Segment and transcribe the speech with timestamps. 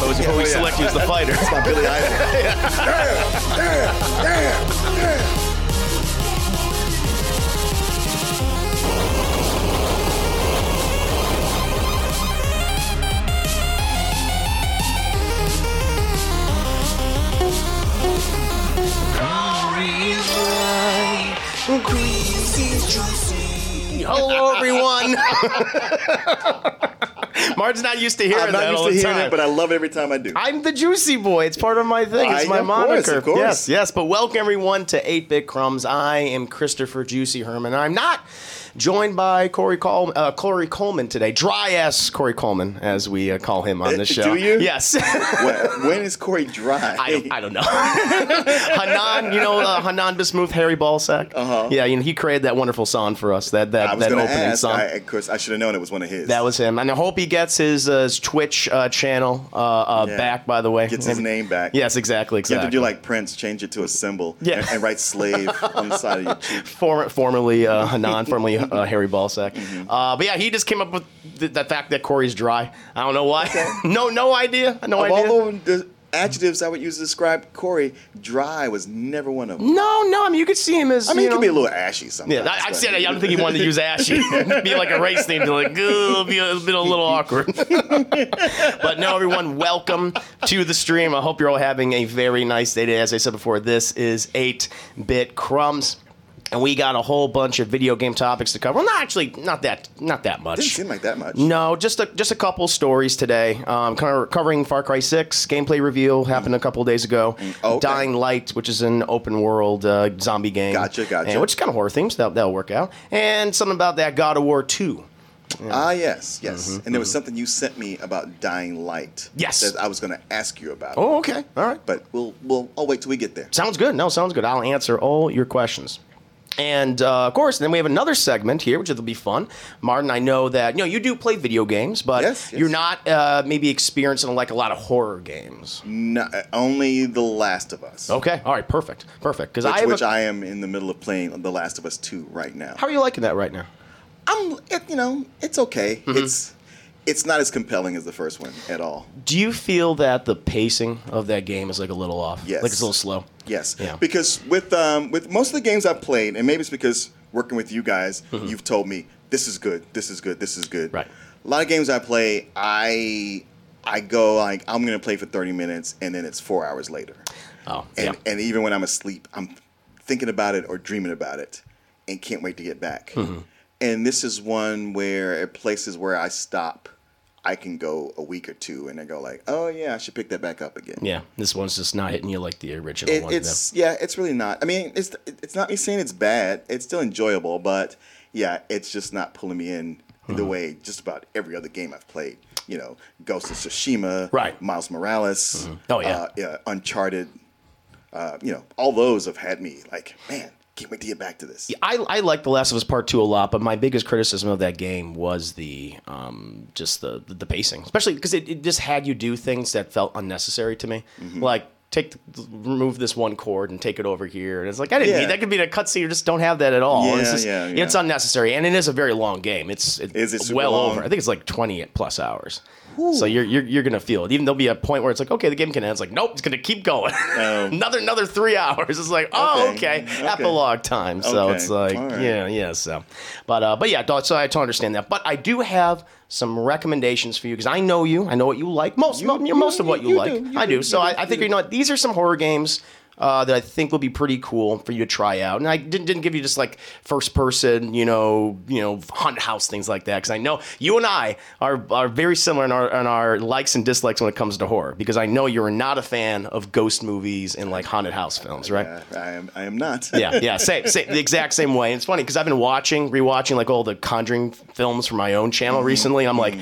[0.00, 0.48] But before we yeah.
[0.48, 1.32] select you as the fighter.
[1.32, 2.08] It's my Billy Idol.
[2.08, 2.58] damn,
[3.56, 5.48] damn, damn, damn.
[24.10, 25.16] Hello, everyone.
[27.56, 29.46] Martin's not used to hearing I'm not that used all to hearing it, but I
[29.46, 30.32] love it every time I do.
[30.36, 31.46] I'm the Juicy Boy.
[31.46, 32.30] It's part of my thing.
[32.30, 33.18] It's I- my of course, moniker.
[33.18, 33.38] of course.
[33.38, 33.90] Yes, yes.
[33.90, 35.84] But welcome everyone to 8 Bit Crumbs.
[35.84, 37.74] I am Christopher Juicy Herman.
[37.74, 38.20] I'm not
[38.78, 41.32] joined by Corey, Col- uh, Corey Coleman today.
[41.32, 44.32] Dry ass Corey Coleman, as we uh, call him on Uh, the do show.
[44.34, 44.58] you?
[44.60, 44.94] Yes.
[45.42, 46.96] when, when is Corey dry?
[46.98, 47.60] I don't, I don't know.
[47.62, 51.32] Hanan, you know uh, Hanan Bismuth, Harry Ballsack?
[51.34, 51.68] Uh-huh.
[51.70, 54.60] Yeah, you know, he created that wonderful song for us, that, that, that opening ask.
[54.60, 54.72] song.
[54.78, 56.28] I, of course, I should have known it was one of his.
[56.28, 60.06] That was him, and I hope he gets his, uh, his Twitch uh, channel uh,
[60.08, 60.16] Yeah.
[60.16, 60.46] back.
[60.46, 61.72] By the way, Gets his name back.
[61.74, 62.62] Yes, exactly, You exactly.
[62.62, 64.58] have to do like Prince, change it to a symbol, Yeah.
[64.60, 66.66] and, and write slave on the side of your cheek.
[66.78, 69.54] Former, formerly uh, Hanan, formerly uh, Harry Ballsack.
[69.54, 69.90] Mm-hmm.
[69.90, 71.04] Uh, but yeah, he just came up with
[71.38, 72.72] the, the fact that Corey's dry.
[72.94, 73.48] I don't know why.
[73.84, 74.78] no, no idea.
[74.86, 75.30] No Of idea.
[75.32, 79.74] all the adjectives I would use to describe Corey, dry was never one of them.
[79.74, 80.24] no, no.
[80.24, 81.10] I mean, you could see him as.
[81.10, 82.46] I mean, you he know, could be a little ashy sometimes.
[82.46, 84.14] Yeah, I, I said I don't think he wanted to use ashy.
[84.62, 87.54] Be like a race theme to like, "Ugh, be a, bit a little awkward.
[87.54, 90.14] but no, everyone, welcome
[90.46, 91.14] to the stream.
[91.14, 93.00] I hope you're all having a very nice day today.
[93.00, 94.68] As I said before, this is 8
[95.06, 95.96] Bit Crumbs.
[96.50, 98.76] And we got a whole bunch of video game topics to cover.
[98.78, 100.60] Well, not actually, not that, not that much.
[100.60, 101.36] Didn't seem like that much.
[101.36, 103.56] No, just a just a couple stories today.
[103.66, 107.36] Um, kind of covering Far Cry Six gameplay reveal happened a couple days ago.
[107.62, 107.80] Oh, okay.
[107.80, 110.72] Dying Light, which is an open world uh, zombie game.
[110.72, 111.30] Gotcha, gotcha.
[111.30, 112.16] And, which is kind of horror themes.
[112.16, 112.92] That that'll work out.
[113.10, 115.04] And something about that God of War Two.
[115.70, 116.68] Ah, yes, yes.
[116.68, 119.30] Mm-hmm, and there was something you sent me about Dying Light.
[119.34, 119.60] Yes.
[119.60, 120.94] That I was going to ask you about.
[120.98, 121.80] Oh, okay, all right.
[121.84, 123.48] But we'll we'll I'll wait till we get there.
[123.50, 123.94] Sounds good.
[123.94, 124.44] No, sounds good.
[124.44, 126.00] I'll answer all your questions.
[126.56, 129.48] And uh, of course, then we have another segment here, which will be fun.
[129.80, 132.58] Martin, I know that you know you do play video games, but Yes, yes.
[132.58, 135.82] you're not uh, maybe experiencing like a lot of horror games.
[135.84, 138.10] No, only The Last of Us.
[138.10, 139.52] Okay, all right, perfect, perfect.
[139.52, 141.86] Because Which, I which a- I am in the middle of playing The Last of
[141.86, 142.74] Us 2 right now.
[142.76, 143.66] How are you liking that right now?
[144.26, 146.02] I'm, it, you know, it's okay.
[146.04, 146.18] Mm-hmm.
[146.24, 146.54] It's
[147.08, 149.06] it's not as compelling as the first one at all.
[149.24, 152.42] Do you feel that the pacing of that game is like a little off?
[152.46, 152.62] Yes.
[152.62, 153.24] Like it's a little slow?
[153.46, 153.96] Yes, Yeah.
[153.96, 157.56] because with um, with most of the games I've played, and maybe it's because working
[157.56, 160.88] with you guys, you've told me this is good, this is good, this is good.
[160.88, 160.96] Mm-hmm.
[160.96, 161.06] Right.
[161.44, 163.44] A lot of games I play, I
[163.84, 167.16] I go like I'm gonna play for 30 minutes, and then it's four hours later.
[167.66, 168.30] Oh, And yeah.
[168.32, 169.54] and even when I'm asleep, I'm
[170.02, 171.62] thinking about it or dreaming about it,
[172.06, 173.12] and can't wait to get back.
[173.14, 173.38] Mm-hmm.
[173.80, 176.88] And this is one where at places where I stop,
[177.48, 180.14] I can go a week or two, and I go like, oh yeah, I should
[180.14, 180.98] pick that back up again.
[181.02, 183.32] Yeah, this one's just not hitting you like the original It, one.
[183.32, 184.58] it's yeah, it's really not.
[184.62, 186.62] I mean, it's it's not me saying it's bad.
[186.68, 187.96] It's still enjoyable, but
[188.32, 190.36] yeah, it's just not pulling me in Mm-hmm.
[190.36, 192.36] the way just about every other game I've played.
[192.66, 194.60] You know, Ghost of Tsushima, Right.
[194.60, 196.08] Miles Morales, Oh, yeah.
[196.08, 197.28] uh, yeah, Uncharted.
[198.12, 201.38] Uh, you know, all those have had me like, man, can't wait to get back
[201.40, 201.70] to this.
[201.82, 204.48] I, I like The Last of Us Part Two a lot, but my biggest criticism
[204.48, 208.78] of that game was the um, just the the, pacing, especially because it, it just
[208.80, 211.42] had you do things that felt unnecessary to me, Mm-hmm.
[211.42, 214.92] like take the, remove this one chord and take it over here, and it's like
[214.92, 215.20] I didn't Yeah.
[215.20, 215.40] need that.
[215.40, 216.00] Could be a cutscene.
[216.02, 217.06] You just don't have that at all.
[217.06, 219.70] Yeah, it's just, yeah, It's unnecessary, and it is a very long game.
[219.70, 220.92] It's, it's Is it well long?
[220.92, 221.00] over.
[221.00, 222.60] I think it's like twenty plus hours.
[223.14, 224.32] So you're, you're you're gonna feel it.
[224.32, 225.92] Even there'll be a point where it's like, okay, the game can end.
[225.92, 227.14] It's like, nope, it's gonna keep going.
[227.38, 228.98] another another three hours.
[228.98, 231.22] It's like, oh, okay, Okay, epilogue time.
[231.22, 232.20] So Okay, it's like, right.
[232.20, 232.72] yeah, yeah.
[232.72, 233.04] So,
[233.46, 235.08] but uh, but yeah, so I totally understand that.
[235.08, 238.28] But I do have some recommendations for you because I know you.
[238.28, 238.96] I know what you like.
[238.98, 240.76] Most mo- you- most of what you, you like, do, you I do.
[240.76, 242.80] do, So you I, I think you you know what, these are some horror games.
[243.18, 245.76] Uh, that I think will be pretty cool for you to try out, and I
[245.76, 249.88] didn't, didn't give you just like first person, you know, you know, hunt house things
[249.88, 253.08] like that, because I know you and I are are very similar in our in
[253.08, 256.02] our likes and dislikes when it comes to horror, because I know you're not a
[256.02, 258.86] fan of ghost movies and like haunted house films, right?
[258.86, 260.10] Uh, I am I am not.
[260.14, 261.90] yeah, yeah, same, same, the exact same way.
[261.92, 265.34] And it's funny because I've been watching, rewatching like all the Conjuring films from my
[265.34, 266.24] own channel recently.
[266.24, 266.54] I'm like,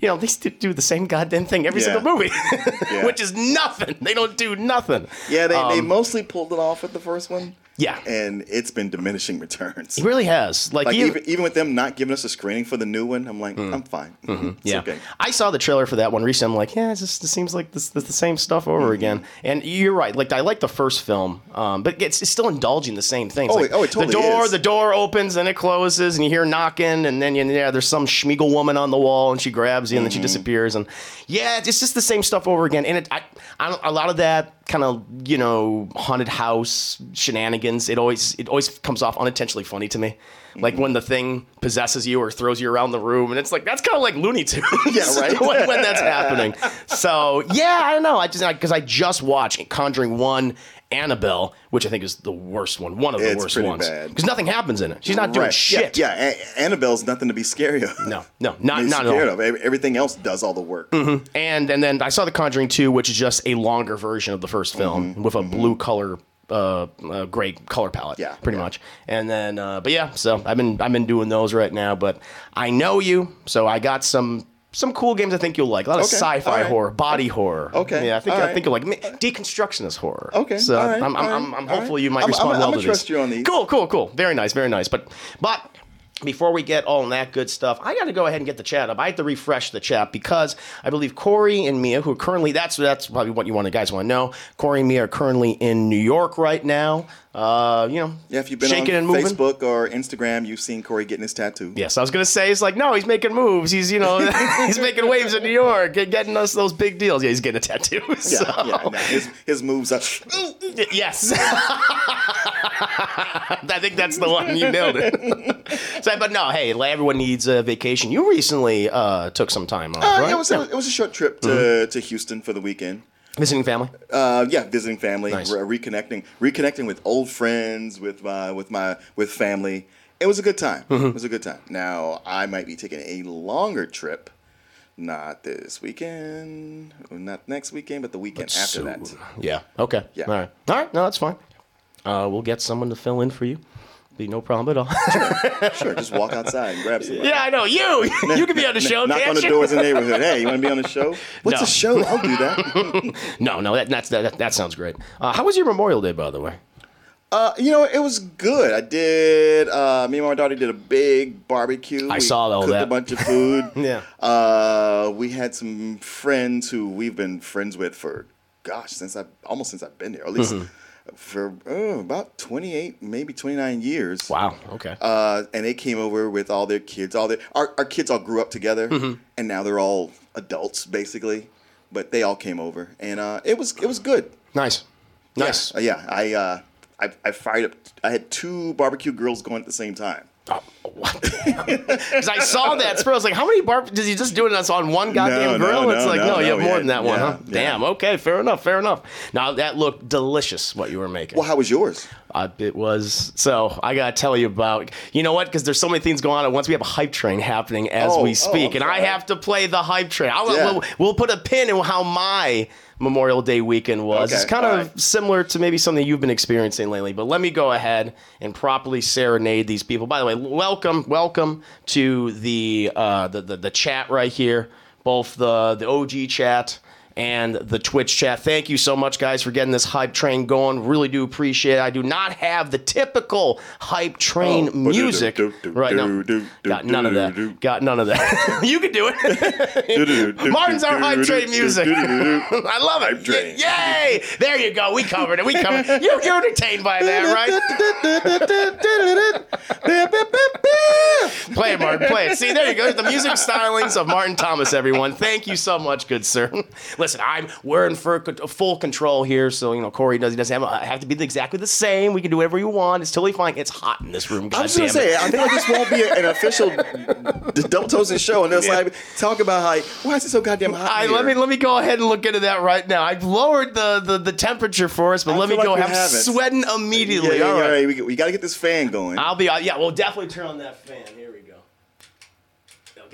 [0.00, 1.92] you know, they still do the same goddamn thing every Yeah.
[1.94, 2.30] single movie,
[2.92, 3.04] Yeah.
[3.08, 3.96] which is nothing.
[4.00, 5.08] They don't do nothing.
[5.28, 7.56] Yeah, they, they Um, mostly pulled it off with the first one.
[7.76, 7.98] Yeah.
[8.06, 9.98] and it's been diminishing returns.
[9.98, 10.72] It really has.
[10.72, 13.26] Like, Like even, even with them not giving us a screening for the new one,
[13.26, 14.16] I'm like, I'm fine.
[14.26, 14.34] Mm.
[14.36, 14.50] Mm-hmm.
[14.62, 14.98] yeah, okay.
[15.18, 16.52] I saw the trailer for that one recently.
[16.54, 18.92] I'm like, yeah, it just it seems like this, this the same stuff over Mm-hmm.
[18.92, 19.24] again.
[19.42, 20.14] And you're right.
[20.14, 23.52] Like I like the first film, um, but it's, it's still indulging the same things.
[23.52, 24.50] Oh, like, oh, it totally The door, is.
[24.50, 27.88] the door opens and it closes, and you hear knocking, and then you, yeah, there's
[27.88, 30.18] some schmiegel woman on the wall, and she grabs you, and then Mm-hmm.
[30.18, 30.86] she disappears, and
[31.26, 32.84] yeah, it's just the same stuff over again.
[32.86, 33.22] And it, I,
[33.58, 37.63] I a lot of that kind of you know haunted house shenanigans.
[37.64, 40.18] It always it always comes off unintentionally funny to me.
[40.56, 43.64] Like when the thing possesses you or throws you around the room, and it's like
[43.64, 44.66] that's kind of like Looney Tunes.
[44.92, 45.40] Yeah, right.
[45.40, 46.54] when, when that's happening.
[46.86, 48.18] So yeah, I don't know.
[48.18, 50.54] I just because I just watched Conjuring One,
[50.92, 54.24] Annabelle, which I think is the worst one, one of the It's worst ones, because
[54.24, 55.04] nothing happens in it.
[55.04, 55.54] She's not doing Right.
[55.54, 55.96] shit.
[55.96, 56.34] Yeah, yeah.
[56.56, 57.98] A- Annabelle's nothing to be scared of.
[58.06, 59.40] No, no, not not at scared all.
[59.40, 59.56] of.
[59.56, 60.90] Everything else does all the work.
[60.92, 61.24] Mm-hmm.
[61.34, 64.40] And and then I saw The Conjuring Two, which is just a longer version of
[64.40, 65.22] the first film mm-hmm.
[65.22, 65.50] with a mm-hmm.
[65.50, 66.18] blue color.
[66.50, 68.64] Uh, uh, gray color palette, Yeah, pretty yeah.
[68.64, 71.94] much, and then, uh, but yeah, so I've been I've been doing those right now.
[71.94, 72.18] But
[72.52, 75.86] I know you, so I got some some cool games I think you'll like.
[75.86, 76.66] A lot of Okay, sci-fi right.
[76.66, 77.70] horror, body horror.
[77.74, 78.52] Okay, yeah, I think all I right.
[78.54, 78.84] think you'll like
[79.20, 80.30] deconstructionist horror.
[80.34, 82.78] Okay, so right, I'm, I'm, I'm, I'm hopefully you might I'm- respond I'm- well I'm
[82.80, 83.44] to trust you on these.
[83.46, 84.08] Cool, cool, cool.
[84.14, 84.88] Very nice, very nice.
[84.88, 85.08] But
[85.40, 85.60] but
[86.22, 88.62] before we get all that good stuff, I got to go ahead and get the
[88.62, 88.98] chat up.
[88.98, 92.52] I have to refresh the chat because I believe Corey and Mia, who are currently
[92.52, 94.32] that's that's probably what you want to guys want to know.
[94.56, 97.06] Corey and Mia are currently in New York right now.
[97.34, 99.24] Uh, you know, Yeah, if you've been shaking on and moving.
[99.26, 101.72] Facebook or Instagram, you've seen Corey getting his tattoo.
[101.74, 103.72] Yes, I was gonna say it's like no, he's making moves.
[103.72, 104.18] He's you know
[104.66, 107.24] he's making waves in New York, get- getting us those big deals.
[107.24, 108.00] Yeah, he's getting a tattoo.
[108.08, 108.44] Yeah, so.
[108.64, 108.76] yeah.
[108.88, 110.00] nah, his, his moves are.
[110.92, 111.32] Yes.
[112.56, 114.56] I think that's the one.
[114.56, 116.04] You nailed it.
[116.04, 118.10] so, but no, hey, everyone needs a vacation.
[118.12, 120.32] You recently uh, took some time off, Uh, right?
[120.32, 121.90] it, was, it was it was a short trip to, Mm-hmm.
[121.90, 123.02] to Houston for the weekend.
[123.38, 123.88] Visiting family.
[124.10, 125.50] Uh, yeah, visiting family, Nice.
[125.50, 129.88] re- reconnecting, reconnecting with old friends, with my with my with family.
[130.20, 130.84] It was a good time.
[130.88, 131.06] Mm-hmm.
[131.06, 131.58] It was a good time.
[131.68, 134.30] Now I might be taking a longer trip,
[134.96, 139.12] not this weekend, not next weekend, but the weekend after that.
[139.40, 139.60] Yeah.
[139.78, 140.06] Okay.
[140.14, 140.26] Yeah.
[140.26, 140.50] All right.
[140.68, 140.94] All right.
[140.94, 141.36] No, that's fine.
[142.04, 143.58] Uh, we'll get someone to fill in for you.
[144.16, 144.88] Be no problem at all.
[145.10, 147.28] Sure, sure, just walk outside and grab somebody.
[147.28, 148.04] yeah, I know you.
[148.36, 149.04] you could be on the show.
[149.06, 150.20] Knock on the doors in the neighborhood.
[150.20, 151.16] Hey, you want to be on the show?
[151.42, 151.64] What's No.
[151.64, 152.04] a show?
[152.04, 153.14] I'll do that.
[153.40, 154.94] No, no, that, that's that, that sounds great.
[155.20, 156.54] Uh, how was your Memorial Day, by the way?
[157.32, 158.72] Uh, you know, it was good.
[158.72, 159.68] I did.
[159.68, 162.08] Uh, me and my daughter did a big barbecue.
[162.08, 162.84] I We saw all cooked that.
[162.84, 163.68] a bunch of food.
[163.74, 164.02] Yeah.
[164.20, 168.26] Uh, we had some friends who we've been friends with for,
[168.62, 170.66] gosh, since I almost since I've been there, or at least Mm-hmm.
[171.14, 174.28] For oh, about twenty eight, maybe twenty nine years.
[174.30, 174.56] Wow.
[174.70, 174.96] Okay.
[175.00, 177.14] Uh, and they came over with all their kids.
[177.14, 179.20] All their our, our kids all grew up together, Mm-hmm.
[179.36, 181.48] and now they're all adults basically.
[181.92, 184.30] But they all came over, and uh, it was it was good.
[184.54, 184.84] nice.
[185.36, 185.72] Nice.
[185.74, 186.06] Yeah, yeah.
[186.08, 186.60] I, uh,
[187.00, 187.72] I I fired up.
[188.02, 190.26] I had two barbecue grills going at the same time.
[190.50, 191.20] Oh, what?
[191.44, 192.98] Because I saw that.
[193.00, 193.82] So I was like, how many bar?
[193.82, 195.90] Does he just do it on one goddamn No, no, grill?
[195.90, 197.38] it's no, like, no, no, you have more yeah, than that one, yeah, huh?
[197.46, 197.52] yeah.
[197.52, 197.84] Damn.
[197.84, 198.16] Okay.
[198.16, 198.62] Fair enough.
[198.62, 199.02] Fair enough.
[199.32, 200.74] Now that looked delicious.
[200.74, 201.36] What you were making.
[201.38, 202.06] Well, how was yours?
[202.34, 203.78] Uh, it was so.
[203.82, 204.90] I gotta tell you about.
[205.12, 205.46] You know what?
[205.46, 206.66] Because there's so many things going on at once.
[206.68, 209.26] We have a hype train happening as Oh, we oh, speak, I'm and I have
[209.26, 210.30] to play the hype train.
[210.34, 210.72] I'll, Yeah.
[210.72, 212.68] we'll, we'll put a pin in how my
[212.98, 214.30] Memorial Day weekend was.
[214.30, 215.00] Okay, it's kind of alright.
[215.00, 217.12] similar to maybe something you've been experiencing lately.
[217.12, 220.06] But let me go ahead and properly serenade these people.
[220.06, 224.70] By the way, welcome, welcome to the uh, the, the the chat right here,
[225.02, 226.78] both the the OG chat
[227.16, 228.40] and the Twitch chat.
[228.40, 230.84] Thank you so much, guys, for getting this hype train going.
[230.86, 231.80] Really do appreciate it.
[231.80, 236.22] I do not have the typical hype train Oh, music ba-do-do-do-do, right now.
[236.62, 237.60] Got none of that.
[237.60, 238.60] Got none of that.
[238.64, 240.50] you can do it.
[240.50, 241.86] Martin's our hype train music.
[241.88, 243.28] I love it.
[243.28, 244.22] Yay!
[244.40, 244.92] There you go.
[244.92, 245.44] We covered it.
[245.46, 246.02] We covered it.
[246.02, 247.52] You're, you're entertained by that, right?
[251.54, 252.08] Play it, Martin.
[252.08, 252.38] Play it.
[252.38, 252.92] See, there you go.
[252.92, 255.14] The music stylings of Martin Thomas, everyone.
[255.14, 256.50] Thank you so much, good sir.
[257.04, 260.62] Listen, I'm we're in for full control here, so you know Corey does he doesn't
[260.62, 262.14] have, have to be exactly the same.
[262.14, 263.02] We can do whatever you want.
[263.02, 263.58] It's totally fine.
[263.58, 264.46] It's hot in this room.
[264.46, 267.88] I God was gonna say, I feel like this won't be an official the double
[267.88, 268.74] toasting show, and it's Yeah.
[268.74, 270.90] like talk about how why is it so goddamn hot?
[270.90, 273.02] I, let me let me go ahead and look into that right now.
[273.02, 275.82] I've lowered the, the, the temperature for us, but I let me feel go I'm
[275.82, 277.38] have sweating Yeah, immediately.
[277.38, 277.86] yeah, All yeah, right.
[277.86, 279.18] We, we got to get this fan going.
[279.18, 279.76] I'll be uh, yeah.
[279.78, 281.04] We'll definitely turn on that fan.
[281.16, 281.33] Here we go.
[281.33, 281.33] Now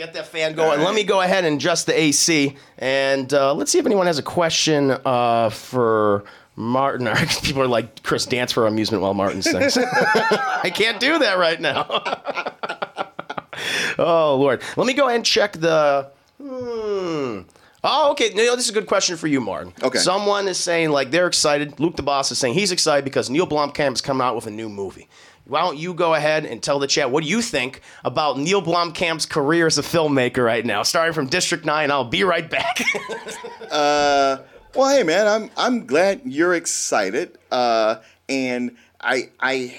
[0.01, 0.79] Get that fan going.
[0.79, 0.87] Right.
[0.87, 4.19] Let me go ahead and adjust the AC, and uh, let's see if anyone has
[4.19, 6.25] a question uh, for
[6.57, 7.07] Martin.
[7.43, 9.77] People are like, Chris, dance for amusement while Martin sings.
[9.77, 11.85] I can't do that right now.
[13.99, 16.11] oh Lord, let me go ahead and check the.
[16.43, 17.41] Hmm.
[17.85, 18.31] Oh, okay.
[18.35, 19.75] No, this is a good question for you, Martin.
[19.83, 19.99] Okay.
[19.99, 21.79] Someone is saying like they're excited.
[21.79, 24.51] Luke the boss is saying he's excited because Neil Blomkamp is coming out with a
[24.51, 25.11] new movie.
[25.51, 28.63] Why don't you go ahead and tell the chat what do you think about Neil
[28.63, 31.91] Blomkamp's career as a filmmaker right now, starting from District Nine?
[31.91, 32.81] I'll be right back.
[34.73, 37.37] Well, hey man, I'm I'm glad you're excited.
[37.51, 37.97] Uh,
[38.29, 39.77] and I I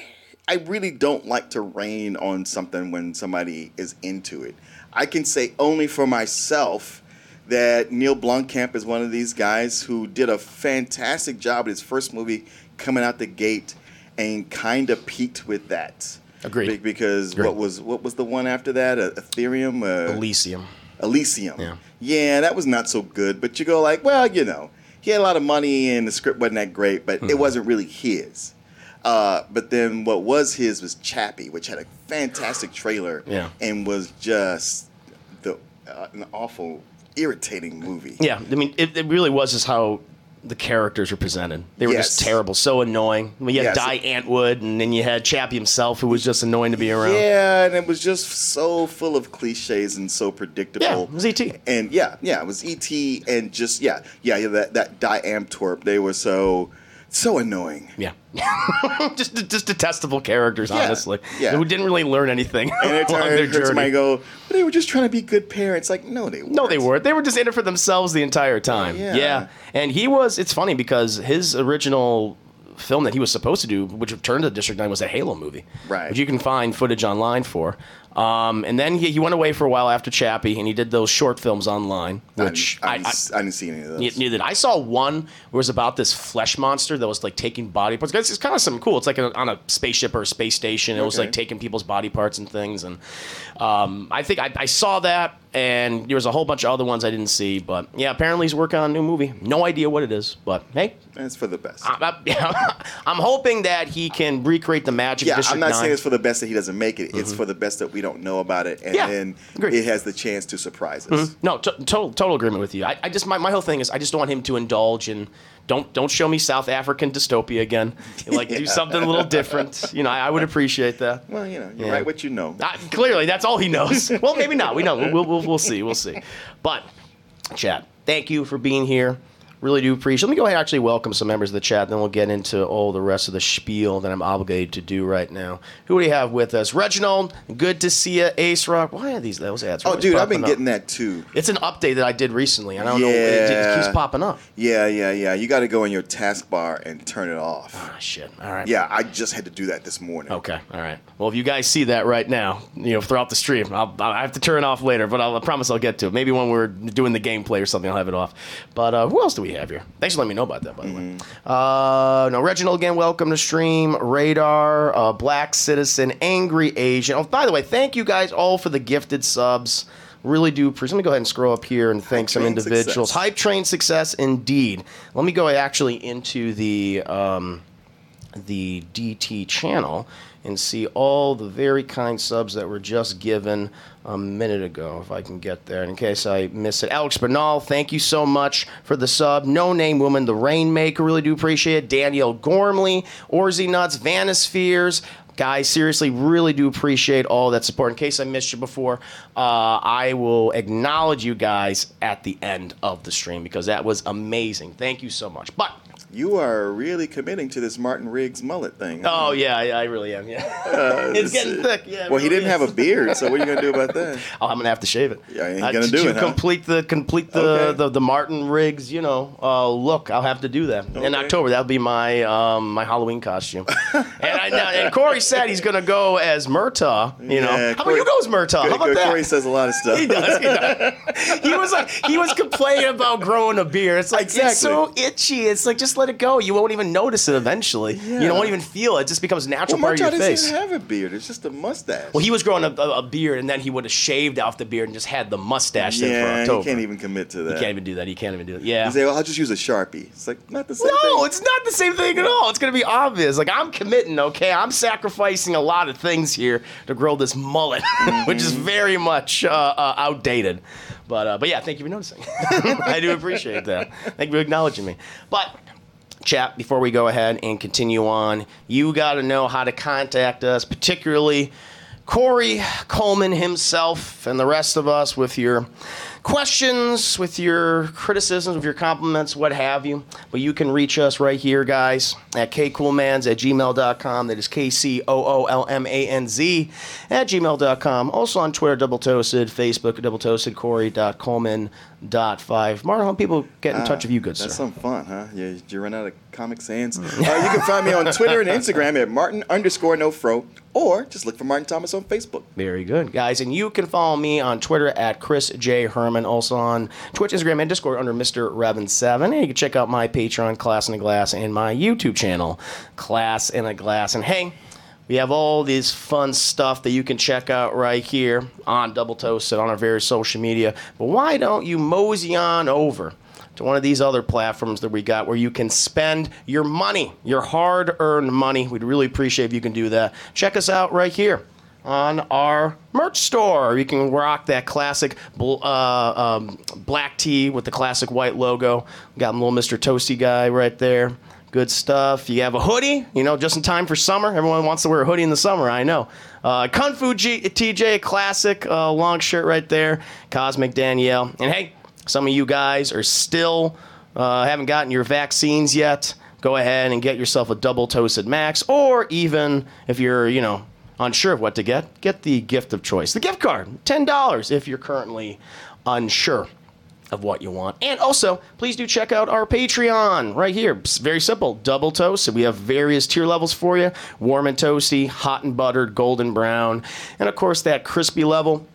[0.50, 4.54] I really don't like to rain on something when somebody is into it.
[4.92, 7.02] I can say only for myself
[7.48, 11.82] that Neil Blomkamp is one of these guys who did a fantastic job at his
[11.82, 12.46] first movie
[12.78, 13.76] coming out the gate
[14.18, 16.18] and kind of peaked with that.
[16.44, 16.68] Agreed.
[16.68, 17.46] Be- Because Agreed.
[17.48, 19.00] what was what was the one after that?
[19.00, 19.84] Uh, Ethereum.
[19.84, 20.66] Uh, Elysium.
[21.02, 21.60] Elysium.
[21.60, 21.76] Yeah.
[22.00, 23.40] Yeah, that was not so good.
[23.42, 24.70] But you go like, well, you know,
[25.02, 27.30] he had a lot of money and the script wasn't that great, but Mm-hmm.
[27.30, 28.54] it wasn't really his.
[29.04, 33.50] Uh, but then what was his was Chappie, which had a fantastic trailer Yeah.
[33.60, 34.90] and was just
[35.42, 36.84] the uh, an awful,
[37.16, 38.16] irritating movie.
[38.20, 40.02] Yeah, I mean, it, it really was just how
[40.44, 41.64] the characters were presented.
[41.78, 43.34] They were just terrible, so annoying.
[43.40, 43.86] I mean, you had Yes.
[43.86, 47.14] Die Antwoord, and then you had Chappie himself, who was just annoying to be around.
[47.14, 50.86] Yeah, and it was just so full of cliches and so predictable.
[50.86, 51.54] Yeah, it was E.T..
[51.68, 52.92] And yeah, yeah, it was ET,
[53.28, 56.72] and just yeah, yeah, yeah that that Diamtorp, they were so
[57.14, 57.92] so annoying.
[57.98, 58.14] Yeah.
[59.16, 61.20] just just detestable characters, Yeah, honestly.
[61.40, 61.52] yeah.
[61.52, 63.92] Who didn't really learn anything And every along their heard journey.
[63.92, 65.90] go, but they were just trying to be good parents.
[65.90, 66.56] Like, no, they weren't.
[66.56, 67.04] No, they weren't.
[67.04, 68.96] They were just in it for themselves the entire time.
[68.98, 69.48] Yeah.
[69.74, 72.38] And he was, it's funny because his original
[72.78, 75.36] film that he was supposed to do, which turned to District 9, was a Halo
[75.36, 75.66] movie.
[75.88, 76.10] Right.
[76.10, 77.78] Which you can find footage online for.
[78.16, 80.92] Um, and then he, he went away for a while after Chappie, and he did
[80.92, 83.82] those short films online, I which didn't, I, I, didn't, I, I didn't see any
[83.82, 84.18] of those.
[84.18, 84.48] Neither did I.
[84.48, 87.98] I saw one where it was about this flesh monster that was like taking body
[87.98, 88.14] parts.
[88.14, 88.98] It's, it's kind of something cool.
[88.98, 90.98] It's like a, on a spaceship or a space station.
[90.98, 92.84] It was like taking people's body parts and things.
[92.84, 93.00] And
[93.58, 96.86] um, I think I, I saw that, and there was a whole bunch of other
[96.86, 97.60] ones I didn't see.
[97.60, 99.34] But yeah, apparently he's working on a new movie.
[99.42, 101.84] No idea what it is, but hey, It's for the best.
[101.86, 102.16] I'm,
[103.06, 105.28] I'm hoping that he can recreate the magic.
[105.28, 105.80] yeah, District I'm not 9.
[105.80, 107.12] saying it's for the best that he doesn't make it.
[107.14, 108.96] It's for the best that we don't know about it, and Mm-hmm.
[108.96, 109.74] Yeah, then agreed.
[109.74, 111.36] it has the chance to surprise us.
[111.42, 112.86] No, t- total total agreement with you.
[112.86, 115.10] I, I just my, my whole thing is I just don't want him to indulge
[115.10, 115.28] in
[115.68, 117.94] don't don't show me South African dystopia again.
[118.28, 119.92] Like do something a little different.
[119.94, 121.30] You know, I, I would appreciate that.
[121.30, 121.92] Well, you know, you Yeah.
[121.92, 122.56] write what you know.
[122.60, 124.12] Uh, clearly, that's all he knows.
[124.22, 124.76] well, maybe not.
[124.76, 124.98] We know.
[125.12, 125.82] We'll, we'll, we'll see.
[125.84, 126.22] We'll see.
[126.64, 126.84] But,
[127.56, 129.18] chat, thank you for being here.
[129.62, 130.28] Really do appreciate.
[130.28, 131.88] Let me go ahead and actually welcome some members of the chat.
[131.88, 135.06] Then we'll get into all the rest of the spiel that I'm obligated to do
[135.06, 135.60] right now.
[135.86, 136.74] Who do we have with us?
[136.74, 138.30] Reginald, good to see you.
[138.40, 138.92] Ace Rock.
[138.92, 139.84] Why are these those ads?
[139.86, 140.48] Oh, dude, I've been up?
[140.50, 141.24] getting that too.
[141.36, 142.78] It's an update that I did recently.
[142.78, 143.08] and I don't know.
[143.10, 143.76] It, it Yeah.
[143.84, 144.40] keeps popping up.
[144.56, 145.34] Yeah, yeah, yeah.
[145.36, 147.74] You got to go in your taskbar and turn it off.
[147.76, 148.32] Ah, shit.
[148.42, 148.68] All right.
[148.68, 150.32] Yeah, I just had to do that this morning.
[150.32, 150.60] Okay.
[150.74, 150.98] All right.
[151.20, 154.22] Well, if you guys see that right now, you know, throughout the stream, I'll, I
[154.22, 156.14] have to turn it off later, but I'll, I promise I'll get to it.
[156.14, 158.34] Maybe when we're doing the gameplay or something, I'll have it off.
[158.74, 159.84] But uh, who else do we have here?
[160.00, 161.18] Thanks for letting me know about that, by the way.
[161.46, 162.96] Uh, no, Reginald again.
[162.96, 163.96] Welcome to stream.
[163.98, 167.16] Radar, uh, Black Citizen, Angry Asian.
[167.18, 169.86] Oh, by the way, thank you guys all for the gifted subs.
[170.24, 170.96] Really do appreciate.
[170.96, 173.10] Let me go ahead and scroll up here and thank some Train individuals.
[173.10, 173.12] success.
[173.12, 174.84] Hype train success, indeed.
[175.14, 177.02] Let me go actually into the.
[177.04, 177.64] Um,
[178.46, 180.08] the DT channel
[180.44, 183.70] and see all the very kind subs that were just given
[184.06, 185.84] a minute ago, if I can get there.
[185.84, 189.46] In case I miss it, Alex Bernal, thank you so much for the sub.
[189.46, 191.90] No Name Woman, The Rainmaker, really do appreciate it.
[191.90, 195.02] Danielle Gormley, Orzy Nuts, Vanispheres.
[195.38, 197.92] Guys, seriously, really do appreciate all that support.
[197.92, 199.00] In case I missed you before,
[199.36, 204.04] uh, I will acknowledge you guys at the end of the stream because that was
[204.06, 204.74] amazing.
[204.74, 205.56] Thank you so much.
[205.56, 205.72] But
[206.14, 209.04] You are really committing to this Martin Riggs mullet thing.
[209.04, 209.10] huh?
[209.30, 210.28] Oh yeah, yeah, I really am.
[210.28, 210.44] Yeah,
[211.16, 211.84] it's getting thick.
[211.86, 212.10] Yeah.
[212.10, 214.20] Well, he didn't have a beard, so what are you gonna do about that?
[214.42, 215.22] Oh, I'm gonna have to shave it.
[215.34, 216.26] Yeah, ain't Uh, gonna to- do it, huh?
[216.26, 217.78] Complete the complete the, Okay.
[217.78, 220.12] the the Martin Riggs, you know, uh, look.
[220.12, 221.50] I'll have to do that in October.
[221.50, 223.66] That'll be my um, my Halloween costume.
[223.94, 227.20] and I now, and Corey said he's gonna go as Murtaugh.
[227.22, 228.70] You know, Yeah, how Corey- about you go as Murtaugh?
[228.70, 229.06] How about that?
[229.06, 229.98] Corey says a lot of stuff.
[229.98, 230.38] He does.
[230.40, 231.40] He does.
[231.40, 234.00] He was like, he was complaining about growing a beard.
[234.00, 234.52] It's like Exactly.
[234.52, 235.42] it's so itchy.
[235.46, 236.40] It's like just let it go.
[236.40, 237.96] You won't even notice it eventually.
[237.96, 239.02] You don't even feel it.
[239.02, 240.48] It just becomes a natural Well, part of your face.
[240.48, 241.14] even have a beard.
[241.14, 242.14] It's just a mustache.
[242.14, 244.66] Well, he was growing a, a, beard, and then he would have shaved off the
[244.66, 247.54] beard and just had the mustache thing for yeah, he can't even commit to that.
[247.54, 248.08] He can't even do that.
[248.08, 248.62] He can't even do it.
[248.64, 248.86] Yeah.
[248.86, 251.26] He say, "Well, I'll just use a sharpie." It's like not the same no, thing.
[251.28, 252.50] it's not the same thing at all.
[252.50, 253.38] It's gonna be obvious.
[253.38, 254.52] Like I'm committing, okay?
[254.52, 257.84] I'm sacrificing a lot of things here to grow this mullet,
[258.26, 258.64] which is Mm-hmm.
[258.64, 260.62] very much uh, uh, outdated.
[261.08, 262.24] But uh, but yeah, thank you for noticing.
[262.84, 263.92] I do appreciate that.
[264.18, 264.96] Thank you for acknowledging me.
[265.30, 265.56] But
[266.24, 270.44] chat before we go ahead and continue on you got to know how to contact
[270.44, 271.52] us particularly
[272.06, 275.66] corey coleman himself and the rest of us with your
[276.24, 280.04] questions, with your criticisms, with your compliments, what have you.
[280.30, 284.28] But you can reach us right here, guys, at kcoolmanz at gmail.com.
[284.28, 286.70] That is K C O O L M A N Z
[287.10, 288.12] at gmail.com.
[288.12, 290.56] Also on Twitter, Double Toasted, Facebook, Double Toasted,
[292.02, 292.82] Corey.coleman.5.
[292.84, 294.46] Marlon, how people get in touch with you, good That's sir?
[294.46, 295.28] That's some fun, huh?
[295.34, 296.98] You, you run out of Comic Sans.
[297.00, 301.06] uh, you can find me on Twitter and Instagram at Martin underscore no fro, or
[301.06, 302.44] just look for Martin Thomas on Facebook.
[302.56, 303.42] Very good, guys.
[303.42, 305.86] And you can follow me on Twitter at Chris J.
[305.86, 308.52] Herman, also on Twitch, Instagram, and Discord under Mr.
[308.52, 309.26] Revan7.
[309.26, 312.60] And you can check out my Patreon, Class in a Glass, and my YouTube channel,
[312.96, 314.16] Class in a Glass.
[314.16, 314.54] And hey,
[315.12, 319.14] we have all this fun stuff that you can check out right here on Double
[319.14, 320.74] Toasted on our various social media.
[320.98, 323.14] But why don't you mosey on over?
[323.58, 327.12] to one of these other platforms that we got where you can spend your money,
[327.26, 328.66] your hard earned money.
[328.66, 330.14] We'd really appreciate if you can do that.
[330.34, 331.46] Check us out right here
[331.84, 333.78] on our merch store.
[333.78, 338.86] You can rock that classic uh, um, black tee with the classic white logo.
[339.18, 339.78] Got a little Mr.
[339.78, 341.12] Toasty guy right there.
[341.52, 342.30] Good stuff.
[342.30, 344.34] You have a hoodie, you know, just in time for summer.
[344.34, 346.08] Everyone wants to wear a hoodie in the summer, I know.
[346.46, 350.00] Uh, Kung Fu G- TJ, classic uh, long shirt right there.
[350.30, 351.36] Cosmic Danielle.
[351.40, 351.74] And hey,
[352.08, 353.76] some of you guys are still
[354.16, 356.14] uh, haven't gotten your vaccines yet.
[356.40, 360.66] Go ahead and get yourself a double toasted max, or even if you're, you know,
[361.00, 363.12] unsure of what to get, get the gift of choice.
[363.14, 365.38] The gift card, $10 if you're currently
[365.86, 366.48] unsure
[367.12, 367.76] of what you want.
[367.82, 370.74] And also, please do check out our Patreon right here.
[370.80, 371.56] It's very simple.
[371.56, 372.30] Double toast.
[372.30, 376.84] We have various tier levels for you warm and toasty, hot and buttered, golden brown,
[377.20, 378.66] and of course, that crispy level.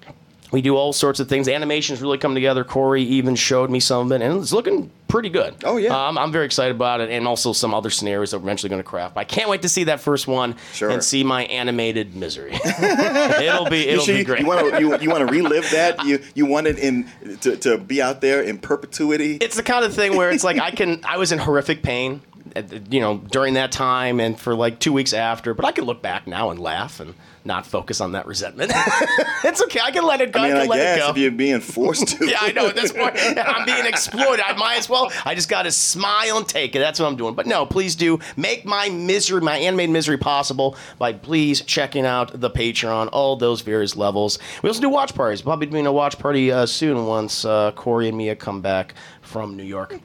[0.52, 1.46] We do all sorts of things.
[1.46, 2.62] The animations really come together.
[2.62, 5.54] Corey even showed me some of it, and it's looking pretty good.
[5.64, 6.08] Oh, yeah.
[6.08, 8.82] um, I'm very excited about it, and also some other scenarios that we're eventually going
[8.82, 9.16] to craft.
[9.16, 10.90] I can't wait to see that first one Sure.
[10.90, 12.52] and see my animated misery.
[12.80, 14.40] it'll be it'll you, be great.
[14.40, 16.04] You want to you, you want to relive that?
[16.04, 17.08] You you want it in
[17.40, 19.36] to, to be out there in perpetuity?
[19.40, 22.20] it's the kind of thing where it's like I can I was in horrific pain,
[22.90, 25.54] you know, during that time and for like two weeks after.
[25.54, 27.14] But I can look back now and laugh and
[27.46, 28.72] not focus on that resentment.
[29.44, 29.80] it's okay.
[29.82, 30.40] I can let it go.
[30.40, 31.10] I mean, I I, can let it guess go.
[31.10, 32.26] if you're being forced to.
[32.28, 32.68] yeah, I know.
[32.68, 34.44] At this point, I'm being exploited.
[34.44, 35.10] I might as well.
[35.24, 36.80] I just got to smile and take it.
[36.80, 37.34] That's what I'm doing.
[37.34, 42.38] But no, please do make my misery, my animated misery, possible by please checking out
[42.38, 44.38] the Patreon, all those various levels.
[44.62, 45.44] We also do watch parties.
[45.44, 48.94] We'll be doing a watch party uh, soon once uh, Corey and Mia come back
[49.22, 50.00] from New York.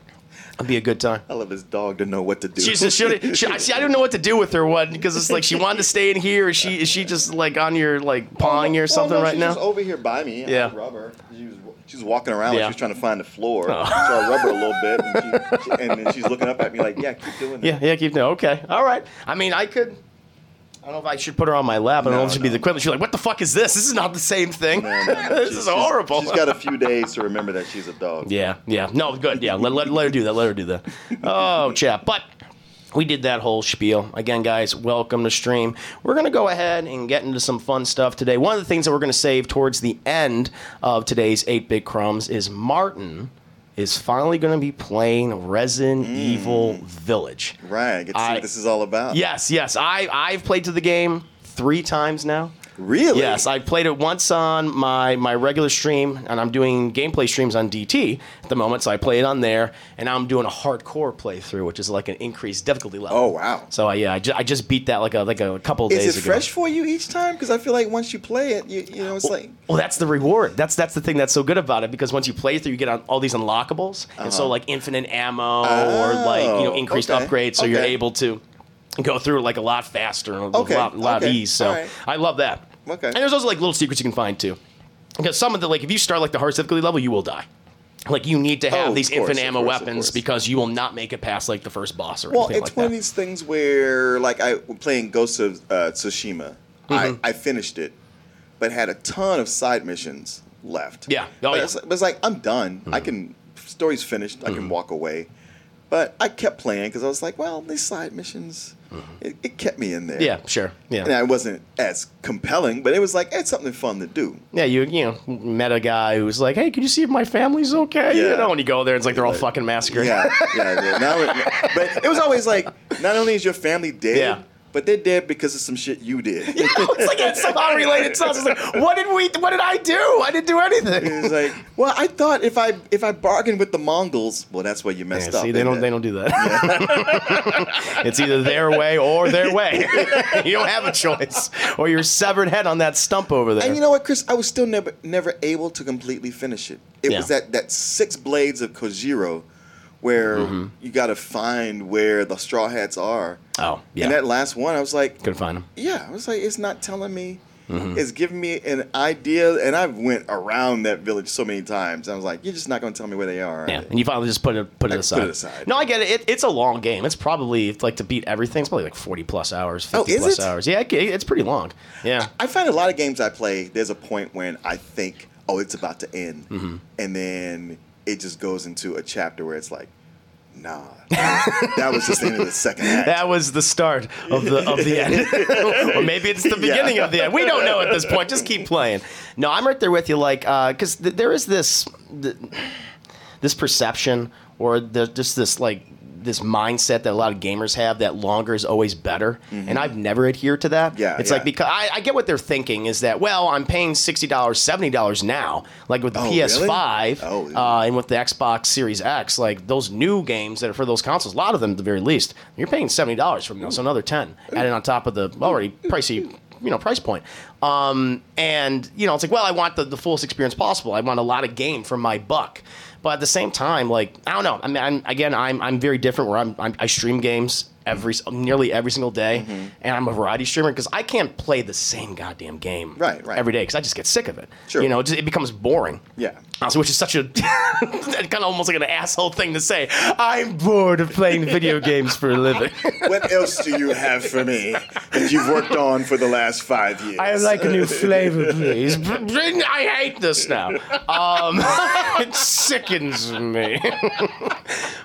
[0.62, 1.22] It'll be a good time.
[1.30, 2.62] I love this dog to know what to do.
[2.62, 3.74] She's just she, she, I see.
[3.74, 4.66] I don't know what to do with her.
[4.66, 4.92] What?
[4.92, 6.50] Because it's like she wanted to stay in here.
[6.50, 6.80] Is she?
[6.80, 9.58] Is she just like on your like pawing you or Well, something no, right now?
[9.58, 10.46] Over here by me.
[10.46, 10.68] Yeah.
[10.72, 11.12] I rub her.
[11.36, 11.56] She was,
[11.88, 12.62] she was walking around Yeah.
[12.62, 13.66] Like she was trying to find the floor.
[13.70, 13.86] Oh.
[13.86, 16.62] So I rub her a little bit, and, she, she, and then she's looking up
[16.62, 18.26] at me like, "Yeah, keep doing that." Yeah, yeah, keep doing.
[18.28, 19.06] Okay, all right.
[19.28, 19.96] I mean, I could.
[20.82, 22.06] I don't know if I should put her on my lap.
[22.08, 22.82] I don't know if it should be the equivalent.
[22.82, 23.76] She's like, "What the fuck is this?
[23.76, 24.82] This is not the same thing.
[24.82, 25.30] No, no, no.
[25.30, 27.94] this She's- is she's- horrible." She's got a few days to remember that she's a
[27.94, 28.32] dog.
[28.32, 28.90] yeah, yeah.
[28.92, 29.44] No, good.
[29.44, 30.34] Yeah, let, let, let her do that.
[30.34, 30.86] Let her do that.
[31.24, 32.04] Oh, chap.
[32.06, 32.24] But
[32.96, 34.10] we did that whole spiel.
[34.16, 35.76] Again, guys, welcome to stream.
[36.04, 38.38] We're going to go ahead and get into some fun stuff today.
[38.38, 40.50] One of the things that we're going to save towards the end
[40.82, 43.30] of today's 8 Bit Crumbs is Martin
[43.76, 46.16] is finally going to be playing Resident hmm.
[46.16, 47.56] Evil Village.
[47.68, 48.00] Right.
[48.00, 49.16] I get to see what this is all about.
[49.16, 49.76] Yes, yes.
[49.76, 52.52] I, I've played to the game three times now.
[52.82, 53.20] Really?
[53.20, 57.56] Yes, I played it once on my, my regular stream, and I'm doing gameplay streams
[57.56, 60.46] on DT at the moment, so I play it on there, and now I'm doing
[60.46, 63.18] a hardcore playthrough, which is like an increased difficulty level.
[63.18, 63.66] Oh wow.
[63.70, 65.92] So uh, yeah, I, ju- I just beat that like a like a couple of
[65.92, 66.32] days Is it ago.
[66.34, 67.36] fresh for you each time?
[67.36, 69.98] Because I feel like once you play it, you, you know, it's like Well, that's
[69.98, 70.58] the reward.
[70.58, 72.78] That's that's the thing that's so good about it because once you play through, you
[72.78, 76.76] get on all these unlockables, and so like infinite ammo or like you know Oh,
[76.78, 78.42] increased okay, upgrades, so you're able to
[79.02, 81.52] go through it like a lot faster and a Okay, lot, lot of ease.
[81.52, 81.90] So right.
[82.08, 82.68] I love that.
[82.88, 83.08] Okay.
[83.08, 84.58] And there's also like little secrets you can find too,
[85.18, 87.22] because some of the like if you start like the hard difficulty level, you will
[87.22, 87.46] die.
[88.10, 90.12] Like you need to have Oh, these course, infinite of ammo course, of weapons course.
[90.12, 92.40] because you will not make it past like the first boss or anything.
[92.40, 92.86] Well, anything it's like one that.
[92.88, 96.56] of these things where, like, I playing Ghost of uh, Tsushima,
[96.90, 97.24] Mm-hmm.
[97.24, 97.94] I, I finished it,
[98.60, 101.10] but had a ton of side missions left.
[101.10, 101.26] Yeah.
[101.26, 101.58] Oh, but, yeah.
[101.58, 101.64] Mm-hmm.
[101.64, 102.82] It's, but it's like I'm done.
[102.92, 104.44] I can story's finished.
[104.44, 105.28] I can walk away.
[105.90, 108.76] But I kept playing because I was like, well, these side missions,
[109.22, 110.22] it, it kept me in there.
[110.22, 110.72] Yeah, sure.
[110.90, 111.04] Yeah.
[111.04, 114.38] And I wasn't as compelling, but it was like it's something fun to do.
[114.52, 117.24] Yeah, you you know met a guy who's like, "Hey, can you see if my
[117.26, 118.36] family's okay?" You Yeah.
[118.36, 120.08] know, when you go there, it's like they're all Like, fucking massacred.
[120.08, 120.82] Yeah, yeah.
[120.84, 120.98] yeah.
[120.98, 121.34] Now,
[121.76, 122.68] but it was always like,
[123.02, 124.44] not only is your family dead, Yeah.
[124.72, 126.48] But they're dead because of some shit you did.
[126.62, 128.38] Yeah, it's like it's somehow related to us.
[128.38, 129.30] It's like, what did we?
[129.42, 130.22] What did I do?
[130.24, 131.02] I didn't do anything.
[131.06, 134.84] It's like, well, I thought if I if I bargained with the Mongols, well, that's
[134.84, 135.46] where you messed Yeah, up.
[135.46, 135.74] see, they don't.
[135.74, 138.02] isn't They don't do that.
[138.06, 139.80] it's either their way or their way.
[140.46, 143.66] you don't have a choice, or your severed head on that stump over there.
[143.66, 144.24] And you know what, Chris?
[144.28, 146.80] I was still never never able to completely finish it.
[147.04, 147.18] It Yeah.
[147.18, 149.44] was that that six blades of Kojiro,
[150.02, 150.68] where Mm-hmm.
[150.82, 153.38] you got to find where the straw hats are.
[153.60, 154.06] oh, yeah.
[154.06, 155.66] And that last one, I was like, Couldn't find them.
[155.76, 157.40] yeah, I was like, it's not telling me.
[157.70, 157.98] Mm-hmm.
[157.98, 162.10] It's giving me an idea, and I've went around that village so many times.
[162.10, 163.98] I was like, "You're just not going to tell me where they are." Yeah, and
[163.98, 165.24] you finally just put it put it I put aside.
[165.24, 165.68] it aside.
[165.68, 166.10] No, I get it.
[166.10, 166.24] it.
[166.30, 167.06] It's a long game.
[167.06, 168.60] It's probably like to beat everything.
[168.62, 170.44] It's probably like forty plus hours, Oh, fifty is plus it?
[170.44, 170.68] hours.
[170.68, 171.72] Yeah, it's pretty long.
[172.04, 172.28] Yeah.
[172.42, 175.60] I find a lot of games I play, there's a point when I think, oh,
[175.60, 176.50] it's about to end.
[176.50, 176.76] Mm-hmm.
[177.00, 179.88] And then it just goes into a chapter where it's like,
[180.56, 183.06] nah, that was just the end of the second act.
[183.06, 187.12] That was the start of the of the end, or maybe it's the beginning of
[187.12, 187.34] the end.
[187.34, 188.30] We don't know at this point.
[188.30, 189.02] Just keep playing.
[189.38, 190.18] No, I'm right there with you.
[190.18, 191.86] Like, uh, because th- there is this
[192.22, 192.36] th-
[193.42, 195.86] this perception, or the, just this like
[196.24, 199.96] this mindset that a lot of gamers have that longer is always better, and I've
[199.98, 200.94] never adhered to that.
[200.94, 201.02] Mm-hmm.
[201.02, 201.36] Yeah, it's yeah.
[201.38, 204.60] like because I, I get what they're thinking is that well, I'm paying sixty dollars,
[204.60, 206.32] seventy dollars now, like with the Oh.
[206.32, 210.74] PS5 Oh, uh, and with the Xbox Series X, like those new games that are
[210.74, 213.46] for those consoles, a lot of them at the very least, you're paying seventy dollars
[213.46, 216.32] for them, so another ten added on top of the already pricey,
[216.62, 217.24] you know, price point.
[217.62, 220.94] Um, and you know, it's like, well, I want the, the fullest experience possible.
[220.94, 222.62] I want a lot of game for my buck.
[223.02, 224.60] But at the same time, like I don't know.
[224.62, 226.30] I mean, I'm, again, I'm I'm very different.
[226.30, 229.68] Where I'm, I'm I stream games every nearly every single day, Mm-hmm.
[229.82, 233.40] and I'm a variety streamer because I can't play the same goddamn game Right, right.
[233.40, 234.50] every day because I just get sick of it.
[234.68, 234.84] Sure.
[234.84, 236.00] You know, it, just, it becomes boring.
[236.16, 236.38] Yeah.
[236.62, 237.24] Uh, which is such a
[237.82, 239.88] kind of almost like an asshole thing to say.
[239.92, 242.70] I'm bored of playing video games for a living.
[243.08, 244.74] what else do you have for me
[245.12, 247.18] that you've worked on for the last five years?
[247.20, 248.96] I like a new flavor, please.
[249.08, 250.70] I hate this now.
[251.10, 251.56] Um,
[252.22, 253.80] it sickens me.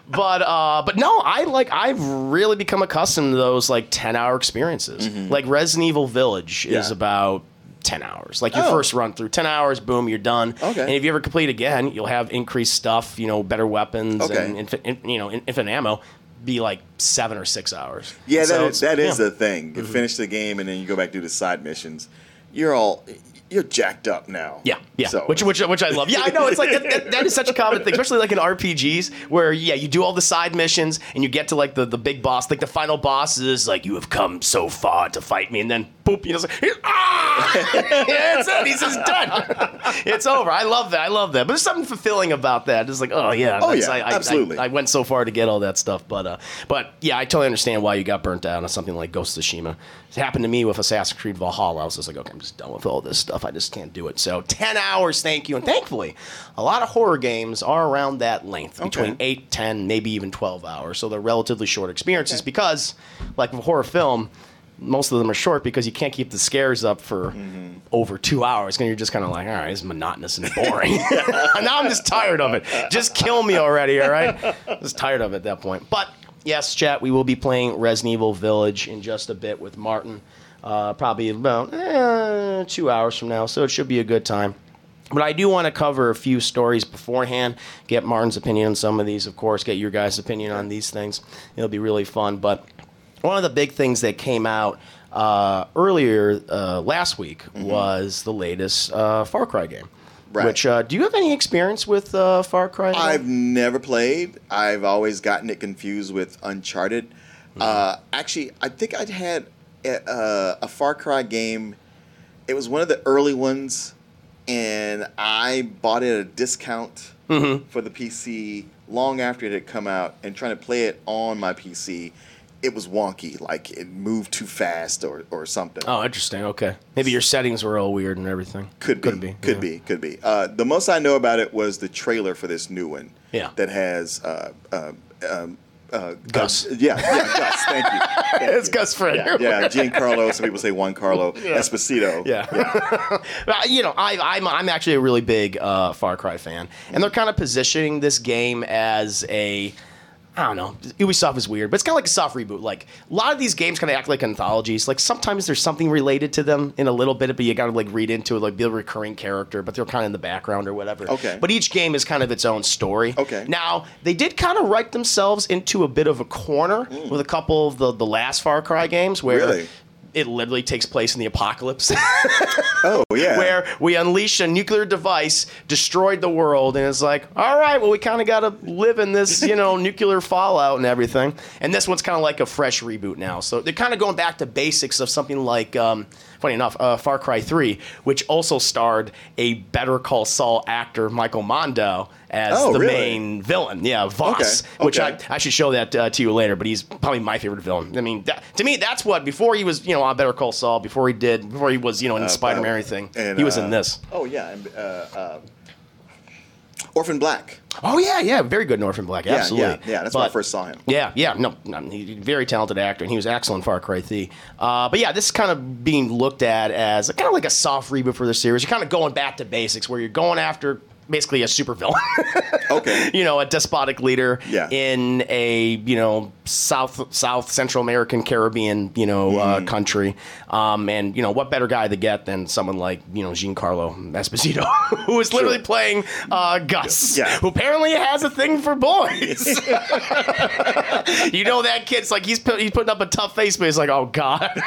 [0.09, 4.37] but uh, but no, I like I've really become accustomed to those like ten hour
[4.37, 5.09] experiences.
[5.31, 6.93] Like Resident Evil Village is Mm-hmm.
[6.93, 7.43] About.
[7.87, 8.71] 10 hours like your Oh.
[8.71, 10.81] first run through 10 hours boom you're done Okay.
[10.81, 14.45] and if you ever complete again you'll have increased stuff you know better weapons Okay.
[14.45, 16.01] and infin- in, you know in- infinite ammo
[16.45, 19.11] be like seven or six hours Yeah, So that, that is yeah.
[19.13, 19.23] Mm-hmm.
[19.25, 19.75] the thing.
[19.77, 22.09] You finish the game and then you go back to the side missions.
[22.53, 23.05] You're all
[23.51, 24.61] you're jacked up now.
[24.65, 25.07] Yeah, yeah.
[25.09, 26.09] So, which which which I love.
[26.11, 26.47] Yeah, I know.
[26.49, 29.53] It's like that, that, that is such a common thing, especially like in RPGs where
[29.53, 32.23] yeah, you do all the side missions and you get to like the, the big
[32.23, 35.61] boss, like the final boss is like you have come so far to fight me,
[35.61, 38.67] and then know, it's like, ah, it's it.
[38.67, 39.81] He's just done.
[40.07, 40.51] it's over.
[40.51, 41.01] I love that.
[41.01, 41.47] I love that.
[41.47, 42.89] But there's something fulfilling about that.
[42.89, 44.59] It's like oh yeah, Oh, yeah, I, I, absolutely.
[44.59, 46.37] I, I went so far to get all that stuff, but uh,
[46.69, 49.43] but yeah, I totally understand why you got burnt out on something like Ghost of
[49.43, 49.77] Tsushima.
[50.09, 51.83] It happened to me with Assassin's Creed Valhalla.
[51.83, 53.45] I was just like, okay, I'm just done with all this stuff.
[53.45, 54.19] I just can't do it.
[54.19, 55.57] So ten hours, thank you.
[55.57, 56.17] And thankfully,
[56.57, 59.25] a lot of horror games are around that length, between Okay.
[59.25, 60.99] eight, ten, maybe even twelve hours.
[60.99, 62.95] So they're relatively short experiences because,
[63.37, 64.31] like with horror film.
[64.79, 67.79] Most of them are short because you can't keep the scares up for Mm-hmm.
[67.93, 68.79] over two hours.
[68.79, 70.97] And you're just kind of like, all right, it's monotonous and boring.
[71.63, 72.65] now I'm just tired of it.
[72.91, 74.55] Just kill me already, all right?
[74.83, 75.89] Just tired of it at that point.
[75.89, 76.09] But
[76.45, 80.21] yes, chat, we will be playing Resident Evil Village in just a bit with Martin.
[80.65, 84.55] Uh, probably about eh, two hours from now, so it should be a good time.
[85.13, 87.55] But I do want to cover a few stories beforehand,
[87.87, 90.91] get Martin's opinion on some of these, of course, get your guys' opinion on these
[90.91, 91.21] things.
[91.55, 92.39] It'll be really fun.
[92.39, 92.67] But
[93.27, 94.79] one of the big things that came out
[95.13, 99.89] uh, earlier uh, last week was the latest uh, Far Cry game.
[100.33, 100.47] Right.
[100.47, 102.93] Which uh, do you have any experience with uh, Far Cry?
[102.93, 104.39] I've never played.
[104.51, 107.09] I've always gotten it confused with Uncharted.
[107.09, 107.63] Mm-hmm.
[107.63, 109.47] Uh, actually, I think I'd had
[109.85, 111.75] a, uh, a Far Cry game.
[112.49, 113.95] It was one of the early ones,
[114.47, 117.65] and I bought it at a discount Mm-hmm.
[117.71, 120.15] for the PC long after it had come out.
[120.23, 122.13] And trying to play it on my PC,
[122.67, 123.41] it was wonky.
[123.41, 125.85] Like it moved too fast or, or something.
[125.87, 126.45] Oh, interesting.
[126.45, 128.69] Okay, maybe your settings were all weird and everything.
[128.81, 129.11] Could be.
[129.11, 129.37] Could be.
[129.41, 129.61] Could yeah.
[129.61, 129.79] be.
[129.79, 130.19] Could be.
[130.23, 133.13] Uh, the most I know about it was the trailer for this new one.
[133.33, 133.51] Yeah.
[133.57, 134.93] That has uh, uh,
[135.29, 135.59] um,
[135.93, 136.67] uh, Gus.
[136.67, 137.65] uh, yeah, yeah, Gus.
[137.65, 138.01] Thank you.
[138.39, 138.75] Thank It's you.
[138.75, 139.17] Gus Fring.
[139.17, 140.33] Yeah, yeah, Giancarlo.
[140.33, 142.27] Some people say Juan Carlo Esposito.
[142.27, 142.47] Yeah.
[143.47, 147.03] Uh, you know, I, I'm I'm actually a really big uh, Far Cry fan, and
[147.03, 149.73] they're kind of positioning this game as a
[150.37, 150.77] I don't know.
[150.99, 152.61] Ubisoft is weird, but it's kind of like a soft reboot.
[152.61, 154.87] Like a lot of these games kind of act like anthologies.
[154.87, 157.73] Like sometimes there's something related to them in a little bit, but you got to
[157.73, 160.19] like read into it, like be a recurring character, but they're kind of in the
[160.19, 161.11] background or whatever.
[161.11, 161.39] Okay.
[161.41, 163.15] But each game is kind of its own story.
[163.17, 163.47] Okay.
[163.49, 167.25] Now they did kind of write themselves into a bit of a corner with a
[167.25, 169.41] couple of the the last Far Cry games where.
[169.41, 169.47] Mm.
[169.49, 169.69] Really?
[170.17, 171.93] It literally takes place in the apocalypse.
[172.85, 173.37] Oh yeah.
[173.39, 177.91] where we unleashed a nuclear device, destroyed the world, and it's like, all right, well,
[177.91, 181.35] we kind of got to live in this, you know, nuclear fallout and everything.
[181.61, 183.41] And this one's kind of like a fresh reboot now.
[183.41, 186.07] So they're kind of going back to basics of something like, um,
[186.39, 191.43] funny enough, uh, Far Cry 3, which also starred a Better Call Saul actor, Michael
[191.43, 192.93] Mando, as Oh, the really?
[192.93, 193.85] main villain.
[193.85, 194.99] Yeah, Vaas, Okay, which.
[194.99, 197.97] I, I should show that uh, to you later, but he's probably my favorite villain.
[197.97, 200.53] I mean, that, to me, that's what, before he was, you know, on Better Call
[200.53, 203.45] Saul, before he did, before he was, you know, in Spider-Man and everything, and, he
[203.45, 204.01] was uh, in this.
[204.13, 204.55] Oh yeah.
[206.97, 207.61] Orphan Black.
[207.83, 209.27] Oh yeah, yeah, very good in Orphan Black.
[209.27, 209.67] Yeah, Absolutely.
[209.69, 210.03] yeah, yeah.
[210.03, 210.79] That's when I first saw him.
[210.87, 213.81] Yeah, yeah, no, no he's a very talented actor, and he was excellent in Far
[213.81, 214.31] Cry 3.
[214.59, 217.51] Uh, but yeah, this is kind of being looked at as kind of like a
[217.51, 218.63] soft reboot for the series.
[218.63, 220.81] You're kind of going back to basics, where you're going after
[221.11, 221.93] basically a supervillain.
[222.71, 223.11] Okay.
[223.15, 224.71] you know, a despotic leader Yeah.
[224.71, 229.67] in a you know South South Central American Caribbean you know uh, Mm.
[229.67, 230.17] country,
[230.51, 233.95] um, and you know what better guy to get than someone like you know Giancarlo
[234.13, 234.65] Esposito,
[235.07, 235.65] who is literally Sure.
[235.65, 237.39] playing uh, Gus, Yeah.
[237.39, 239.47] who apparently has a thing for boys.
[241.33, 243.79] you know that kid's like he's put, he's putting up a tough face, but he's
[243.79, 244.51] like, oh god,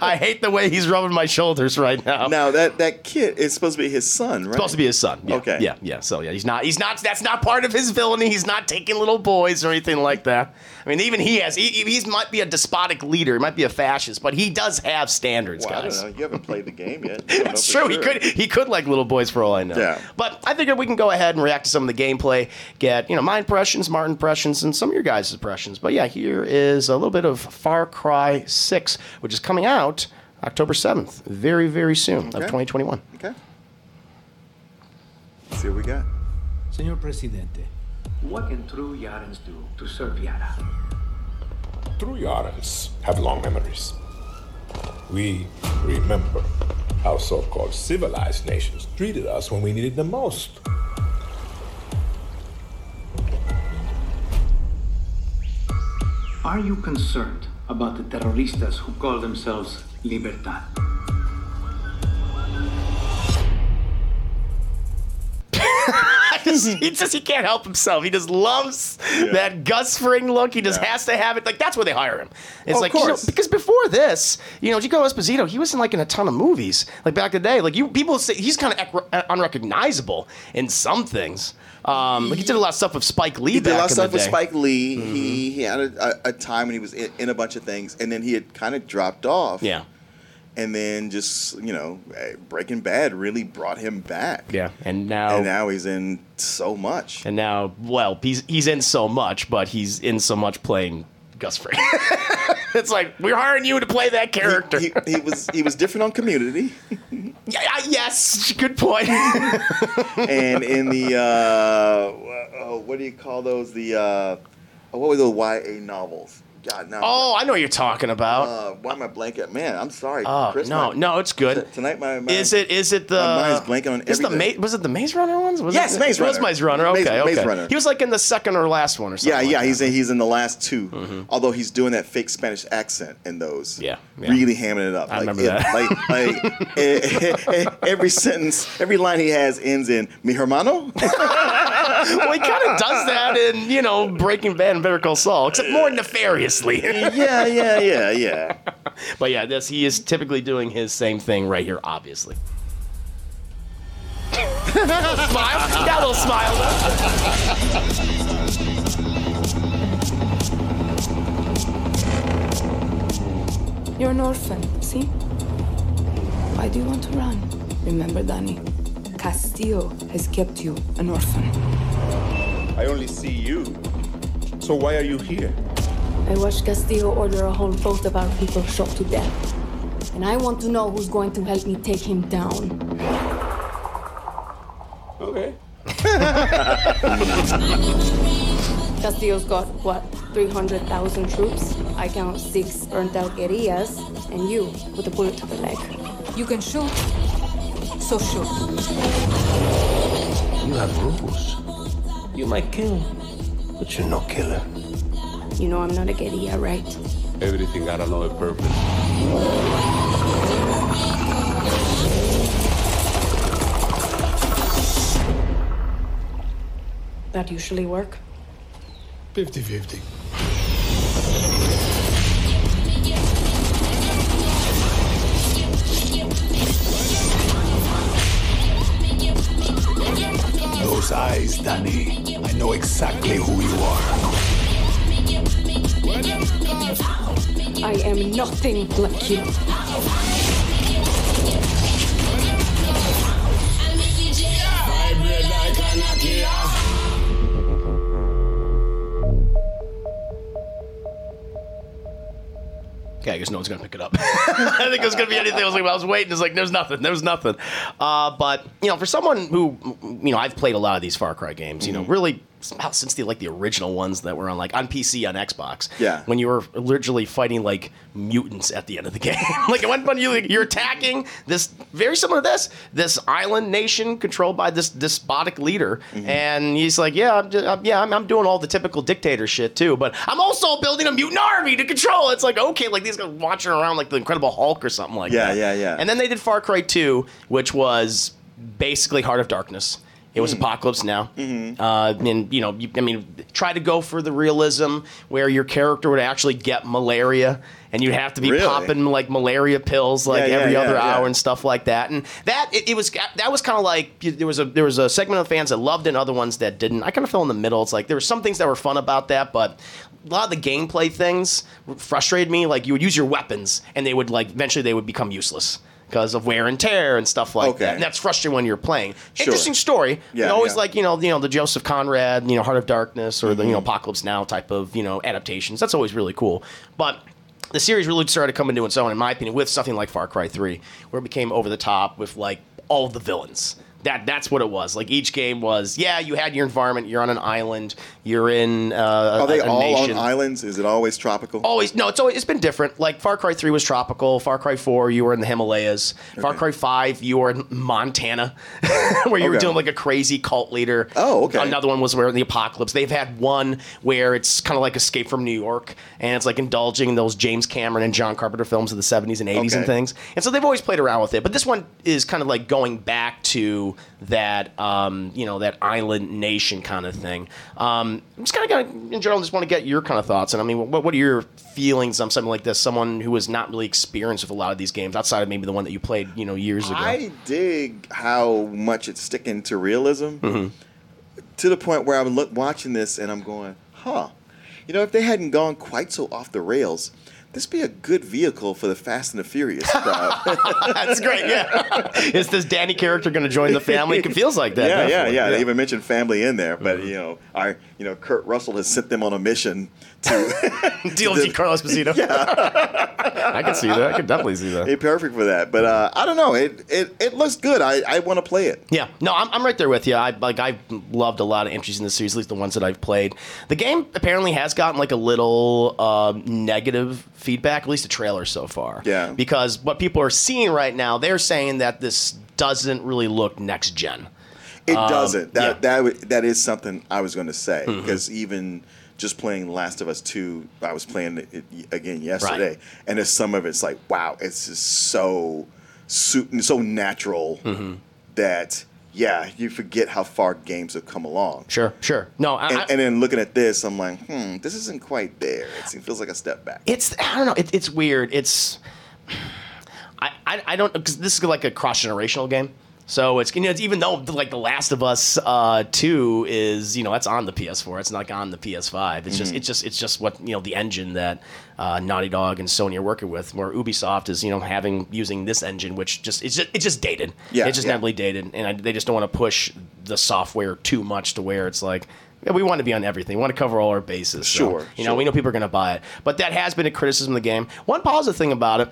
[0.00, 2.26] I hate the way he's rubbing my shoulders right now.
[2.26, 4.54] Now that that kid is supposed to be his son, right?
[4.54, 5.20] Supposed to be his son.
[5.26, 5.58] Yeah, Okay.
[5.60, 6.00] Yeah, yeah.
[6.00, 6.64] So yeah, he's not.
[6.64, 6.98] He's not.
[7.02, 8.28] That's not part of his villainy.
[8.28, 10.54] He's not taking little boys or anything like that.
[10.84, 11.54] I mean, even he has.
[11.54, 13.34] He, he might be a despotic leader.
[13.34, 16.00] He might be a fascist, but he does have standards, Well, I guys.
[16.00, 16.16] don't know.
[16.16, 17.22] You haven't played the game yet.
[17.30, 17.88] You don't know It's true.
[17.88, 18.22] He could.
[18.22, 19.76] He could like little boys for all I know.
[19.76, 20.00] Yeah.
[20.16, 22.50] But I think we can go ahead and react to some of the gameplay.
[22.78, 25.78] Get you know my impressions, Martin impressions, and some of your guys' impressions.
[25.78, 30.06] But yeah, here is a little bit of Far Cry Six, which is coming out
[30.42, 33.00] October seventh, very very soon of 2021.
[33.14, 33.32] Okay.
[35.50, 36.04] Let's see what we got.
[36.72, 37.66] Señor Presidente,
[38.22, 40.54] What can true Yarans do to serve Yara?
[41.98, 43.92] True Yarans have long memories.
[45.10, 45.46] We
[45.84, 46.42] remember
[47.02, 50.60] how so called civilized nations treated us when we needed them most.
[56.44, 60.62] Are you concerned about the terroristas who call themselves Libertad?
[66.78, 68.04] he just he can't help himself.
[68.04, 68.96] He just loves
[69.32, 70.54] that Gus Fring look.
[70.54, 70.88] He just Yeah.
[70.88, 71.46] has to have it.
[71.46, 72.28] Like that's where they hire him.
[72.66, 75.80] It's Of like you know, because before this, you know, Chico Esposito, he was in
[75.80, 76.86] like in a ton of movies.
[77.04, 81.04] Like back in the day, like you people say he's kind of unrecognizable in some
[81.04, 81.54] things.
[81.84, 83.52] Um, like he did a lot of stuff with Spike Lee.
[83.54, 84.22] He did a lot of stuff with.
[84.22, 84.96] Spike Lee.
[84.98, 85.14] Mm-hmm.
[85.14, 87.64] He, he had a, a, a time when he was in, in a bunch of
[87.64, 89.62] things, and then he had kind of dropped off.
[89.64, 89.82] Yeah,
[90.54, 94.52] And then just you know, eh, Breaking Bad really brought him back.
[94.52, 95.36] yeah, and now.
[95.36, 97.24] And now he's in so much.
[97.24, 101.06] and now, well, he's he's in so much, but he's in so much playing
[101.38, 101.78] Gus Fring.
[102.74, 104.78] it's like we're hiring you to play that character.
[104.78, 106.72] He, he was he was different on Community,
[107.46, 109.08] Yeah, yes, good point.
[110.16, 111.18] and in the uh,
[112.74, 113.72] uh, what do you call those?
[113.72, 114.36] The uh,
[114.90, 116.42] what were those YA novels?
[116.62, 117.00] God, no.
[117.02, 118.46] oh, I know what you're talking about.
[118.48, 119.50] Uh, why am I blanking?
[119.52, 120.22] Man, I'm sorry.
[120.24, 121.72] Oh Chris, no, my- no, it's good.
[121.72, 122.70] Tonight, my, my Is it?
[122.70, 123.16] Is it the?
[123.16, 124.30] my mind's blanking on is the.
[124.30, 125.60] Ma- was it the Maze Runner ones?
[125.60, 126.48] Was Yes, it, Maze It was Runner.
[126.48, 126.86] Maze Runner.
[126.86, 127.34] Okay, Maze- okay.
[127.34, 127.66] Maze Runner.
[127.68, 129.30] He was like in the second or last one or something.
[129.30, 129.66] Yeah, like yeah, that.
[129.66, 133.40] he's in, he's in the last 2 Although he's doing that fake Spanish accent in
[133.40, 133.80] those.
[133.80, 134.30] Yeah, yeah.
[134.30, 135.10] really hamming it up.
[135.10, 135.74] I like, remember it- that.
[135.74, 142.32] Like, like eh, eh, every sentence, every line he has ends in "mi hermano." well,
[142.32, 145.70] he kind of does that in you know Breaking Bad and Better Call Saul, except
[145.70, 145.88] more
[146.60, 146.82] nefariously.
[147.18, 148.56] yeah, yeah, yeah, yeah.
[149.18, 152.36] but yeah, this he is typically doing his same thing right here, obviously.
[154.32, 156.54] smile, got a little smile.
[156.56, 156.68] Though.
[163.98, 165.02] You're an orphan, see?
[166.56, 167.40] Why do you want to run?
[167.84, 168.58] Remember, Dani,
[169.18, 171.44] Castillo has kept you an orphan.
[172.76, 173.64] I only see you.
[174.58, 175.52] So why are you here?
[176.28, 180.14] I watched Castillo order a whole boat of our people shot to death.
[180.14, 182.80] And I want to know who's going to help me take him down.
[185.20, 185.54] Okay.
[189.02, 190.00] Castillo's got, what,
[190.32, 191.74] 300,000 troops?
[191.96, 193.98] I count six burnt out guerrillas,
[194.30, 195.76] and you with a bullet to the leg.
[196.36, 196.88] You can shoot,
[198.00, 198.48] so shoot.
[200.66, 201.56] You have rules.
[202.34, 202.98] You might kill,
[203.78, 204.62] but you're no killer.
[205.58, 206.86] You know I'm not a guerrilla, right?
[207.40, 208.66] Everything got another purpose.
[217.32, 218.18] That usually work.
[219.34, 219.98] 50 50.
[230.84, 232.46] Those eyes, Dani.
[232.46, 234.31] I know exactly who you are.
[237.84, 239.42] I am nothing like you.
[253.20, 254.12] Okay, I guess no one's gonna pick it up.
[254.18, 255.60] I think it was gonna be anything.
[255.60, 256.32] I was like, I was waiting.
[256.32, 257.02] It's like there's nothing.
[257.02, 257.54] There's nothing.
[258.00, 261.14] Uh, but you know, for someone who, you know, I've played a lot of these
[261.14, 261.86] Far Cry games.
[261.86, 265.28] You know, really since the like the original ones that were on like on PC
[265.28, 265.88] on Xbox.
[265.98, 266.22] Yeah.
[266.26, 269.34] When you were literally fighting like mutants at the end of the game.
[269.68, 274.18] like at one point you you're attacking this very similar to this this island nation
[274.18, 276.28] controlled by this despotic leader, mm-hmm.
[276.28, 279.46] and he's like, yeah, I'm just, I'm, yeah, I'm, I'm doing all the typical dictator
[279.46, 282.30] shit too, but I'm also building a mutant army to control.
[282.30, 285.32] It's like okay, like these guys watching around like the Incredible Hulk or something like
[285.32, 285.56] Yeah, that.
[285.56, 285.96] Yeah, yeah, yeah.
[285.98, 288.32] And then they did Far Cry 2, which was
[288.78, 289.98] basically Heart of Darkness.
[290.34, 291.30] It was Apocalypse Now.
[291.36, 291.80] Mm-hmm.
[291.80, 295.64] Uh, and, you know, you, I mean, try to go for the realism where your
[295.64, 297.60] character would actually get malaria
[297.92, 298.64] and you'd have to be Really?
[298.66, 301.02] popping like malaria pills like Yeah, yeah, every yeah, other yeah.
[301.16, 302.08] hour and stuff like that.
[302.10, 304.96] And that it, it was that was kind of like there was a there was
[304.96, 307.02] a segment of fans that loved it and other ones that didn't.
[307.02, 307.82] I kind of fell in the middle.
[307.82, 309.78] It's like there were some things that were fun about that, but
[310.24, 311.64] a lot of the gameplay things
[311.98, 312.64] frustrated me.
[312.64, 315.78] Like you would use your weapons and they would like eventually they would become useless.
[316.12, 317.86] Because of wear and tear and stuff like Okay.
[317.86, 319.14] that, and that's frustrating when you're playing.
[319.32, 319.46] Sure.
[319.46, 320.20] Interesting story.
[320.34, 320.76] Yeah, you always yeah.
[320.76, 323.62] like you know you know the Joseph Conrad, you know Heart of Darkness, or the
[323.62, 323.68] Mm-hmm.
[323.68, 325.80] you know Apocalypse Now type of you know adaptations.
[325.80, 326.62] That's always really cool.
[326.98, 327.22] But
[327.70, 330.28] the series really started coming to its own, in my opinion, with something like Far
[330.28, 333.76] Cry 3, where it became over the top with like all the villains.
[334.04, 334.96] That that's what it was.
[334.96, 337.08] Like each game was, yeah, you had your environment.
[337.08, 337.94] You're on an island.
[338.24, 340.16] You're in uh, Are they a, a all nation.
[340.16, 340.64] on islands?
[340.64, 341.60] Is it always tropical?
[341.62, 342.98] Always no, it's always it's been different.
[342.98, 344.40] Like Far Cry Three was tropical.
[344.40, 346.14] Far Cry Four, you were in the Himalayas.
[346.40, 348.54] Far Cry Five, you were in Montana,
[349.28, 349.58] where you were Okay.
[349.60, 351.08] doing like a crazy cult leader.
[351.16, 351.60] Oh, okay.
[351.62, 352.92] Another one was where in the apocalypse.
[352.92, 356.58] They've had one where it's kind of like Escape from New York, and it's like
[356.58, 359.86] indulging in those James Cameron and John Carpenter films of the '70s and '80s and
[359.86, 360.14] things.
[360.36, 361.42] And so they've always played around with it.
[361.42, 363.91] But this one is kind of like going back to
[364.22, 367.48] that, um, you know, that island nation kind of thing.
[367.76, 370.54] Um, I'm just kind of in general, just want to get your kind of thoughts.
[370.54, 372.78] And I mean, what, what are your feelings on something like this?
[372.78, 375.66] Someone who was not really experienced with a lot of these games outside of maybe
[375.66, 376.98] the one that you played, you know, years ago.
[376.98, 380.68] I dig how much it's sticking to realism Mm-hmm.
[381.58, 384.28] to the point where I'm look, watching this and I'm going, huh.
[384.88, 387.12] You know, if they hadn't gone quite so off the rails,
[387.52, 390.40] this be a good vehicle for the Fast and the Furious crowd.
[390.94, 391.46] That's great.
[391.46, 392.10] Yeah.
[392.34, 394.18] is this Dani character going to join the family?
[394.18, 394.88] It feels like that.
[394.88, 395.36] yeah, yeah, definitely.
[395.36, 395.50] yeah.
[395.50, 397.08] They even mentioned family in there, but mm-hmm.
[397.08, 399.90] you know, our, you know, Kurt Russell has sent them on a mission
[400.22, 402.16] to Deal with Carlos Esposito.
[402.18, 404.02] I can see that.
[404.02, 404.86] I can definitely see that.
[404.86, 405.72] be perfect for that.
[405.72, 406.54] But uh, I don't know.
[406.54, 407.82] It it, it looks good.
[407.82, 408.84] I, I want to play it.
[408.90, 410.14] Yeah, no, I'm, I'm right there with you.
[410.14, 410.78] I like I've
[411.10, 413.34] loved a lot of entries in the series, at least the ones that I've played.
[413.68, 418.44] The game apparently has gotten like a little um, negative feedback, at least the trailer
[418.44, 419.02] so far.
[419.04, 419.32] Yeah.
[419.32, 423.92] because what people are seeing right now, they're saying that this doesn't really look next
[423.92, 424.28] gen.
[424.86, 425.54] It doesn't.
[425.54, 425.72] That yeah.
[425.72, 425.80] Mm-hmm.
[425.82, 428.82] that w- that is something I was going to say because even
[429.22, 432.78] just playing Last of Us Two, I was playing it again yesterday, Right.
[433.06, 435.66] and there's some of it's like, wow, it's just so
[436.06, 437.94] so, so natural Mm-hmm.
[438.34, 441.66] that yeah, you forget how far games have come along.
[441.68, 442.28] Sure, sure.
[442.38, 445.38] No, I, And, I- and then looking at this, I'm like, hmm, this isn't quite
[445.38, 445.68] there.
[445.94, 446.80] It feels like a step back.
[446.86, 447.54] it's I don't know.
[447.56, 448.30] It, it's weird.
[448.32, 448.78] It's
[450.18, 452.72] I I, I don't because this is like a cross generational game.
[453.06, 456.96] So it's you know it's, even though like The Last of Us uh, Two is
[456.96, 459.26] you know that's on the PS4, it's not on the PS5.
[459.26, 461.42] It's just it's just it's just what you know the engine that
[461.78, 463.54] uh, Naughty Dog and Sony are working with.
[463.54, 467.00] Where Ubisoft is you know having using this engine, which just it's just it's just
[467.00, 467.32] dated.
[467.50, 467.92] Yeah, it's just yeah.
[467.94, 469.72] heavily dated, and I, they just don't want to push
[470.04, 472.06] the software too much to where it's like.
[472.44, 473.36] yeah, We want to be on everything.
[473.36, 474.48] We want to cover all our bases.
[474.48, 475.16] So, Sure, you know, sure.
[475.16, 476.02] we know people are going to buy it.
[476.24, 477.68] But that has been a criticism of the game.
[477.84, 478.88] One positive thing about it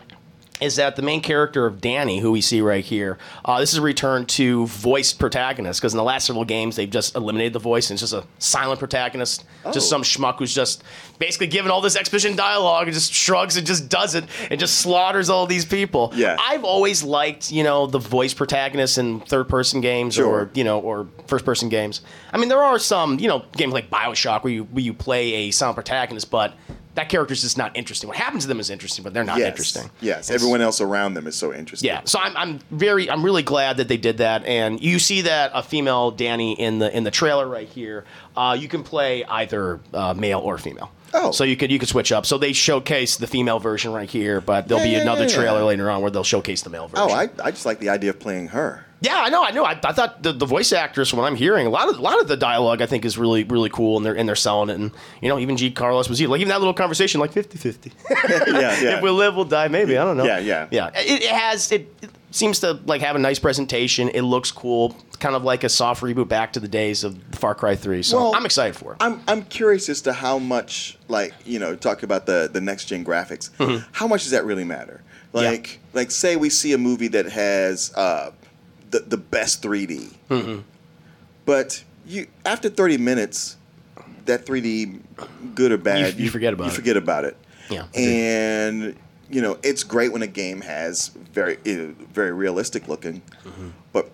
[0.60, 3.78] is that the main character of Dani, who we see right here, uh, this is
[3.78, 7.58] a return to voiced protagonist because in the last several games they've just eliminated the
[7.58, 9.72] voice and it's just a silent protagonist, Oh.
[9.72, 10.82] just some schmuck who's just
[11.18, 14.78] basically given all this exposition dialogue and just shrugs and just does it and just
[14.80, 16.12] slaughters all these people.
[16.14, 16.36] Yeah.
[16.40, 20.26] I've always liked you know the voice protagonists in third person games Sure.
[20.26, 22.00] or you know or first person games.
[22.32, 25.32] I mean there are some you know games like Bioshock where you where you play
[25.34, 26.54] a silent protagonist, but
[26.94, 28.08] that character's just not interesting.
[28.08, 29.48] What happens to them is interesting, but they're not yes.
[29.48, 29.90] interesting.
[30.00, 30.28] Yes.
[30.28, 31.86] It's- Everyone else around them is so interesting.
[31.86, 35.22] yeah, so I'm, I'm very I'm really glad that they did that, and you see
[35.22, 38.04] that a female Dani in the in the trailer right here.
[38.36, 40.90] Uh, you can play either uh, male or female.
[41.12, 41.30] Oh.
[41.32, 42.26] so you could you could switch up.
[42.26, 45.34] So they showcase the female version right here, but there'll be Yeah, yeah, another yeah,
[45.34, 45.64] trailer yeah.
[45.64, 47.08] later on where they'll showcase the male oh, version.
[47.10, 48.84] Oh, I, I just like the idea of playing her.
[49.02, 49.64] Yeah, I know, I know.
[49.64, 52.20] I, I thought the, the voice actress, when I'm hearing a lot of a lot
[52.20, 54.78] of the dialogue, I think is really really cool, and they're and they're selling it.
[54.78, 54.92] And
[55.22, 57.92] you know, even Giancarlo was like even that little conversation, like 50-50.
[58.48, 58.96] yeah, yeah.
[58.96, 59.68] if we live, we'll die.
[59.68, 60.24] Maybe I don't know.
[60.24, 60.68] Yeah, yeah.
[60.70, 60.90] yeah.
[60.94, 64.08] It, it has it, it seems to like have a nice presentation.
[64.08, 67.54] It looks cool, kind of like a soft reboot back to the days of Far
[67.54, 68.02] Cry Three.
[68.02, 68.98] So Well, I'm excited for it.
[69.00, 72.86] I'm I'm curious as to how much like you know talk about the the next
[72.86, 73.50] gen graphics.
[73.92, 75.02] How much does that really matter?
[75.34, 75.38] Mm-hmm.
[75.44, 75.50] Yeah.
[75.50, 78.32] Like like say we see a movie that has uh,
[78.90, 80.60] the the best 3D, Mm-hmm.
[81.44, 83.56] but you after 30 minutes,
[84.26, 85.00] that 3D
[85.54, 86.66] good or bad, you forget about it.
[86.66, 86.76] you it.
[86.76, 87.36] forget about it.
[87.68, 87.84] Yeah.
[87.94, 88.96] and
[89.30, 93.68] you know it's great when a game has very uh, very realistic looking, Mm-hmm.
[93.92, 94.10] but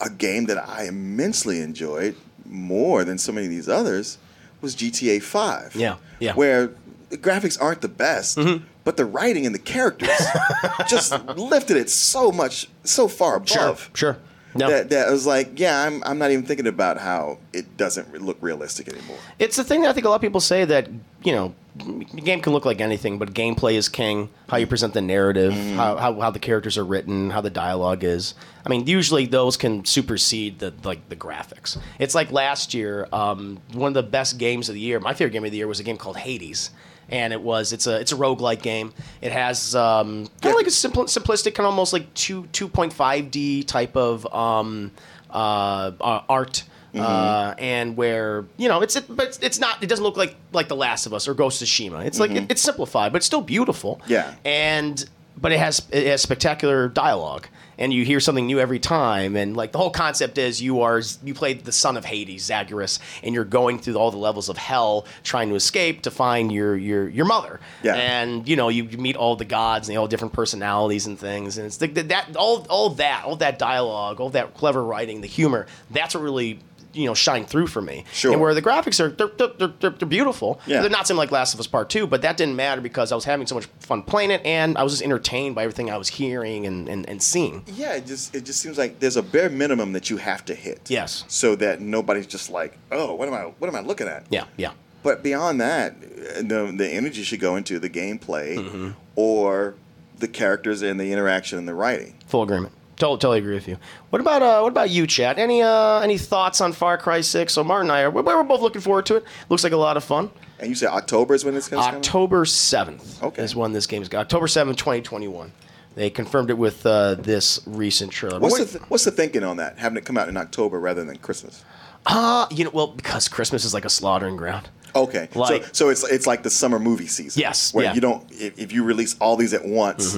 [0.00, 2.16] a game that I immensely enjoyed
[2.46, 4.18] more than so many of these others
[4.60, 5.74] was GTA 5.
[5.76, 6.30] Yeah, yeah.
[6.30, 6.38] Mm-hmm.
[6.38, 6.70] Where
[7.10, 8.38] the graphics aren't the best,
[8.84, 10.10] but the writing and the characters
[10.88, 13.90] just lifted it so much, so far above.
[13.94, 14.18] sure, sure.
[14.54, 14.68] No.
[14.68, 18.36] That, that was like, yeah, I'm, I'm not even thinking about how it doesn't look
[18.40, 19.18] realistic anymore.
[19.38, 20.88] It's the thing that I think a lot of people say that
[21.22, 24.30] you know, the game can look like anything, but gameplay is king.
[24.48, 25.76] How you present the narrative, Mm-hmm.
[25.76, 28.34] how, how how the characters are written, how the dialogue is.
[28.64, 31.78] I mean, usually those can supersede the like the graphics.
[31.98, 34.98] It's like last year, um, one of the best games of the year.
[34.98, 36.70] My favorite game of the year was a game called Hades.
[37.10, 38.92] And it was it's a it's a roguelike game.
[39.20, 42.68] It has um, kind of like a simple, simplistic, kind of almost like two two
[42.68, 44.92] point five D type of um,
[45.30, 50.34] uh, art uh, and where you know it's but it's, not it doesn't look like
[50.52, 52.04] like The Last of Us or Ghost of Tsushima.
[52.04, 54.00] It's like it, it's simplified, but it's still beautiful.
[54.06, 54.34] Yeah.
[54.44, 55.04] and
[55.36, 57.48] but it has it has spectacular dialogue.
[57.80, 61.00] And you hear something new every time, and like the whole concept is you are
[61.24, 64.56] you play the son of Hades, Zagreus, and you're going through all the levels of
[64.56, 67.58] hell trying to escape to find your your your mother.
[67.82, 67.94] Yeah.
[67.94, 71.66] And you know you meet all the gods and all different personalities and things, and
[71.66, 75.66] it's the, that all all that all that dialogue, all that clever writing, the humor.
[75.90, 76.60] That's what really
[76.92, 78.04] you know shine through for me.
[78.12, 78.32] Sure.
[78.32, 80.60] And where the graphics are they're they're, they're, they're, beautiful.
[80.66, 80.80] Yeah.
[80.80, 83.14] They're not something like Last of Us Part Two, but that didn't matter because I
[83.14, 85.96] was having so much fun playing it, and I was just entertained by everything I
[85.96, 87.64] was hearing and and, and seeing.
[87.66, 90.54] Yeah, it just it just seems like there's a bare minimum that you have to
[90.54, 90.90] hit.
[90.90, 91.24] Yes.
[91.28, 94.26] So that nobody's just like, oh, what am I what am I looking at?
[94.30, 94.72] Yeah, yeah.
[95.02, 98.90] But beyond that, the the energy should go into the gameplay Mm-hmm.
[99.16, 99.74] or
[100.18, 102.14] the characters and the interaction and the writing.
[102.26, 102.74] Full agreement.
[103.00, 103.78] Totally, totally agree with you.
[104.10, 105.38] What about uh, what about you, Chad?
[105.38, 107.54] Any uh, any thoughts on Far Cry Six?
[107.54, 109.24] So Martin and I are we're, we're both looking forward to it.
[109.48, 110.30] Looks like a lot of fun.
[110.58, 111.96] And you say October is when it's going to come?
[111.96, 113.42] October seventh Okay.
[113.42, 114.20] is when this game's got.
[114.20, 115.52] October seventh, twenty twenty one.
[115.94, 118.38] They confirmed it with uh, this recent trailer.
[118.38, 119.78] What's what- the th- what's the thinking on that?
[119.78, 121.64] Having it come out in October rather than Christmas?
[122.06, 124.68] uh, you know, well, because Christmas is like a slaughtering ground.
[124.94, 127.40] Okay, Like- so so it's it's like the summer movie season.
[127.40, 127.94] Yes, where yeah.
[127.94, 130.16] you don't if, if you release all these at once,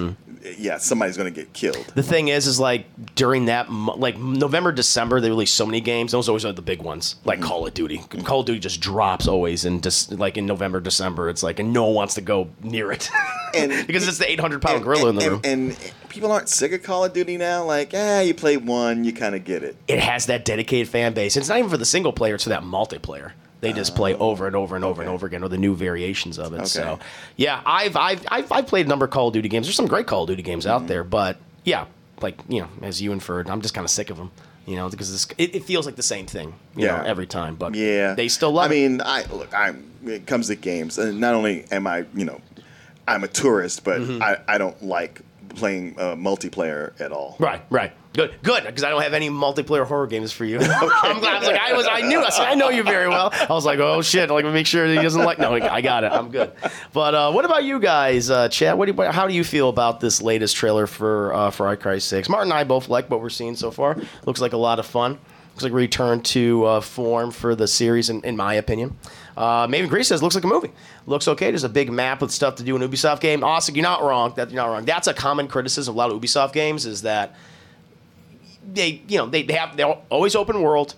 [0.58, 1.92] yeah, somebody's going to get killed.
[1.94, 6.12] The thing is, is like during that, like November, December, they release so many games.
[6.12, 7.48] Those always are the big ones, like Mm-hmm.
[7.48, 7.98] Call of Duty.
[8.24, 11.72] Call of Duty just drops always, and just like in November, December, it's like, and
[11.72, 13.08] no one wants to go near it,
[13.54, 15.40] And- because it's the 800 pound gorilla in the room.
[15.44, 17.64] and, and people aren't sick of Call of Duty now.
[17.64, 19.76] Like, ah, you play one, you kind of get it.
[19.88, 21.36] it has that dedicated fan base.
[21.36, 23.32] It's not even for the single player; it's for that multiplayer.
[23.62, 26.38] They just play over and over and over and over again, or the new variations
[26.38, 26.56] of it.
[26.56, 26.64] Okay.
[26.66, 26.98] So,
[27.36, 29.66] yeah, I've, I've I've I've played a number of Call of Duty games.
[29.66, 30.74] There's some great Call of Duty games Mm-hmm.
[30.82, 31.86] out there, but yeah,
[32.20, 34.30] like you know, as you inferred, I'm just kind of sick of them.
[34.66, 36.54] You know, because this, it, it feels like the same thing.
[36.76, 36.98] You Yeah.
[36.98, 37.56] know, every time.
[37.56, 38.70] But Yeah, they still love.
[38.70, 38.78] I it.
[38.88, 39.52] mean, I look.
[39.54, 39.90] I'm.
[40.04, 42.40] It comes to games, and not only am I, you know,
[43.06, 44.22] I'm a tourist, but Mm-hmm.
[44.22, 47.36] I, I don't like playing uh, multiplayer at all.
[47.38, 47.92] Right, right.
[48.12, 48.64] Good, good.
[48.64, 50.58] Because I don't have any multiplayer horror games for you.
[50.60, 51.34] I'm glad.
[51.34, 52.20] I was like, I was, I knew.
[52.20, 53.30] I said, I know you very well.
[53.32, 54.30] I was like, oh shit.
[54.30, 55.38] Like, make sure he doesn't like.
[55.38, 56.12] No, I got it.
[56.12, 56.52] I'm good.
[56.92, 58.76] But uh, what about you guys, uh, Chad?
[58.76, 61.98] What do you, how do you feel about this latest trailer for uh, Far Cry
[61.98, 62.28] Six?
[62.28, 63.96] Martin and I both like what we're seeing so far.
[64.26, 65.18] Looks like a lot of fun.
[65.52, 68.96] Looks like a return to uh, form for the series, in, in my opinion.
[69.36, 70.70] Uh, Maven Grease says looks like a movie.
[71.06, 71.50] Looks okay.
[71.50, 73.44] There's a big map with stuff to do in Ubisoft game.
[73.44, 73.74] Awesome.
[73.74, 74.32] you're not wrong.
[74.36, 74.84] That you're not wrong.
[74.84, 77.34] That's a common criticism of a lot of Ubisoft games is that
[78.70, 80.94] they you know they, they have they're always open world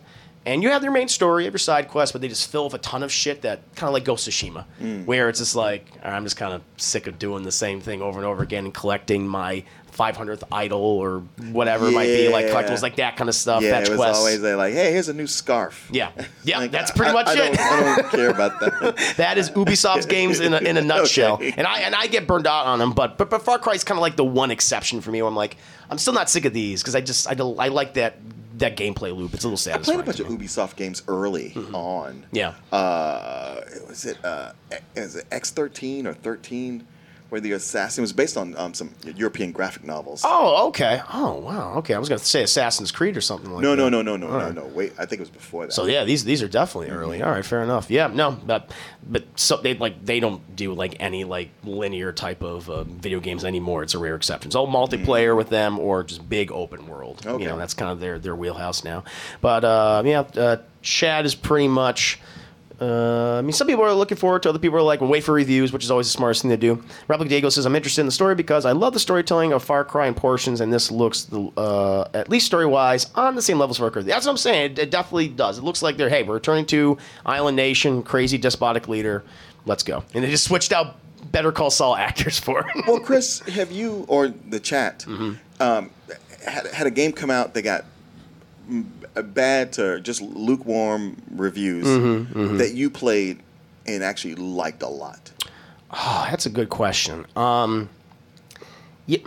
[0.46, 2.64] and you have their main story, you have your side quests, but they just fill
[2.64, 5.06] with a ton of shit that kind of like Ghost of Tsushima, mm.
[5.06, 8.18] where it's just like I'm just kind of sick of doing the same thing over
[8.18, 9.64] and over again and collecting my
[9.96, 11.20] 500th idol or
[11.52, 13.62] whatever it might be, like collectibles like that kind of stuff.
[13.62, 14.18] Yeah, fetch it was quests.
[14.18, 15.88] always uh, like, hey, here's a new scarf.
[15.92, 16.10] yeah,
[16.44, 17.36] yeah, Like, that's pretty I- much I it.
[17.36, 19.14] Don't, I don't care about that.
[19.16, 21.34] that is Ubisoft's games in a, in a nutshell.
[21.34, 21.54] Okay.
[21.56, 23.98] And I and I get burned out on them, but but, but Far Cry's kind
[23.98, 25.22] of like the one exception for me.
[25.22, 25.56] Where I'm like,
[25.90, 28.16] I'm still not sick of these because I just I, I like that
[28.58, 29.34] that gameplay loop.
[29.34, 29.80] It's a little sad.
[29.80, 30.26] I played a bunch of.
[30.28, 32.24] Ubisoft games early on.
[32.32, 32.54] Yeah.
[32.72, 34.52] Uh, was it uh,
[34.94, 36.86] is it X13 or 13?
[37.34, 40.22] Where the assassin was based on um, some European graphic novels.
[40.24, 41.02] Oh, okay.
[41.12, 41.74] Oh, wow.
[41.78, 43.76] Okay, I was going to say Assassin's Creed or something like no, that.
[43.76, 44.54] no, no, no, no, no, right.
[44.54, 44.66] no.
[44.66, 45.72] Wait, I think it was before that.
[45.72, 47.24] So yeah, these these are definitely early.
[47.24, 47.90] All right, fair enough.
[47.90, 48.70] Yeah, no, but
[49.04, 53.18] but so they like they don't do like any like linear type of uh, video
[53.18, 53.82] games anymore.
[53.82, 54.50] It's a rare exception.
[54.50, 57.26] It's all multiplayer with them or just big open world.
[57.26, 57.42] Okay.
[57.42, 59.02] You know, that's kind of their their wheelhouse now.
[59.40, 62.20] But uh, yeah, uh, Chad is pretty much.
[62.80, 64.48] Uh, I mean, some people are looking forward to.
[64.48, 66.82] Other people are like, wait for reviews, which is always the smartest thing to do.
[67.06, 69.84] Replica Diego says, "I'm interested in the story because I love the storytelling of Far
[69.84, 73.78] Cry in portions, and this looks, uh, at least story-wise, on the same level as
[73.78, 74.02] Far Cry.
[74.02, 74.72] That's what I'm saying.
[74.72, 75.58] It, it definitely does.
[75.58, 79.22] It looks like they're, hey, we're returning to Island Nation, crazy despotic leader.
[79.66, 80.04] Let's go.
[80.12, 80.96] And they just switched out
[81.30, 82.86] Better Call Saul actors for it.
[82.86, 85.06] well, Chris, have you or the chat
[85.60, 85.90] um,
[86.46, 87.84] had, had a game come out that got
[89.22, 91.84] bad to just lukewarm reviews
[92.58, 93.40] that you played
[93.86, 95.30] and actually liked a lot?
[95.90, 97.24] Oh, that's a good question.
[97.36, 97.88] Um,
[99.06, 99.18] yeah,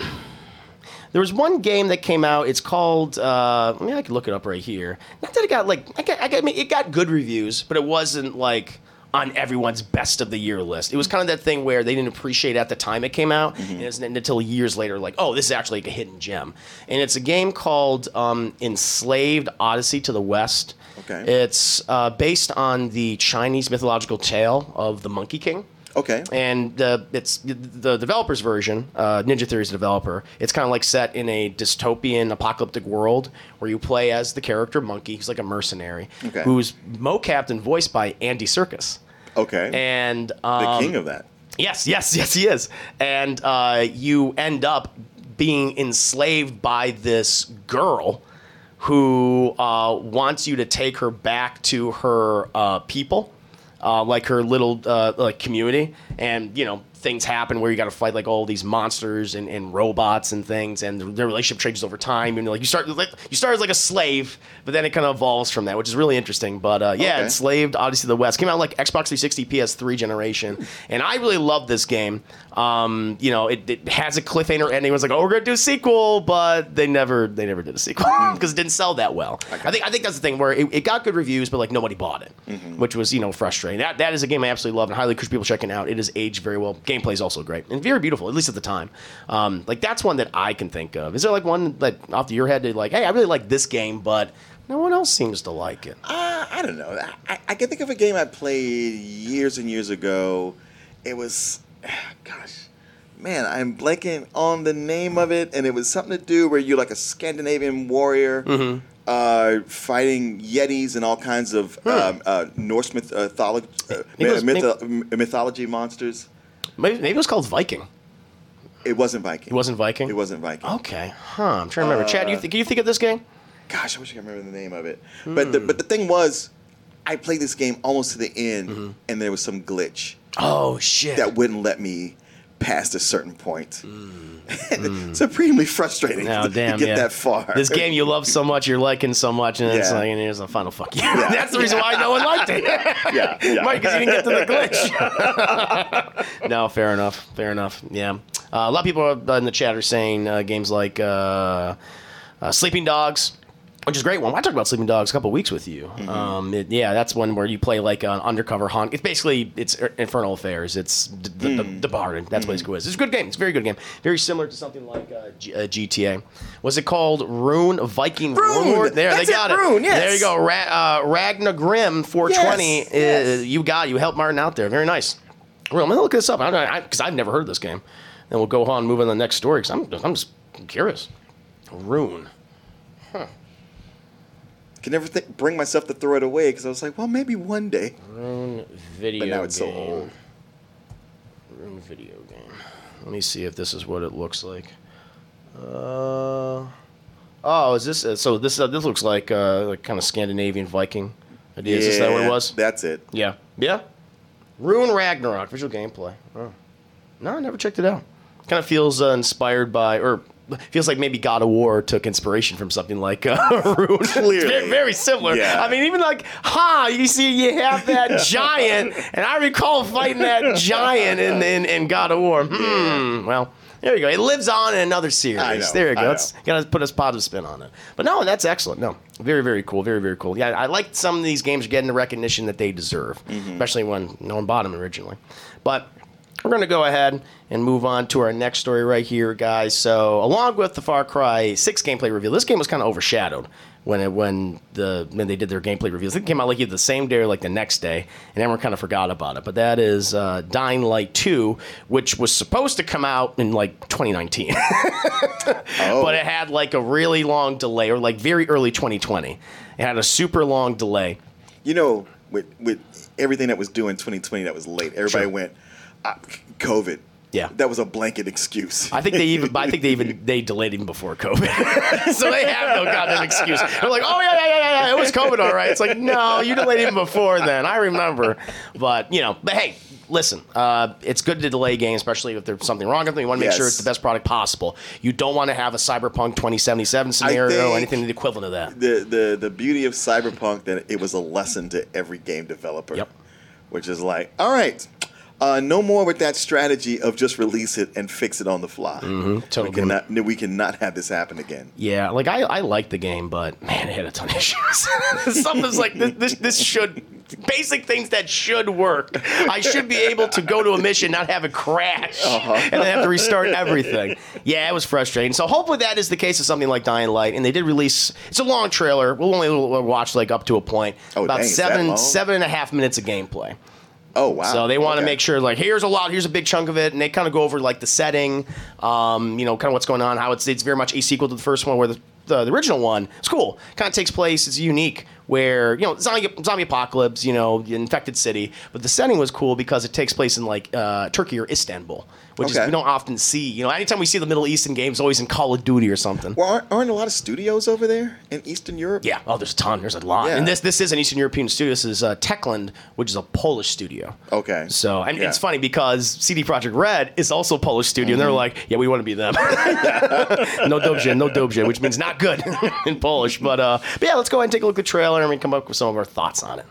[1.12, 2.48] there was one game that came out.
[2.48, 3.18] It's called.
[3.18, 4.98] Uh, I mean, I could look it up right here.
[5.22, 5.88] Not that it got like.
[5.98, 8.80] I got, I got, I mean, it got good reviews, but it wasn't like
[9.14, 10.94] on everyone's best of the year list.
[10.94, 13.32] It was kind of that thing where they didn't appreciate at the time it came
[13.32, 16.54] out, and it's until years later, like, oh, this is actually like a hidden gem.
[16.88, 20.76] And it's a game called um, Enslaved Odyssey to the West.
[21.00, 21.44] Okay.
[21.44, 25.66] It's uh, based on the Chinese mythological tale of the Monkey King.
[25.98, 26.24] Okay.
[26.32, 28.88] And uh, it's the developer's version.
[28.96, 30.24] Uh, Ninja Theory is the developer.
[30.40, 34.42] It's kind of like set in a dystopian, apocalyptic world where you play as the
[34.42, 35.16] character Monkey.
[35.16, 36.44] who's like a mercenary Okay.
[36.44, 39.00] who's mocapped and voiced by Andy Serkis.
[39.36, 39.72] Okay.
[39.74, 41.26] And the um, king of that.
[41.58, 42.70] Yes, yes, yes, he is.
[43.00, 44.96] And uh, you end up
[45.38, 48.22] being enslaved by this girl
[48.80, 53.34] who uh, wants you to take her back to her uh, people,
[53.82, 55.96] uh, like her little uh, like community.
[56.18, 59.48] And you know things happen where you got to fight like all these monsters and,
[59.48, 62.38] and robots and things, and their relationship changes over time.
[62.38, 65.06] And like you start like you start as like a slave, but then it kind
[65.06, 66.60] of evolves from that, which is really interesting.
[66.60, 67.24] But uh, yeah, Okay.
[67.24, 71.38] Enslaved Odyssey of the West came out like Xbox 360, PS3 generation, and I really
[71.38, 72.24] love this game.
[72.54, 74.90] Um, you know, it, it has a cliffhanger ending.
[74.90, 77.76] It was like, oh, we're gonna do a sequel, but they never they never did
[77.76, 79.40] a sequel because it didn't sell that well.
[79.52, 81.72] I think I think that's the thing where it, it got good reviews, but like
[81.72, 82.32] nobody bought it,
[82.78, 83.80] which was you know frustrating.
[83.80, 85.88] That that is a game I absolutely love and highly encourage people checking out.
[85.90, 86.76] It is aged very well.
[86.88, 88.90] Gameplay is also great and very beautiful, at least at the time.
[89.30, 91.16] Um, like that's one that I can think of.
[91.16, 93.66] Is there like one that off your head that like, hey, I really like this
[93.66, 94.32] game, but
[94.70, 95.98] no one else seems to like it.
[96.04, 96.98] Uh, I don't know.
[97.28, 100.56] I, I can think of a game I played years and years ago.
[101.04, 101.60] It was,
[102.24, 102.68] gosh,
[103.18, 106.60] man, I'm blanking on the name of it, and it was something to do where
[106.60, 108.44] you're like a Scandinavian warrior.
[108.44, 108.86] Mm-hmm.
[109.10, 113.30] Uh, fighting yetis and all kinds of um, uh, Norse myth- uh,
[114.20, 114.44] was-
[114.84, 116.28] mythology monsters.
[116.78, 117.88] Maybe, maybe it was called Viking.
[118.86, 119.48] It wasn't Viking.
[119.50, 120.10] It wasn't Viking.
[120.10, 120.70] It wasn't Viking.
[120.70, 121.44] Okay, huh?
[121.44, 122.08] I'm trying to remember.
[122.10, 123.22] Chad, you th- can you think of this game?
[123.70, 125.02] Gosh, I wish I could remember the name of it.
[125.26, 126.52] But the, but the thing was,
[127.06, 128.92] I played this game almost to the end, Mm-hmm.
[129.10, 131.18] and there was some glitch Oh shit!
[131.18, 132.16] that wouldn't let me
[132.60, 133.74] past a certain point.
[135.14, 137.04] Supremely frustrating Oh, to, damn, to get yeah.
[137.04, 137.52] that far.
[137.56, 140.40] This game you love so much, you're liking so much, and it's like, and here's
[140.40, 141.02] a final fuck you.
[141.02, 142.64] That's the reason why no one liked it.
[143.14, 143.56] yeah, yeah.
[143.62, 144.46] Right, because you didn't get to the
[146.42, 146.50] glitch.
[146.50, 147.26] no, fair enough.
[147.36, 147.82] Fair enough.
[147.92, 148.12] Yeah.
[148.54, 151.76] Uh, a lot of people in the chat are saying uh, games like uh,
[152.42, 153.34] uh, Sleeping Dogs,
[153.88, 154.34] which is a great one.
[154.36, 155.86] I talked about Sleeping Dogs a couple weeks with you.
[155.96, 156.10] Mm-hmm.
[156.10, 158.94] Um, it- yeah, that's one where you play like an undercover hunt.
[158.94, 160.78] It's basically it's Infernal Affairs.
[160.78, 161.82] It's the, the, Mm.
[161.82, 161.88] the.
[162.30, 162.86] That's what it's is.
[162.88, 163.28] It's a good game.
[163.28, 163.76] It's a very good game.
[164.04, 166.22] Very similar to something like uh, G- uh, GTA.
[166.62, 168.94] Was it called Rune Viking Rune!
[168.94, 169.56] There, That's they got it.
[169.56, 170.00] Rune, yes.
[170.00, 170.36] There you go.
[170.38, 172.64] Ra- uh, Ragnar Grim 420.
[172.78, 173.46] Yes, uh, yes.
[173.46, 173.92] you got it.
[173.92, 174.70] you helped Martin out there.
[174.70, 175.16] Very nice.
[175.72, 176.40] Well, I'm gonna look this up.
[176.40, 177.82] I because I've never heard of this game.
[178.30, 180.30] Then we'll go on and move on to the next story because I'm I'm just
[180.68, 181.08] curious.
[181.72, 182.30] Rune.
[184.84, 187.36] Can never th- bring myself to throw it away because I was like, well, maybe
[187.36, 187.96] one day.
[188.10, 188.66] Rune
[188.98, 189.76] video But now it's so game.
[189.76, 190.10] old.
[191.60, 192.54] Rune video game.
[193.04, 194.66] Let me see if this is what it looks like.
[195.60, 196.66] Uh,
[197.44, 198.06] oh, is this?
[198.06, 201.14] Uh, so this uh, this looks like uh, like kind of Scandinavian Viking
[201.58, 201.78] idea.
[201.78, 202.52] Is that what it was?
[202.52, 203.02] That's it.
[203.12, 203.36] Yeah.
[203.58, 203.82] Yeah.
[204.60, 206.14] Rune Ragnarok visual gameplay.
[206.36, 206.52] Oh.
[207.20, 208.04] No, I never checked it out.
[208.48, 210.22] Kind of feels uh, inspired by, or
[210.72, 213.38] feels like maybe God of War took inspiration from something like uh,
[213.78, 213.98] Rune.
[214.00, 214.40] Clearly.
[214.42, 215.36] very, very similar.
[215.36, 215.62] Yeah.
[215.64, 220.22] I mean, even like, ha, you see, you have that giant, and I recall fighting
[220.22, 222.46] that giant in, in, in God of War.
[222.46, 223.26] Hmm.
[223.26, 224.08] Well, there you go.
[224.10, 225.38] It lives on in another series.
[225.38, 226.02] Know, there you go.
[226.02, 226.08] know.
[226.10, 227.70] Let's gotta put a positive spin on it.
[227.96, 228.82] But no, that's excellent.
[228.82, 229.84] No, very very cool.
[229.84, 230.36] Very very cool.
[230.38, 233.52] Yeah, I like some of these games getting the recognition that they deserve, Mm-hmm.
[233.52, 235.16] especially when no one bought them originally.
[235.64, 235.90] But
[236.44, 239.74] we're gonna go ahead and move on to our next story right here, guys.
[239.76, 243.48] So along with the Far Cry Six gameplay reveal, this game was kind of overshadowed
[243.84, 246.16] when it, when the when they did their gameplay reveals.
[246.16, 248.60] It came out like either the same day or like the next day, and everyone
[248.60, 249.44] kind of forgot about it.
[249.46, 251.58] But that is uh, Dying Light Two,
[251.88, 254.54] which was supposed to come out in like 2019.
[254.56, 255.64] Oh,
[256.04, 259.32] but it had like a really long delay, or like very early 2020.
[259.78, 261.18] It had a super long delay.
[261.64, 262.80] you know, with with
[263.18, 265.30] everything that was due in 2020 that was late, everybody Sure.
[265.30, 265.54] went,
[266.60, 267.00] COVID.
[267.34, 267.50] Yeah.
[267.58, 268.92] That was a blanket excuse.
[268.92, 272.46] I think they even, I think they even they delayed even before COVID, so they
[272.46, 273.60] have no goddamn excuse.
[273.60, 275.70] They're like, oh yeah, yeah, yeah, yeah, it was COVID, all right.
[275.70, 277.66] It's like, no, you delayed even before then.
[277.66, 278.38] I remember,
[278.78, 279.76] but you know, but hey.
[280.10, 283.22] Listen, uh, it's good to delay games, especially if there's something wrong with them.
[283.22, 284.78] You want to make sure it's the best product possible.
[285.02, 288.80] You don't want to have a Cyberpunk 2077 scenario or anything the equivalent of that.
[288.80, 292.96] the the the beauty of cyberpunk that it was a lesson to every game developer
[292.96, 293.10] Yep.
[293.70, 294.88] which is like all right
[295.40, 298.68] uh, no more with that strategy of just release it and fix it on the
[298.68, 299.00] fly.
[299.02, 299.70] Mm-hmm, totally.
[299.70, 301.72] We cannot, we cannot have this happen again.
[301.76, 304.88] Yeah, like I, I like the game, but man, it had a ton of issues.
[305.42, 306.36] Something's like this, this.
[306.36, 307.04] This should
[307.46, 309.12] basic things that should work.
[309.50, 312.86] I should be able to go to a mission, not have it crash, and then
[312.86, 314.16] have to restart everything.
[314.44, 315.34] Yeah, it was frustrating.
[315.34, 318.14] So hopefully that is the case of something like Dying Light, and they did release.
[318.30, 319.14] It's a long trailer.
[319.14, 319.50] We'll only
[319.82, 320.96] watch like up to a point.
[321.16, 323.56] Oh, about dang, seven seven and a half minutes of gameplay.
[324.18, 324.52] Oh wow!
[324.52, 325.12] So they want to Okay.
[325.12, 327.28] make sure, like, here's a lot, here's a big chunk of it, and they kind
[327.28, 328.46] of go over like the setting,
[328.80, 331.30] um, you know, kind of what's going on, how it's it's very much a sequel
[331.30, 334.12] to the first one, where the the, the original one it's cool, kind of takes
[334.12, 338.82] place, it's unique, where you know zombie zombie apocalypse, you know, the infected city, but
[338.82, 342.06] the setting was cool because it takes place in like uh, Turkey or Istanbul,
[342.38, 343.50] which is we don't often see.
[343.50, 345.96] You know, anytime we see the Middle Eastern games, always in Call of Duty or
[345.96, 346.34] something.
[346.36, 349.04] Well, aren't, aren't a lot of studios over there in Eastern Europe?
[349.06, 349.20] Yeah.
[349.28, 349.82] Oh, there's a ton.
[349.82, 350.28] There's a lot.
[350.30, 350.38] Yeah.
[350.38, 351.72] And this this is an Eastern European studio.
[351.72, 354.16] This is uh, Techland, which is a Polish studio.
[354.32, 354.68] Okay.
[354.70, 355.30] So and Yeah.
[355.30, 358.36] it's funny because CD Projekt Red is also a Polish studio, and they're Mm-hmm.
[358.36, 359.34] like, yeah, we want to be them.
[360.68, 362.44] no dobrze, no dobrze, which means not good
[362.86, 363.40] in Polish.
[363.40, 365.30] But uh, but yeah, let's go ahead and take a look at the trailer and
[365.30, 366.66] we come up with some of our thoughts on it.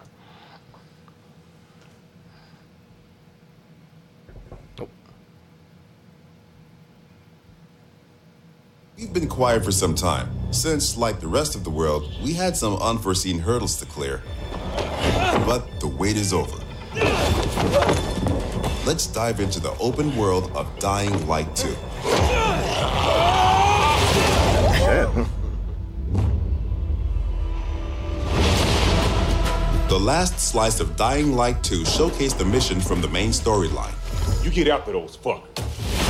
[8.99, 12.57] We've been quiet for some time, since, like the rest of the world, we had
[12.57, 14.23] some unforeseen hurdles to clear.
[15.45, 16.57] But the wait is over.
[18.87, 21.77] Let's dive into the open world of Dying Light 2.
[29.89, 33.95] The last slice of Dying Light 2 showcased the mission from the main storyline.
[34.45, 36.06] You get after those fuckers.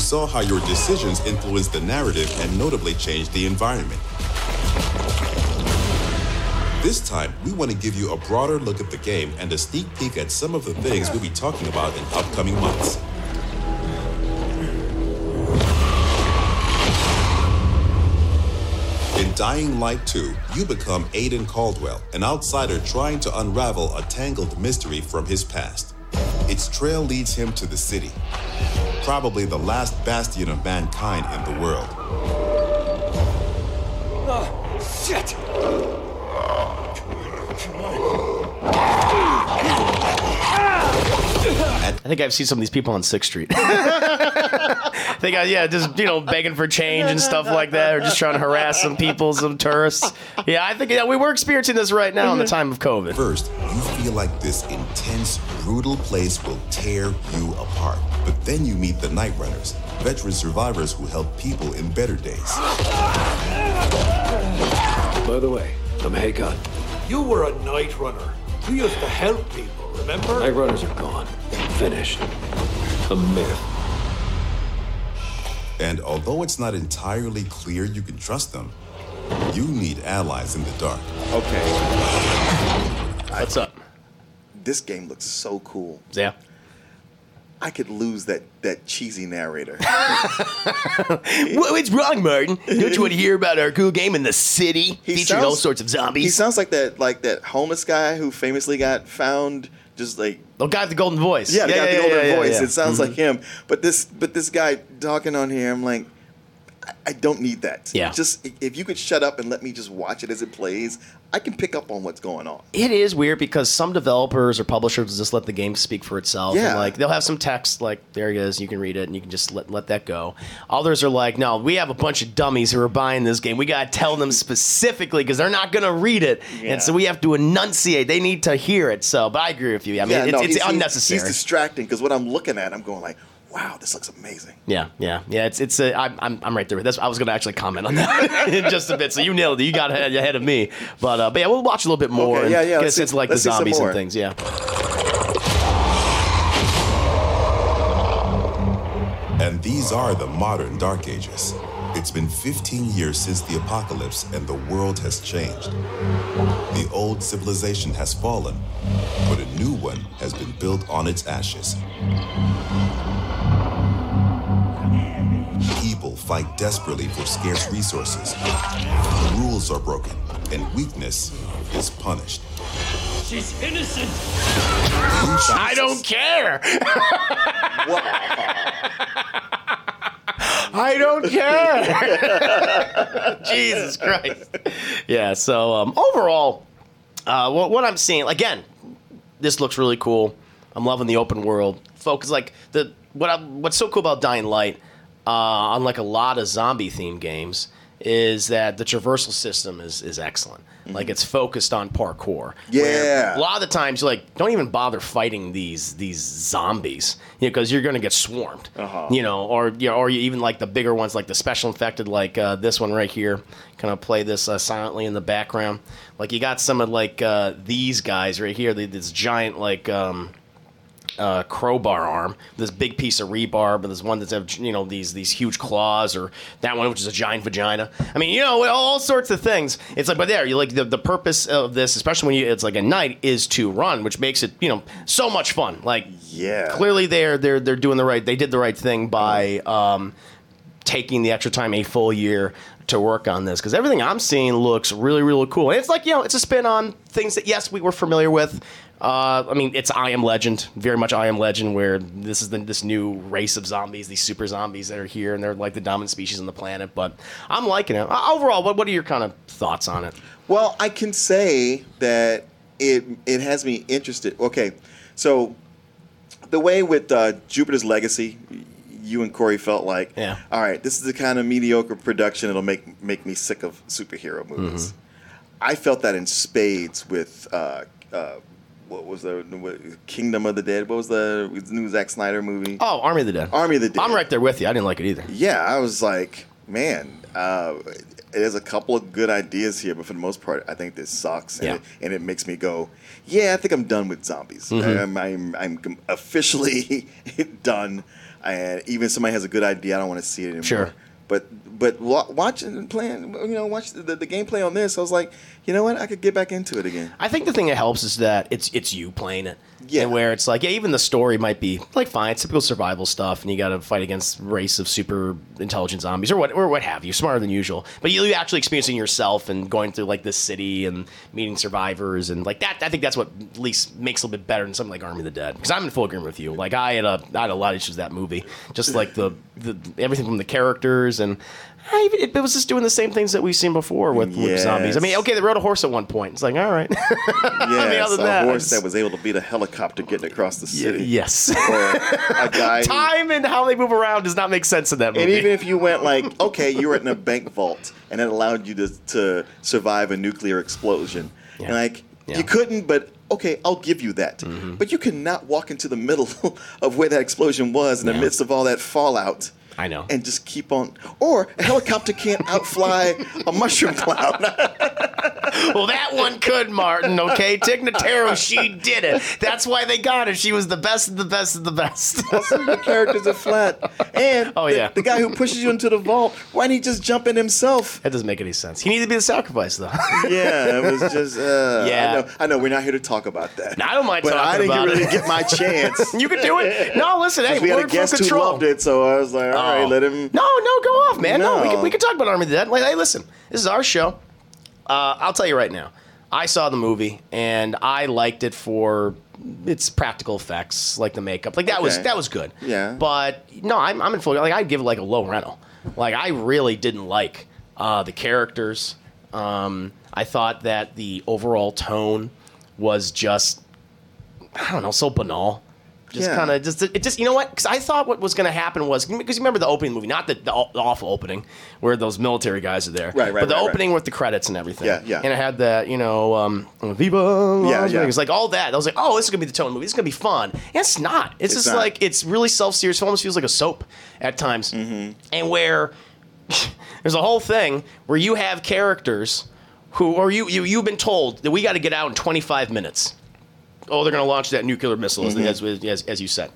[0.00, 4.00] Saw how your decisions influenced the narrative and notably changed the environment.
[6.82, 9.58] This time, we want to give you a broader look at the game and a
[9.58, 12.96] sneak peek at some of the things we'll be talking about in upcoming months.
[19.20, 24.58] In Dying Light 2, you become Aiden Caldwell, an outsider trying to unravel a tangled
[24.58, 25.94] mystery from his past.
[26.48, 28.10] Its trail leads him to the city,
[29.02, 31.88] probably the last bastion of mankind in the world.
[34.32, 34.46] Oh,
[34.80, 35.34] Shit!
[41.90, 43.48] I think I've seen some of these people on Sixth Street.
[45.20, 48.18] they got yeah, just you know, begging for change and stuff like that, or just
[48.18, 50.12] trying to harass some people, some tourists.
[50.46, 52.50] Yeah, I think yeah, we were experiencing this right now in the mhm.
[52.50, 53.14] time of COVID.
[53.14, 57.98] First, you feel like this intense, brutal place will tear you apart.
[58.24, 62.56] But then you meet the Night Runners, veteran survivors who help people in better days.
[65.26, 66.56] By the way, I'm Hakon.
[67.08, 68.34] You were a night runner.
[68.68, 70.40] You used to help people, remember?
[70.40, 71.26] Night runners are gone.
[71.80, 72.20] Finished.
[73.10, 73.58] A myth.
[75.80, 78.70] And although it's not entirely clear you can trust them,
[79.54, 81.00] You need allies in the dark.
[81.32, 81.62] Okay,
[83.30, 83.74] What's up?
[84.62, 86.02] this game looks so cool.
[86.12, 86.32] Yeah.
[87.62, 89.78] I could lose that that cheesy narrator.
[91.54, 92.58] What's wrong, Martin?
[92.66, 95.44] Don't you want to hear about our cool game in the city He featuring sounds-
[95.44, 96.24] all sorts of zombies?
[96.24, 99.70] he sounds like that like that homeless guy who famously got found
[100.00, 101.54] just like the guy with the golden voice.
[101.54, 102.56] yeah, the guy with the older yeah, voice.
[102.58, 102.64] yeah.
[102.66, 103.04] It sounds Mhm.
[103.06, 103.40] like him.
[103.68, 106.04] But this but this guy talking on here, I'm like,
[107.06, 107.90] I, don't need that.
[107.94, 108.10] Yeah.
[108.12, 110.98] Just if you could shut up and let me just watch it as it plays,
[111.32, 112.62] I can pick up on what's going on.
[112.72, 116.56] It is weird because some developers or publishers just let the game speak for itself.
[116.56, 116.70] Yeah.
[116.70, 119.14] And like they'll have some text like there it is, you can read it and
[119.14, 120.34] you can just let let that go.
[120.68, 123.56] Others are like, no, we have a bunch of dummies who are buying this game.
[123.56, 126.72] We gotta tell them specifically because they're not gonna read it, Yeah.
[126.74, 128.08] and so we have to enunciate.
[128.08, 129.04] They need to hear it.
[129.04, 130.00] So, but I agree with you.
[130.00, 131.20] I mean, it's, no, it's he's- unnecessary.
[131.20, 133.16] He's distracting because what I'm looking at, I'm going like,
[133.52, 134.54] wow, this looks amazing.
[134.66, 135.46] Yeah, yeah, yeah.
[135.46, 136.98] It's it's a, I'm I'm I'm right there with this.
[136.98, 139.12] I was gonna actually comment on that in just a bit.
[139.12, 139.64] So you nailed it.
[139.64, 140.70] You got ahead, ahead of me.
[141.00, 142.36] But uh, but yeah, we'll watch a little bit more.
[142.38, 143.78] Okay, and yeah, yeah, Get a let's see- of like the let's see some zombies
[143.78, 144.16] and things.
[144.16, 144.34] Yeah.
[149.40, 151.54] And these are the modern Dark Ages.
[151.94, 155.72] It's been 15 years since the apocalypse, and the world has changed.
[155.72, 158.54] The old civilization has fallen,
[159.28, 161.74] but a new one has been built on its ashes.
[166.20, 168.34] Fight desperately for scarce resources.
[169.38, 170.16] Rules are broken,
[170.52, 171.32] and weakness
[171.74, 172.42] is punished.
[173.24, 174.08] She's innocent.
[175.52, 176.60] I don't care.
[180.72, 183.40] I don't care.
[183.44, 184.56] Jesus Christ.
[185.08, 185.34] Yeah.
[185.34, 186.66] So um, overall,
[187.26, 188.64] uh, what, what I'm seeing again,
[189.40, 190.34] this looks really cool.
[190.76, 192.30] I'm loving the open world focus.
[192.30, 194.78] Like the what I, what's so cool about Dying Light,
[195.26, 197.68] uh, unlike a lot of zombie themed games,
[198.00, 200.64] is that the traversal system is is excellent.
[200.86, 202.26] Like it's focused on parkour.
[202.26, 203.36] where Yeah.
[203.36, 207.50] A lot of the times, like, don't even bother fighting these these zombies, you know,
[207.50, 208.70] because you're going to get swarmed.
[208.76, 209.06] Uh-huh.
[209.08, 211.70] You know, or you know, or you even like the bigger ones, like the special
[211.70, 213.40] infected, like uh, this one right here.
[213.76, 215.78] Kind of play this uh, silently in the background.
[216.18, 218.74] Like you got some of like uh, these guys right here.
[218.74, 219.88] they- This giant like.
[219.88, 220.30] Um,
[221.20, 224.84] uh, crowbar arm, this big piece of rebar, but there's one that's have you know
[224.84, 227.90] these these huge claws, or that one which is a giant vagina.
[228.14, 229.78] I mean, you know, all sorts of things.
[229.96, 232.64] It's like, but there, you like the, the purpose of this, especially when you it's
[232.64, 235.80] like a night, is to run, which makes it you know so much fun.
[235.84, 236.70] Like, Yeah.
[236.72, 238.24] clearly they're they're they're doing the right.
[238.24, 240.14] They did the right thing by um,
[240.84, 242.54] taking the extra time, a full year
[242.86, 245.70] to work on this because everything I'm seeing looks really, really cool.
[245.70, 248.30] And it's like, you know, it's a spin on things that, yes, we were familiar
[248.30, 248.60] with.
[249.00, 252.50] Uh, I mean, it's I Am Legend, very much I Am Legend, where this is
[252.50, 255.72] the, this new race of zombies, these super zombies that are here, and they're like
[255.72, 256.94] the dominant species on the planet.
[256.94, 258.00] But I'm liking it.
[258.10, 260.14] Uh, Overall, what, what are your kind of thoughts on it?
[260.48, 262.44] Well, I can say that
[262.78, 264.38] it it has me interested.
[264.38, 264.72] Okay,
[265.14, 265.54] so
[266.50, 268.36] the way with uh, Jupiter's Legacy,
[269.02, 270.36] you and Corey felt like, Yeah.
[270.52, 273.80] all right, this is the kind of mediocre production that'll make make me sick of
[273.86, 274.88] superhero movies.
[274.88, 274.96] Mm-hmm.
[275.62, 277.48] I felt that in spades with.
[277.50, 278.34] Uh, uh,
[278.90, 280.88] what was the what, Kingdom of the Dead?
[280.88, 282.76] What was the new Zack Snyder movie?
[282.80, 283.48] Oh, Army of the Dead.
[283.52, 284.00] Army of the Dead.
[284.02, 284.66] I'm right there with you.
[284.66, 285.24] I didn't like it either.
[285.28, 287.74] Yeah, I was like, man, uh,
[288.32, 291.10] there's a couple of good ideas here, but for the most part, I think this
[291.10, 291.74] sucks, and, Yeah.
[291.76, 292.90] it, and it makes me go,
[293.26, 294.70] yeah, I think I'm done with zombies.
[294.70, 295.16] Mm-hmm.
[295.18, 297.06] I'm, I'm, I'm officially
[297.62, 298.04] done,
[298.44, 300.62] and even if somebody has a good idea, I don't want to see it anymore.
[300.64, 300.92] Sure.
[301.28, 301.46] But
[301.80, 305.10] but wa- watching and playing, you know, watch the, the gameplay on this, I was
[305.10, 305.32] like,
[305.64, 307.12] you know what, I could get back into it again.
[307.18, 309.58] I think the thing that helps is that it's it's you playing it.
[309.90, 310.02] Yeah.
[310.02, 313.42] And where it's like, yeah, even the story might be like fine, typical survival stuff,
[313.42, 316.82] and you got to fight against race of super intelligent zombies or what or what
[316.82, 317.84] have you, smarter than usual.
[318.00, 322.30] But you you actually experiencing yourself and going through like this city and meeting survivors
[322.30, 322.78] and like that.
[322.82, 325.20] I think that's what at least makes a little bit better than something like Army
[325.20, 325.54] of the Dead.
[325.54, 326.54] Because I'm in full agreement with you.
[326.54, 329.14] Like I had a I had a lot of issues with that movie, just like
[329.14, 331.36] the, the everything from the characters and.
[331.92, 334.60] I even, it, was just doing the same things that we've seen before with, with
[334.60, 334.96] zombies.
[334.96, 336.34] I mean, okay, they rode a horse at one point.
[336.34, 336.90] It's like, all right.
[337.70, 340.58] Yeah, other than a that, horse that was able to beat a helicopter getting across
[340.58, 341.04] the city.
[341.04, 341.50] yes.
[341.54, 345.24] Guy who- Time and how they move around does not make sense in that movie.
[345.24, 348.28] And even if you went like, okay, you were in a bank vault, and it
[348.28, 351.66] allowed you to, to survive a nuclear explosion, Yeah.
[351.66, 352.34] and like Yeah.
[352.34, 352.38] Mm-hmm.
[352.38, 354.42] you couldn't, but okay, I'll give you that.
[354.78, 356.28] But you cannot walk into the middle
[356.82, 359.50] of where that explosion was in the midst of all that fallout.
[359.80, 360.04] I know.
[360.10, 360.92] And just keep on.
[361.20, 363.14] Or a helicopter can't outfly
[363.46, 364.40] a mushroom cloud.
[365.74, 367.18] well, that one could, Martin.
[367.18, 369.22] Okay, Tig Notaro, she did it.
[369.40, 370.34] That's why they got her.
[370.34, 372.16] She was the best of the best of the best.
[372.30, 373.90] the characters are flat.
[374.14, 374.88] And Oh, the, yeah.
[374.88, 378.02] the guy who pushes you into the vault, why didn't he just jump in himself?
[378.02, 378.80] that doesn't make any sense.
[378.80, 379.90] He needed to be the sacrifice, though.
[380.28, 381.38] Yeah, it was just.
[381.38, 382.10] Uh, Yeah.
[382.10, 382.58] I know, I know.
[382.58, 383.82] We're not here to talk about that.
[383.82, 385.10] I don't mind but I didn't really it.
[385.10, 386.12] get my chance.
[386.14, 386.96] you could do it.
[386.96, 389.69] No, listen, hey, we had a guest who loved it, so I was like, all
[389.74, 390.30] right, let him.
[390.32, 391.40] No, no, go off, man.
[391.40, 392.68] No, we, can, we can talk about Army of the Dead.
[392.68, 394.18] Like, hey, listen, this is our show.
[394.86, 395.92] Uh, I'll tell you right now.
[396.32, 399.14] I saw the movie and I liked it for
[399.66, 401.56] its practical effects, like the makeup.
[401.56, 402.04] Like that was Okay.
[402.04, 402.52] that was good.
[402.60, 402.92] Yeah.
[402.98, 404.34] But no, I'm, I'm in full.
[404.34, 405.58] Like I'd give it like a low rental.
[405.96, 408.94] Like I really didn't like uh, the characters.
[409.32, 412.30] Um, I thought that the overall tone
[412.78, 413.62] was just
[414.54, 415.62] I don't know, so banal.
[416.12, 416.36] Just Yeah.
[416.36, 417.50] kind of just it just you know what?
[417.50, 420.06] Because I thought what was going to happen was because you remember the opening movie,
[420.08, 421.46] not the, the, awful opening
[421.80, 423.68] where those military guys are there, Right, right, But the right, right.
[423.70, 425.20] opening with the credits and everything, Yeah, yeah.
[425.22, 428.00] And it had that you know, um, Viva Yeah, yeah.
[428.00, 428.72] Vegas, like all that.
[428.74, 429.84] I was like, oh, this is gonna be the tone movie.
[429.84, 430.50] This is gonna be fun.
[430.52, 431.34] And it's not.
[431.38, 431.76] It's, It's just not.
[431.76, 433.00] like it's really self serious.
[433.00, 433.84] It almost feels like a soap
[434.20, 435.12] at times, Mm-hmm.
[435.32, 435.92] and where
[437.02, 439.44] there's a whole thing where you have characters
[439.92, 442.70] who, or you, you you've been told that we got to get out in 25
[442.70, 443.14] minutes.
[443.90, 445.40] Oh, they're going to launch that nuclear missile, mm-hmm.
[445.40, 446.50] as- as, as, as you said.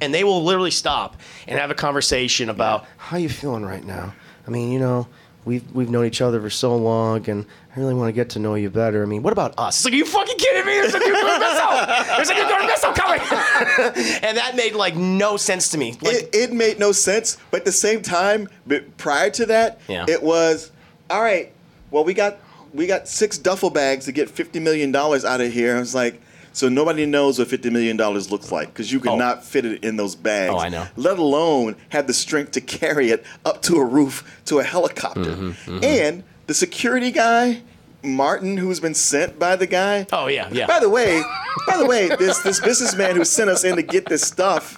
[0.00, 1.16] And they will literally stop
[1.46, 4.12] and have a conversation about how you feeling right now.
[4.46, 5.06] I mean, you know,
[5.44, 8.38] we've we've known each other for so long, and I really want to get to
[8.40, 9.02] know you better.
[9.02, 9.76] I mean, what about us?
[9.78, 10.72] It's like, are you fucking kidding me?
[10.72, 12.16] There's a nuclear missile.
[12.16, 13.20] There's a nuclear missile coming.
[14.24, 15.92] and that made like no sense to me.
[16.02, 18.48] Like, it, it made no sense, but at the same time,
[18.96, 20.06] prior to that, Yeah.
[20.08, 20.72] it was
[21.08, 21.52] all right.
[21.90, 22.38] Well, we got
[22.72, 25.76] we got six duffel bags to get fifty million dollars out of here.
[25.76, 26.20] I was like,
[26.54, 29.16] so nobody knows what fifty million dollars looks like because you could Oh.
[29.16, 30.54] not fit it in those bags.
[30.54, 30.86] Oh, I know.
[30.96, 35.20] Let alone have the strength to carry it up to a roof to a helicopter.
[35.36, 37.60] Mm-hmm, And the security guy.
[38.02, 40.06] Martin, who's been sent by the guy.
[40.12, 40.66] Oh, yeah, yeah.
[40.66, 41.22] By the way,
[41.66, 44.76] by the way, this this businessman who sent us in to get this stuff,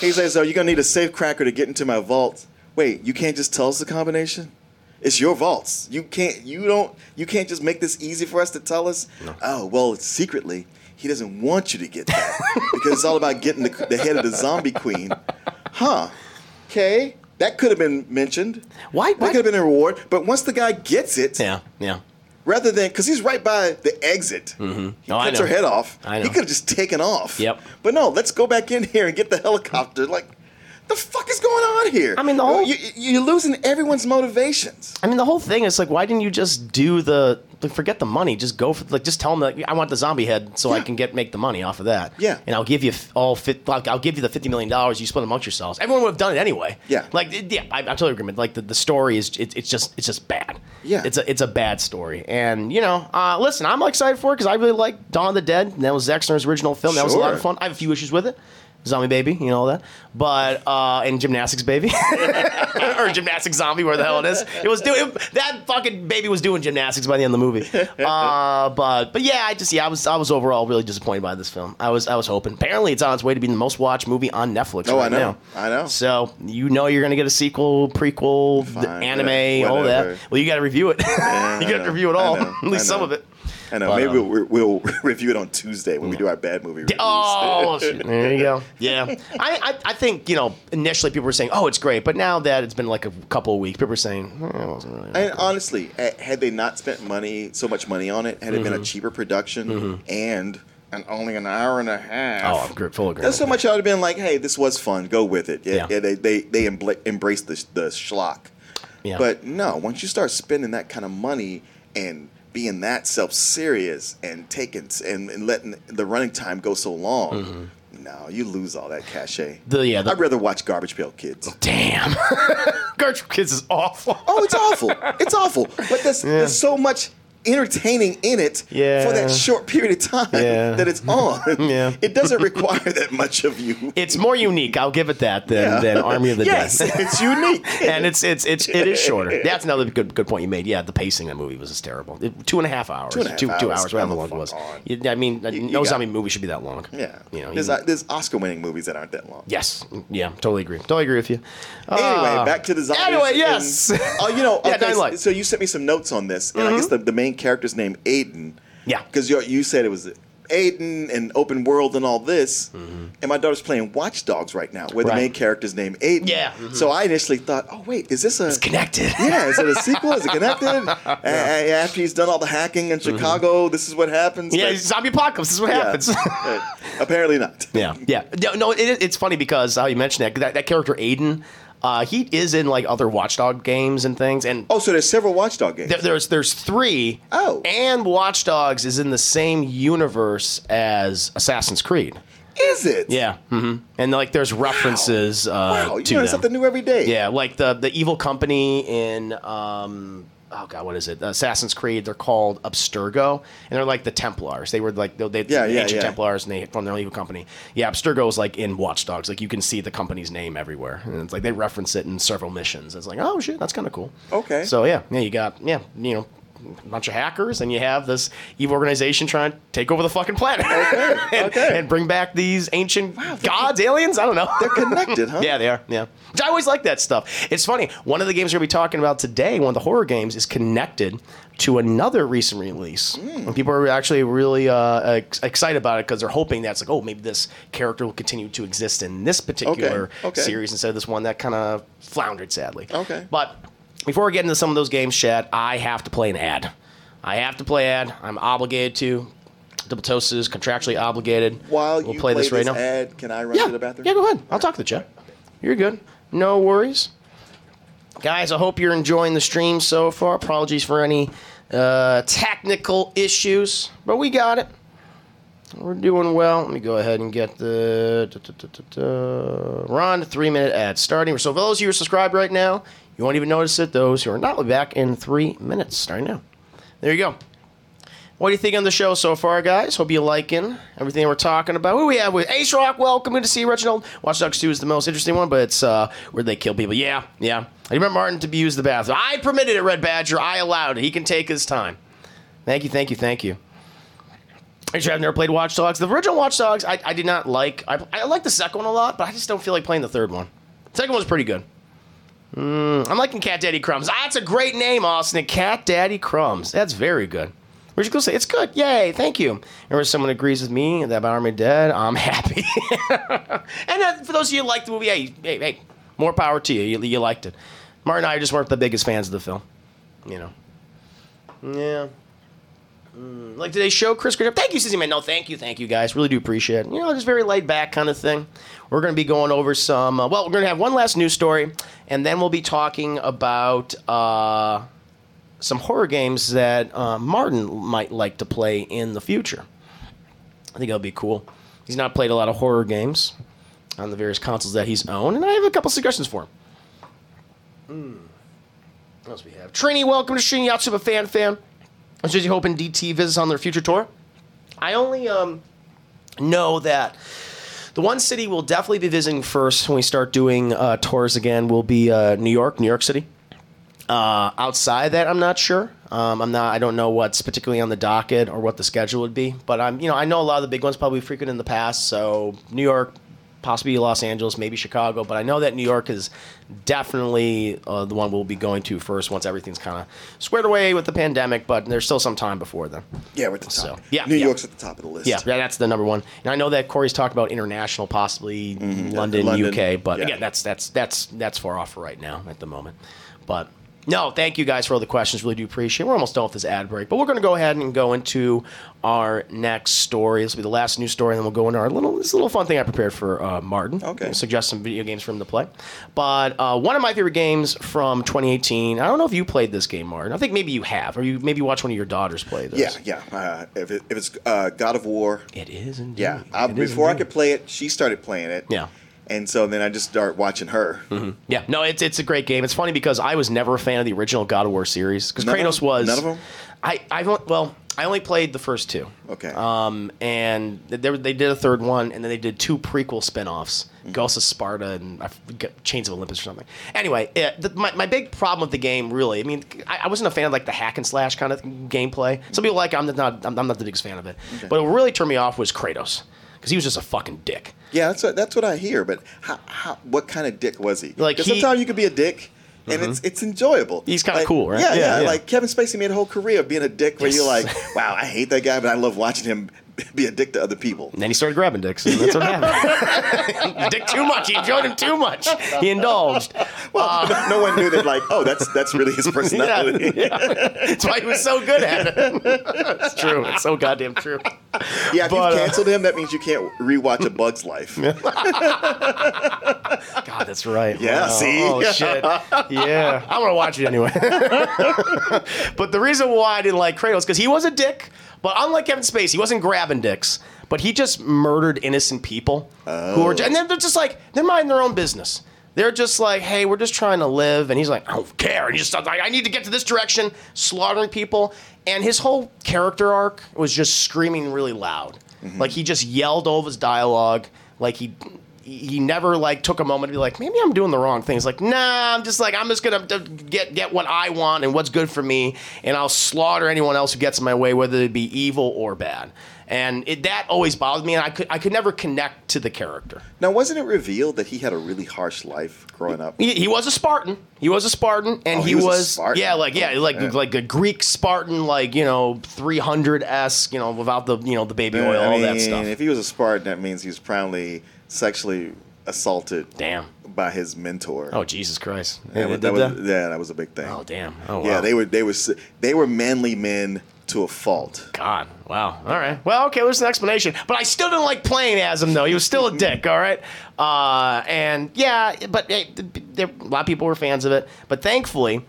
[0.00, 3.04] he says, "Oh, you're gonna need a safe cracker to get into my vault." Wait,
[3.04, 4.50] you can't just tell us the combination?
[5.02, 5.86] It's your vaults.
[5.90, 6.46] You can't.
[6.46, 6.94] You don't.
[7.14, 9.06] You can't just make this easy for us to tell us.
[9.42, 10.66] Oh, well, secretly.
[10.96, 12.38] He doesn't want you to get that
[12.72, 15.10] because it's all about getting the, the head of the zombie queen.
[15.72, 16.08] Huh?
[16.70, 18.62] Okay, that could have been mentioned.
[18.92, 20.00] Why- That why- could have been a reward.
[20.10, 22.00] But once the guy gets it, yeah, yeah.
[22.46, 24.56] rather than because he's right by the exit.
[24.58, 24.88] Mm-hmm.
[25.02, 25.98] He Oh, I cuts her head off.
[26.04, 26.22] I know.
[26.24, 27.38] He could have just taken off.
[27.38, 27.60] Yep.
[27.82, 30.06] But no, let's go back in here and get the helicopter.
[30.06, 30.26] Like,
[30.88, 32.14] the fuck is going on here?
[32.16, 34.94] I mean, the whole- you, you're losing everyone's motivations.
[35.02, 37.98] I mean, the whole thing is like, why didn't you just do the like, forget
[37.98, 38.36] the money?
[38.36, 40.80] Just go for like, just tell them that I want the zombie head so I
[40.80, 42.12] can get make the money off of that.
[42.18, 42.38] Yeah.
[42.46, 43.66] and I'll give you all fit.
[43.68, 45.00] Like, I'll give you the fifty million dollars.
[45.00, 45.78] You split amongst yourselves.
[45.78, 46.78] Everyone would have done it anyway.
[46.88, 47.06] Yeah.
[47.12, 48.32] like it- yeah, I, I'm totally agree.
[48.32, 50.60] Like the, the story is it, it's just it's just bad.
[50.82, 51.02] Yeah.
[51.04, 52.24] it's a it's a bad story.
[52.28, 55.34] And you know, uh, listen, I'm excited for it because I really like Dawn of
[55.34, 55.68] the Dead.
[55.72, 56.94] And that was Zack Snyder's original film.
[56.94, 57.58] That was a lot of fun.
[57.60, 58.38] I have a few issues with it.
[58.86, 59.82] Zombie baby, you know all that,
[60.14, 61.88] but uh, and gymnastics baby,
[62.98, 64.44] or gymnastics zombie, where the hell it is.
[64.62, 67.66] It was doing that fucking baby was doing gymnastics by the end of the movie.
[68.06, 71.34] Uh, but but yeah, I just yeah, I was I was overall really disappointed by
[71.34, 71.74] this film.
[71.80, 72.54] I was I was hoping.
[72.54, 74.88] Apparently, it's on its way to being the most watched movie on Netflix.
[74.88, 75.18] Oh, right I know.
[75.32, 75.38] now.
[75.54, 75.86] I know.
[75.86, 80.18] So you know you're gonna get a sequel, prequel, Fine, anime, all that.
[80.30, 81.02] Well, you got to review it.
[81.04, 83.24] I you got to review it all, at least some of it.
[83.72, 83.88] I know.
[83.88, 86.82] But, maybe um, we'll, we'll review it on Tuesday when we do our bad movie
[86.82, 86.98] reviews.
[87.00, 88.62] Oh, there you go.
[88.78, 89.04] Yeah,
[89.40, 92.38] I, I I think you know initially people were saying, "Oh, it's great," but now
[92.40, 95.10] that it's been like a couple of weeks, people are saying, eh, "It wasn't really."
[95.14, 98.64] And honestly, had they not spent money, so much money on it, had it Mm-hmm.
[98.72, 100.60] been a cheaper production and
[100.92, 103.22] and only an hour and a half, Oh, I'm full agreement.
[103.22, 105.06] There's so much I would have been like, hey, this was fun.
[105.08, 105.66] Go with it.
[105.66, 105.86] Yeah, Yeah.
[105.90, 108.46] yeah, they they they embla- embrace the the schlock.
[109.02, 109.18] Yeah.
[109.18, 111.62] But no, once you start spending that kind of money
[111.94, 116.90] and being that self serious and taking and, and letting the running time go so
[116.90, 119.56] long, no, you lose all that cachet.
[119.56, 119.70] Mm-hmm.
[119.70, 121.54] The- yeah, the- I'd rather watch Garbage Pail Kids.
[121.56, 122.16] Damn,
[122.96, 124.16] Garbage Kids is awful.
[124.26, 124.90] Oh, it's awful.
[125.20, 125.66] It's awful.
[125.76, 127.10] But there's, there's so much
[127.46, 129.04] entertaining in it Yeah.
[129.06, 130.72] for that short period of time Yeah.
[130.72, 131.40] that it's on.
[131.58, 131.92] Yeah.
[132.02, 133.92] It doesn't require that much of you.
[133.96, 134.76] It's more unique.
[134.76, 135.80] I'll give it that than, Yeah.
[135.80, 136.90] than Army of the yes, Dead.
[136.94, 137.64] it's unique.
[137.82, 139.42] and it's it's it's it is shorter.
[139.44, 140.66] That's another good good point you made.
[140.66, 142.18] Yeah, the pacing of that movie was just terrible.
[142.22, 143.12] It- two and a half hours.
[143.14, 143.80] Two and a half two, two hours.
[143.80, 144.54] hours, whatever long it was.
[144.84, 146.86] You- I mean, you no got- zombie movie should be that long.
[146.92, 147.18] yeah.
[147.32, 147.52] you know.
[147.52, 149.42] there's, even- there's Oscar winning movies that aren't that long.
[149.46, 150.78] yes, yeah, totally agree.
[150.78, 151.40] Totally agree with you.
[151.88, 153.04] Anyway, Uh, back to the zombies.
[153.06, 153.92] Anyway, yes.
[154.20, 155.12] oh, you know, okay, Light.
[155.18, 157.34] so, so you sent me some notes on this, and I guess the, the main
[157.36, 158.54] character's name Aiden.
[158.86, 159.02] Yeah.
[159.04, 160.10] Because you you said it was
[160.48, 164.86] Aiden and open world and all this, and my daughter's playing Watch Dogs right now,
[164.92, 165.18] where the Mm-hmm.
[165.18, 166.28] Main character's named Aiden.
[166.28, 166.72] Yeah, mhm.
[166.72, 169.12] So I initially thought, oh wait, is this a It's connected.
[169.18, 170.12] yeah, is it a sequel?
[170.12, 170.66] Is it connected?
[171.06, 174.52] A- After he's done all the hacking in Chicago, this is what happens.
[174.52, 174.60] Mm-hmm.
[174.60, 175.48] Yeah, Like, zombie apocalypse.
[175.48, 175.84] This is what yeah.
[175.84, 176.10] happens.
[176.46, 176.60] Uh,
[177.00, 177.66] Apparently not.
[177.72, 178.22] Yeah, yeah.
[178.40, 181.42] No, no it, it's funny because how you mentioned that that, that character Aiden,
[181.82, 185.34] uh, he is in like other Watchdog games and things, and Oh, so there's several
[185.34, 185.90] Watchdog games.
[185.90, 187.20] there, there's there's three.
[187.32, 187.62] Oh.
[187.64, 192.18] and Watch Dogs is in the same universe as Assassin's Creed.
[192.60, 193.10] is it?
[193.10, 195.50] Yeah, hmm and like there's references uh,
[195.88, 197.06] Wow, you to learn something new every day.
[197.06, 200.24] Yeah, like the the evil company in um
[200.56, 201.22] oh god, what is it?
[201.22, 202.04] Assassin's Creed.
[202.04, 204.70] They're called Abstergo, and they're like the Templars.
[204.70, 206.02] They were like they, they Yeah, the yeah, ancient yeah.
[206.02, 207.46] Templars, and they from their evil company.
[207.74, 209.28] Yeah, Abstergo is like in Watch Dogs.
[209.28, 212.18] Like you can see the company's name everywhere, and it's like they reference it in
[212.18, 212.94] several missions.
[212.94, 214.10] It's like oh shit, that's kind of cool.
[214.32, 214.64] Okay.
[214.64, 216.26] So yeah, yeah, you got yeah, you know.
[216.84, 220.10] A bunch of hackers, and you have this evil organization trying to take over the
[220.10, 221.78] fucking planet, Okay, and, okay.
[221.78, 224.18] and bring back these ancient gods, aliens.
[224.18, 224.48] I don't know.
[224.60, 225.40] They're connected, huh?
[225.46, 225.80] Yeah, they are.
[225.88, 226.06] Yeah.
[226.32, 227.46] Which I always like that stuff.
[227.50, 227.90] It's funny.
[228.04, 230.04] One of the games we're going to be talking about today, one of the horror
[230.04, 231.20] games, is connected
[231.58, 233.16] to another recent release.
[233.16, 233.28] Hmm.
[233.28, 236.90] And people are actually really uh, ex- excited about it because they're hoping that's like,
[236.90, 240.40] oh, maybe this character will continue to exist in this particular okay.
[240.40, 242.86] series instead of this one that kind of floundered, sadly.
[242.90, 243.26] Okay.
[243.30, 243.56] But
[244.06, 246.70] before we get into some of those games, Chad, I have to play an ad.
[247.22, 248.14] I have to play ad.
[248.22, 249.26] I'm obligated to.
[249.88, 251.60] Double Toast is contractually obligated.
[251.68, 252.74] While we'll you play, this right now.
[252.74, 253.66] ad, can I run Yeah.
[253.66, 254.06] to the bathroom?
[254.06, 254.42] Yeah, go ahead.
[254.50, 255.08] I'll talk to the chat.
[255.62, 256.00] You're good.
[256.32, 257.10] No worries.
[258.20, 260.34] Guys, I hope you're enjoying the stream so far.
[260.34, 261.30] Apologies for any
[261.72, 264.66] uh, technical issues, but we got it.
[265.76, 266.62] We're doing well.
[266.62, 268.28] Let me go ahead and get the.
[268.30, 269.86] da, da, da, da, da.
[269.92, 271.36] We're on the three minute ad starting.
[271.38, 272.82] So, for those of you who are subscribed right now,
[273.16, 273.92] you won't even notice it.
[273.92, 276.42] Those who are not, will be back in three minutes starting now.
[277.00, 277.34] There you go.
[278.38, 279.96] What do you think on the show so far, guys?
[279.96, 281.96] Hope you're liking everything we're talking about.
[281.98, 282.98] Who we have with Ace Rock?
[282.98, 283.32] Welcome.
[283.34, 284.04] To see Reginald.
[284.20, 286.92] Watch Dogs 2 is the most interesting one, but it's uh, where they kill people.
[286.92, 287.64] Yeah, yeah.
[287.90, 289.16] I remember Martin to be used the bathroom.
[289.18, 290.38] I permitted it, Red Badger.
[290.38, 291.04] I allowed it.
[291.04, 291.96] He can take his time.
[292.66, 293.56] Thank you, thank you, thank you.
[294.92, 295.98] I have never played Watch Dogs.
[295.98, 297.84] The original Watch Dogs, I, I did not like.
[297.88, 300.02] I, I like the second one a lot, but I just don't feel like playing
[300.02, 300.48] the third one.
[300.92, 301.64] The second one's pretty good.
[302.56, 304.08] Mm, I'm liking Cat Daddy Crumbs.
[304.08, 305.44] Ah, that's a great name, Austin.
[305.44, 306.72] Cat Daddy Crumbs.
[306.72, 307.52] That's very good.
[307.94, 308.34] Where'd you go say?
[308.34, 308.70] It's good.
[308.74, 309.60] Yay, thank you.
[309.90, 312.64] And if someone agrees with me that about Army Dead, I'm happy.
[313.10, 315.80] and uh, for those of you who liked the movie, hey, hey, hey,
[316.18, 316.82] more power to you.
[316.82, 317.54] You, you liked it.
[318.04, 319.62] Martin and I just weren't the biggest fans of the film.
[320.26, 320.52] You know.
[321.62, 322.08] Yeah.
[323.18, 324.54] Mm, Like they show, Chris Christopher.
[324.54, 325.08] Thank you, Sissy Man.
[325.08, 326.14] No, thank you, thank you, guys.
[326.14, 326.92] Really do appreciate it.
[326.92, 328.46] You know, just very laid back kind of thing.
[328.90, 330.20] We're going to be going over some.
[330.20, 331.72] Uh, well, we're going to have one last news story,
[332.08, 334.82] and then we'll be talking about uh,
[335.60, 339.64] some horror games that uh, Martin might like to play in the future.
[340.74, 341.46] I think that'll be cool.
[341.86, 343.32] He's not played a lot of horror games
[343.96, 346.48] on the various consoles that he's owned, and I have a couple suggestions for him.
[347.86, 348.12] Hmm.
[349.24, 349.72] What else we have?
[349.72, 351.56] Trini, welcome to Shin Yatsuba Fan Fan.
[352.22, 354.08] I'm just hoping DT visits on their future tour.
[354.78, 355.62] I only um,
[356.38, 357.16] know that
[357.94, 361.68] the one city we'll definitely be visiting first when we start doing uh, tours again
[361.68, 363.26] will be uh, New York, New York City.
[364.08, 365.90] Uh, outside that, I'm not sure.
[366.12, 366.72] Um, I'm not.
[366.72, 369.54] I don't know what's particularly on the docket or what the schedule would be.
[369.66, 369.98] But I'm.
[370.00, 372.06] You know, I know a lot of the big ones probably frequent in the past.
[372.06, 373.14] So New York,
[373.66, 375.24] possibly Los Angeles, maybe Chicago.
[375.24, 376.30] But I know that New York is
[376.84, 380.06] definitely uh, the one we'll be going to first once everything's kind of
[380.38, 381.66] squared away with the pandemic.
[381.66, 383.02] But there's still some time before then.
[383.34, 383.72] Yeah, we're at the top.
[383.72, 384.46] So, yeah, New yeah.
[384.46, 385.26] York's at the top of the list.
[385.26, 386.22] Yeah, yeah, that's the number one.
[386.44, 390.26] And I know that Corey's talked about international, possibly London, London, UK, but yeah.
[390.26, 392.96] again, that's that's that's that's far off for right now at the moment.
[393.46, 393.68] But
[394.06, 395.42] no, thank you guys for all the questions.
[395.42, 396.04] Really do appreciate.
[396.04, 396.08] it.
[396.08, 398.12] We're almost done with this ad break, but we're going to go ahead and go
[398.12, 398.62] into
[399.02, 400.42] our next story.
[400.42, 402.32] This will be the last news story, and then we'll go into our little this
[402.34, 404.02] little fun thing I prepared for uh, Martin.
[404.02, 404.32] Okay.
[404.32, 405.66] suggest some video games for him to play.
[406.14, 408.98] But uh, one of my favorite games from 2018.
[409.00, 410.32] I don't know if you played this game, Martin.
[410.32, 412.98] I think maybe you have, or you maybe watched one of your daughters play this.
[413.04, 413.36] Yeah, yeah.
[413.36, 416.22] Uh, if, it, if it's uh, God of War, It is indeed.
[416.22, 416.42] yeah.
[416.52, 418.66] I, before I could play it, she started playing it.
[418.70, 418.88] Yeah.
[419.28, 421.00] And so then I just start watching her.
[421.48, 422.64] Yeah, no, it's it's a great game.
[422.64, 425.32] It's funny because I was never a fan of the original God of War series
[425.32, 426.38] because Kratos was None of them?
[426.82, 429.06] I I well I only played the first two.
[429.30, 429.48] Okay.
[429.48, 433.88] Um, and they, they did a third one, and then they did two prequel spin-offs,
[434.02, 434.12] Mm-hmm.
[434.12, 435.20] Ghosts of Sparta and
[435.82, 436.66] Chains of Olympus or something.
[436.94, 440.08] Anyway, it, the, my, my big problem with the game, really, I mean, I, I
[440.08, 442.40] wasn't a fan of like the hack and slash kind of gameplay.
[442.52, 444.36] Some people like it, I'm not I'm, I'm not the biggest fan of it.
[444.68, 446.22] But what really turned me off was Kratos
[446.66, 447.74] because he was just a fucking dick.
[447.92, 449.04] Yeah, that's what, that's what I hear.
[449.04, 451.14] But how, how, what kind of dick was he?
[451.16, 452.50] Like he- sometimes you could be a dick,
[452.88, 454.00] and it's it's enjoyable.
[454.02, 454.10] Mm-hmm.
[454.10, 454.80] He's kinda Like, cool, right?
[454.80, 455.26] Yeah, Yeah, yeah, yeah.
[455.28, 458.16] Like Kevin Spacey made a whole career of being a dick, where you're like, wow,
[458.20, 459.70] I hate that guy, but I love watching him
[460.14, 461.10] be a dick to other people.
[461.12, 463.90] And then he started grabbing dicks, and that's what happened.
[463.90, 464.48] Dick too much.
[464.48, 465.48] He enjoyed him too much.
[465.80, 466.52] He indulged.
[466.92, 468.04] Well, no, no one knew that.
[468.04, 470.12] Like, oh, that's that's really his personality.
[470.14, 470.68] Yeah, yeah.
[470.86, 472.42] That's why he was so good at it.
[472.44, 473.44] it's true.
[473.46, 474.38] It's so goddamn true.
[475.14, 477.96] Yeah, if But, uh, you canceled him, that means you can't rewatch A Bug's Life.
[477.96, 478.14] God,
[480.46, 481.00] that's right.
[481.00, 481.28] Yeah, Wow.
[481.28, 481.62] see?
[481.62, 482.22] Oh shit.
[482.70, 484.10] Yeah, I'm gonna watch it anyway.
[485.76, 488.10] but the reason why I didn't like Kratos because he was a dick.
[488.46, 490.38] But unlike Kevin Spacey, he wasn't grabbing dicks.
[490.68, 494.68] But he just murdered innocent people who were, and they're they're just like they're minding
[494.68, 495.42] their own business.
[495.74, 498.66] They're just like, hey, we're just trying to live, and he's like, I don't care.
[498.66, 501.54] And he's just like, I need to get to this direction, slaughtering people.
[501.88, 505.18] And his whole character arc was just screaming really loud.
[505.42, 505.58] Mm-hmm.
[505.58, 507.48] Like he just yelled over his dialogue.
[507.80, 508.14] Like he
[508.66, 511.36] he never like took a moment to be like, maybe I'm doing the wrong thing.
[511.36, 514.64] He's like, nah, I'm just like, I'm just gonna uh, get get what I want
[514.64, 517.74] and what's good for me, and I'll slaughter anyone else who gets in my way,
[517.74, 519.30] whether it be evil or bad.
[519.68, 522.70] And it, that always bothered me, and I could I could never connect to the
[522.70, 523.20] character.
[523.40, 526.36] Now, wasn't it revealed that he had a really harsh life growing up?
[526.38, 527.36] He, he was a Spartan.
[527.58, 529.40] He was a Spartan, and Oh, he, he was a Spartan.
[529.42, 530.30] yeah, like yeah, like Yeah.
[530.30, 534.64] like a Greek Spartan, like you know, 300 s, you know, without the you know
[534.64, 535.84] the baby oil, I all mean, that stuff.
[535.86, 538.72] If he was a Spartan, that means he's was probably sexually
[539.06, 540.06] assaulted Damn.
[540.34, 541.30] by his mentor.
[541.32, 542.22] Oh Jesus Christ!
[542.26, 543.04] that, They was, did that was- that?
[543.04, 543.86] yeah, that was a big thing.
[543.88, 544.34] Oh damn!
[544.48, 544.64] Oh wow.
[544.66, 545.34] Yeah, they were they were
[545.80, 548.08] they were manly men to a fault.
[548.12, 548.46] God.
[548.68, 549.00] Wow.
[549.04, 549.44] All right.
[549.44, 550.54] Well, okay, there's an explanation.
[550.68, 552.24] But I still didn't like playing as him, though.
[552.24, 553.40] He was still a dick, all right?
[553.76, 555.86] Uh, and yeah, but eh,
[556.34, 557.68] there, a lot of people were fans of it.
[557.88, 558.64] But thankfully,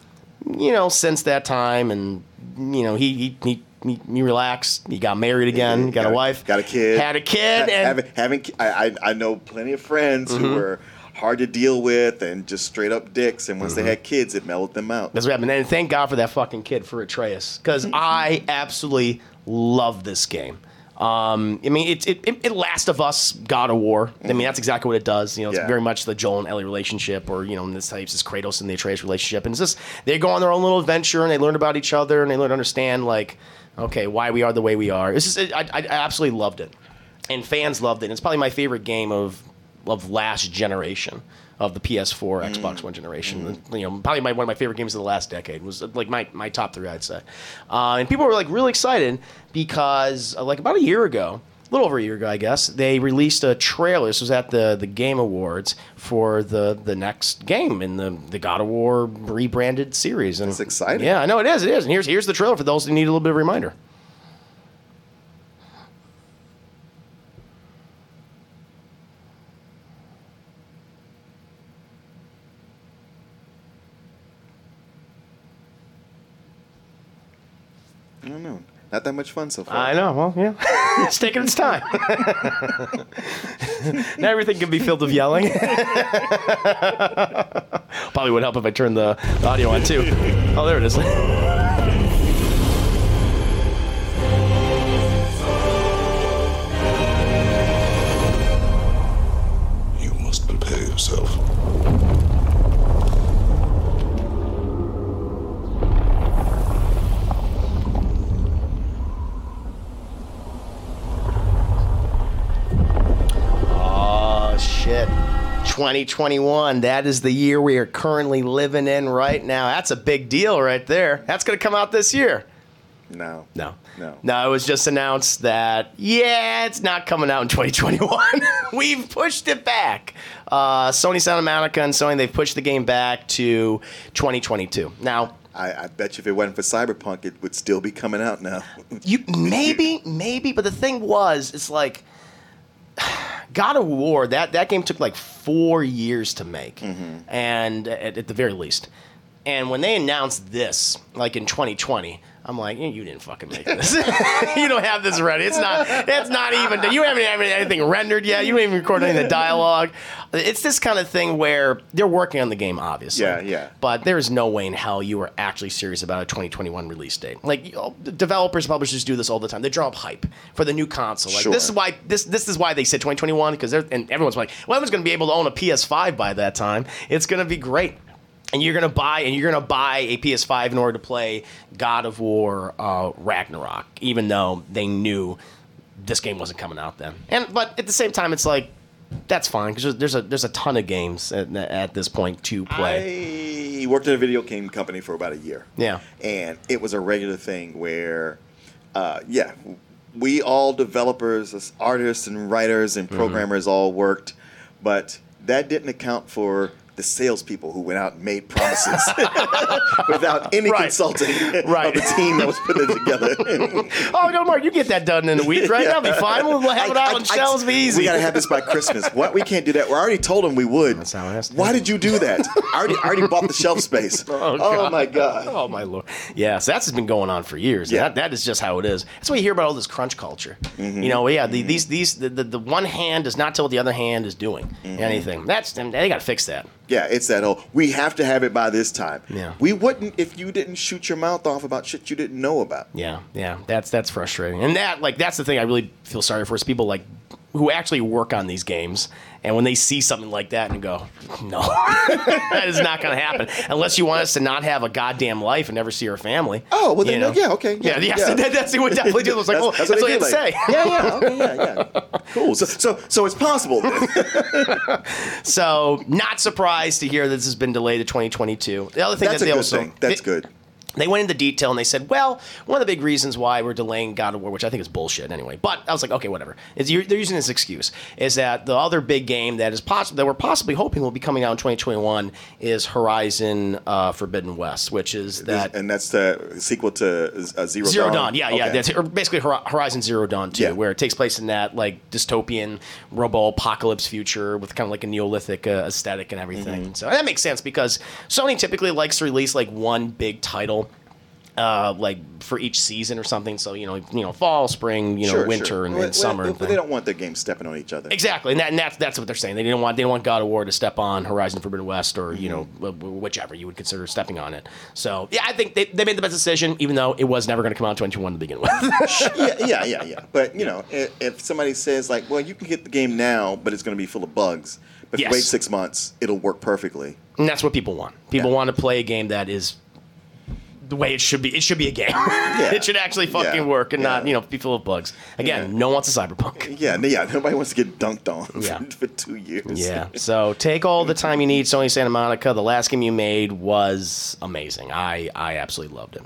[0.57, 2.23] you know, since that time, and,
[2.57, 4.88] you know, he, he, he, he, he relaxed.
[4.89, 7.86] He got married again, got, a wife, got a kid, had a kid, Ha- and
[7.88, 10.43] having, having I, I know plenty of friends Mm-hmm.
[10.43, 10.80] who were
[11.13, 13.84] hard to deal with and just straight up dicks, and once Mm-hmm.
[13.84, 15.13] they had kids, it mellowed them out.
[15.13, 15.49] That's what happened.
[15.51, 20.59] And thank God for that fucking kid for Atreus, because I absolutely love this game.
[20.97, 24.11] Um, I mean, it, it, it, it Last of Us, God of War.
[24.23, 25.38] I mean, that's exactly what it does.
[25.38, 25.67] You know, it's Yeah.
[25.67, 28.61] very much the Joel and Ellie relationship, or you know, in this case, it's Kratos
[28.61, 29.45] and the Atreus relationship.
[29.45, 31.93] And it's just they go on their own little adventure, and they learn about each
[31.93, 33.38] other, and they learn to understand like,
[33.78, 35.13] okay, why we are the way we are.
[35.13, 36.75] This is I, I, absolutely loved it,
[37.30, 38.07] and fans loved it.
[38.07, 39.41] And it's probably my favorite game of
[39.86, 41.21] of last generation
[41.59, 43.59] of the PS4, Xbox One generation.
[43.71, 45.88] You know, probably my, one of my favorite games of the last decade was uh,
[45.93, 47.21] like my, my top three, I'd say.
[47.69, 49.19] Uh, and people were like really excited
[49.53, 52.68] because uh, like about a year ago, a little over a year ago, I guess,
[52.68, 54.07] they released a trailer.
[54.07, 58.39] This was at the the Game Awards for the the next game in the the
[58.39, 60.39] God of War rebranded series.
[60.39, 61.05] And That's exciting.
[61.05, 61.63] Yeah, I know it is.
[61.63, 61.84] It is.
[61.86, 63.74] And here's here's the trailer for those who need a little bit of reminder.
[78.24, 78.59] I don't know,
[78.97, 79.77] not that much fun so far.
[79.77, 80.11] I know.
[80.11, 80.53] Well, yeah,
[81.05, 81.83] it's taking its time.
[84.17, 85.51] Not everything can be filled with yelling.
[88.13, 90.01] Probably would help if I turned the, the audio on too.
[90.57, 90.97] Oh, there it is.
[100.01, 101.36] You must prepare yourself.
[114.88, 115.09] Shit.
[115.65, 116.79] 2021.
[116.79, 119.67] That is the year we are currently living in right now.
[119.67, 121.25] That's a big deal right there.
[121.27, 122.45] That's going to come out this year.
[123.09, 123.75] no, No.
[123.97, 124.17] No.
[124.23, 128.41] No, it was just announced that, yeah, it's not coming out in 2021.
[128.73, 130.13] We've pushed it back.
[130.47, 133.81] Uh, Sony Santa Monica and Sony, they've pushed the game back to
[134.13, 134.93] 2022.
[135.01, 138.21] Now, I, I bet you if it wasn't for Cyberpunk, it would still be coming
[138.21, 138.63] out now.
[139.03, 142.05] you maybe, maybe, but the thing was, it's like
[143.53, 144.27] God of War.
[144.27, 147.19] That that game took like four years to make, mm-hmm.
[147.27, 148.89] and at, at the very least.
[149.45, 153.65] And when they announced this, like in 2020, I'm like, "Eh, you didn't fucking make
[153.65, 153.93] this.
[154.55, 155.43] you don't have this ready.
[155.43, 155.85] It's not.
[155.89, 156.91] It's not even.
[156.91, 158.45] You haven't have anything rendered yet.
[158.45, 159.91] You haven't even recorded any of the dialogue.
[160.33, 163.25] It's this kind of thing where they're working on the game, obviously.
[163.25, 163.69] Yeah, yeah.
[163.81, 167.17] But there is no way in hell you are actually serious about a 2021 release
[167.17, 167.43] date.
[167.43, 169.61] Like you know, developers, publishers do this all the time.
[169.61, 171.33] They draw up hype for the new console.
[171.33, 174.37] Like this is why this this is why they said 2021 because they're and everyone's
[174.37, 176.85] like, well, everyone's going to be able to own a PS5 by that time.
[177.09, 177.95] It's going to be great.
[178.53, 181.43] And you're gonna buy, and you're gonna buy a PS5 in order to play
[181.77, 185.37] God of War uh, Ragnarok, even though they knew
[186.05, 187.13] this game wasn't coming out then.
[187.29, 188.69] And but at the same time, it's like
[189.27, 192.65] that's fine because there's a there's a ton of games at, at this point to
[192.65, 193.25] play.
[193.79, 195.65] he worked at a video game company for about a year.
[195.75, 195.99] Yeah.
[196.23, 198.37] and it was a regular thing where,
[198.95, 199.51] uh, yeah,
[200.17, 203.17] we all developers, as artists and writers and Mm-hmm.
[203.17, 204.33] programmers all worked,
[204.81, 208.99] but that didn't account for the salespeople who went out and made promises
[210.09, 210.81] without any Right.
[210.83, 211.29] consulting
[211.65, 211.95] Right.
[211.95, 213.35] of the team that was putting it together.
[214.13, 215.85] Oh, don't worry, you get that done in a week, right?
[215.85, 216.45] That'll be fine.
[216.45, 217.63] We'll have it I- out I- on I- shelves.
[217.63, 217.99] Be easy.
[218.01, 219.07] We gotta have this by Christmas.
[219.09, 219.33] What?
[219.33, 219.87] We can't do that.
[219.87, 220.97] We already told them we would.
[220.97, 221.79] That's how it has to Why be.
[221.79, 222.47] did you do that?
[222.73, 224.24] I already, I already bought the shelf space.
[224.37, 224.91] Oh, God.
[224.91, 225.47] my god.
[225.47, 226.05] Oh my lord!
[226.36, 227.91] Yes, that's been going on for years.
[227.91, 228.01] Yeah.
[228.03, 229.05] That that is just how it is.
[229.15, 230.57] That's why you hear about all this crunch culture.
[230.78, 231.03] Mm-hmm.
[231.03, 233.71] You know, yeah, the, these these the, the, the one hand does not tell what
[233.71, 235.01] the other hand is doing Mm-hmm.
[235.03, 235.45] anything.
[235.45, 236.65] That's they got to fix that.
[236.88, 237.62] Yeah, it's that whole.
[237.74, 239.22] We have to have it by this time.
[239.30, 239.54] Yeah.
[239.59, 242.88] We wouldn't if you didn't shoot your mouth off about shit you didn't know about.
[242.93, 244.64] Yeah, yeah, that's that's frustrating.
[244.64, 247.05] And that like that's the thing I really feel sorry for is people like
[247.54, 249.09] who actually work on these games
[249.43, 251.08] and when they see something like that and go,
[251.43, 251.62] no,
[252.08, 255.42] that is not going to happen unless you want us to not have a goddamn
[255.42, 256.64] life and never see our family.
[256.72, 257.32] Oh well, then know?
[257.34, 258.34] yeah, okay, yeah, yeah, yeah.
[258.38, 259.39] That, that's what definitely do.
[259.39, 260.43] It's like, well, that's, they what you do, have to say.
[260.43, 261.54] like, Yeah, yeah, okay, yeah,
[261.93, 262.01] yeah.
[262.34, 262.55] Cool.
[262.55, 263.82] So, so, so it's possible.
[265.43, 268.89] So, not surprised to hear that this has been delayed to 2022.
[268.93, 269.93] The other thing That's that a they good also thing.
[270.00, 270.50] That's good.
[270.96, 273.76] They went into detail and they said, well, one of the big reasons why we're
[273.76, 276.28] delaying God of War, which I think is bullshit anyway, but I was like, okay,
[276.28, 276.55] whatever.
[276.76, 280.34] They're using this excuse is that the other big game that is possible that we're
[280.34, 285.43] possibly hoping will be coming out in 2021 is Horizon uh, Forbidden West, which is
[285.43, 288.14] that and that's the sequel to uh, Zero, Zero Dawn.
[288.16, 288.70] Dawn, yeah, yeah.
[288.70, 290.72] That's or basically Horizon Zero Dawn too, Yeah.
[290.72, 292.80] where it takes place in that like dystopian
[293.12, 296.84] robo apocalypse future with kind of like a Neolithic uh, aesthetic and everything.
[296.86, 296.93] Mm-hmm.
[296.93, 298.00] So that makes sense because
[298.30, 300.87] Sony typically likes to release like one big title.
[301.58, 305.25] Uh, like for each season or something, so you know, you know, fall, spring, you
[305.25, 305.86] know, Sure, winter, sure.
[305.86, 306.43] and, Well, summer.
[306.43, 308.09] well, but they don't want their games stepping on each other.
[308.12, 309.55] Exactly, and, that, and that's that's what they're saying.
[309.55, 312.20] They didn't want they didn't want God of War to step on Horizon Forbidden West
[312.20, 312.86] or you know Mm-hmm.
[312.86, 314.70] wh- wh- whichever you would consider stepping on it.
[314.93, 317.63] So yeah, I think they, they made the best decision, even though it was never
[317.63, 318.70] going to come out in 2021 to begin with.
[319.36, 320.20] yeah, yeah, yeah, yeah.
[320.32, 323.55] But you know, if, if somebody says like, "Well, you can get the game now,
[323.55, 324.78] but it's going to be full of bugs,"
[325.09, 325.32] but if Yes.
[325.32, 327.17] you wait six months, it'll work perfectly.
[327.39, 328.16] And that's what people want.
[328.29, 328.55] People Yeah.
[328.58, 329.75] want to play a game that is
[330.89, 331.55] the way it should be.
[331.55, 332.08] It should be a game.
[332.16, 333.66] it should actually fucking Yeah.
[333.66, 335.14] work and not, you know, be full of bugs.
[335.38, 335.78] Again, Yeah.
[335.78, 336.78] no one wants a cyberpunk.
[336.80, 337.28] Yeah, yeah.
[337.32, 338.80] Nobody wants to get dunked on Yeah.
[338.80, 339.64] for, for two years.
[339.80, 340.08] Yeah.
[340.16, 342.54] So take all the time you need, Sony Santa Monica.
[342.54, 344.92] The last game you made was amazing.
[344.92, 346.24] I I absolutely loved it.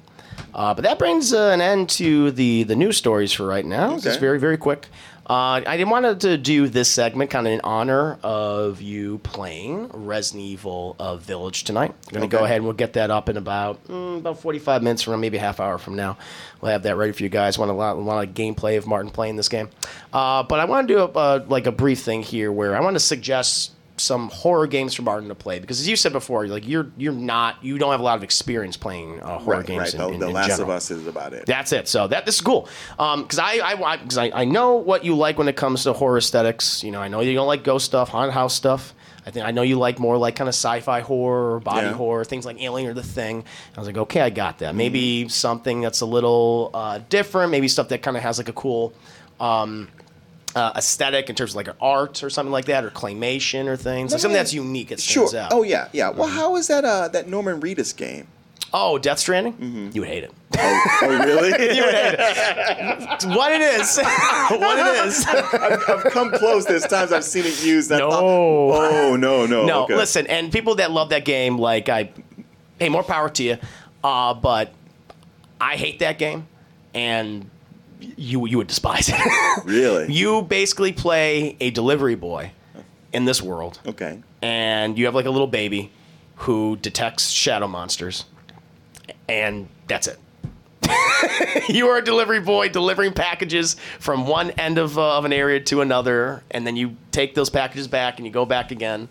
[0.54, 3.96] Uh, but that brings uh, an end to the the news stories for right now.
[3.96, 4.88] It's very very quick.
[5.32, 9.88] Uh, I didn't want to do this segment kind of in honor of you playing
[9.94, 11.96] Resident Evil uh, Village tonight.
[12.08, 14.84] I'm going to go ahead and we'll get that up in about mm, about 45
[14.84, 16.18] minutes from maybe a half hour from now.
[16.60, 17.58] We'll have that ready for you guys.
[17.58, 19.70] Want a lot, a gameplay of Martin playing this game.
[20.12, 22.82] Uh, but I want to do a, uh, like a brief thing here where I
[22.82, 23.72] want to suggest
[24.02, 27.14] some horror games for Martin to play because as you said before, like you're you're
[27.14, 29.80] not you don't have a lot of experience playing uh, horror Right, games.
[29.80, 29.94] right.
[29.94, 30.70] in- The, in- the in Last general.
[30.72, 31.46] of Us is about it.
[31.46, 31.88] That's it.
[31.88, 32.68] So that this is cool.
[33.00, 35.94] Um, because I I because I, I know what you like when it comes to
[35.94, 36.84] horror aesthetics.
[36.84, 38.94] You know, I know you don't like ghost stuff, haunted house stuff.
[39.24, 41.94] I think I know you like more like kind of sci-fi horror, or body Yeah.
[41.94, 43.44] horror, things like Alien or The Thing.
[43.78, 44.74] I was like, okay, I got that.
[44.74, 47.52] Maybe something that's a little uh, different.
[47.52, 48.94] Maybe stuff that kind of has like a cool.
[49.40, 49.90] Um,
[50.56, 54.12] uh, aesthetic in terms of like art or something like that, or claymation or things,
[54.12, 54.92] like something that's unique.
[54.92, 55.28] It Sure.
[55.28, 55.54] stands out.
[55.58, 56.10] Oh yeah, yeah.
[56.10, 56.38] Well, Mm-hmm.
[56.38, 56.84] how is that?
[56.86, 58.28] Uh, that Norman Reedus game?
[58.74, 59.92] Oh, Death Stranding.
[59.94, 60.32] You would hate it.
[60.58, 61.50] Oh, oh really?
[61.76, 63.26] you would hate it.
[63.36, 63.98] what it is.
[64.50, 65.26] what it is.
[65.28, 66.66] I've, I've come close.
[66.66, 67.92] There's times I've seen it used.
[67.92, 68.10] I No.
[68.12, 69.66] thought, oh no, no.
[69.66, 69.96] No, okay.
[69.96, 72.12] listen, and people that love that game, like I,
[72.80, 73.58] hey, more power to you.
[74.04, 74.72] Uh, but
[75.60, 76.48] I hate that game,
[76.94, 77.50] and
[78.18, 79.16] you you would despise it.
[79.66, 80.12] Really?
[80.12, 82.52] you basically play a delivery boy
[83.14, 84.22] in this world, okay.
[84.42, 85.92] and you have like a little baby
[86.36, 88.26] who detects shadow monsters,
[89.28, 90.18] and that's it.
[91.70, 95.60] you are a delivery boy delivering packages from one end of, uh, of an area
[95.60, 99.08] to another, and then you take those packages back and you go back again,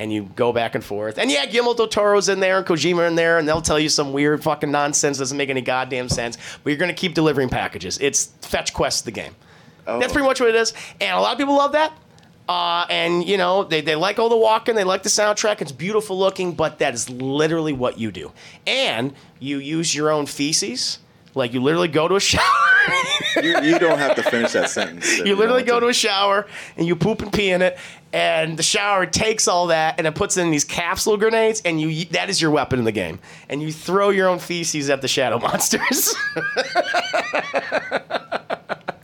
[0.00, 1.18] and you go back and forth.
[1.18, 3.90] And yeah, Guillermo del Toro's in there and Kojima in there, and they'll tell you
[3.90, 6.38] some weird fucking nonsense doesn't make any goddamn sense.
[6.64, 7.98] But you're gonna keep delivering packages.
[8.00, 9.36] It's fetch quest the game.
[9.84, 10.72] That's pretty much what it is,
[11.02, 11.92] and a lot of people love that.
[12.48, 15.60] Uh, and you know they, they like all the walking, they like the soundtrack.
[15.60, 18.32] It's beautiful looking, but that is literally what you do.
[18.66, 20.98] And you use your own feces.
[21.34, 22.42] Like you literally go to a shower.
[23.42, 25.18] You, you don't have to finish that sentence.
[25.18, 26.46] if you literally go want to a shower
[26.76, 27.78] and you poop and pee in it,
[28.12, 32.04] and the shower takes all that and it puts in these capsule grenades, and you
[32.06, 33.18] that is your weapon in the game.
[33.48, 36.14] And you throw your own feces at the shadow monsters.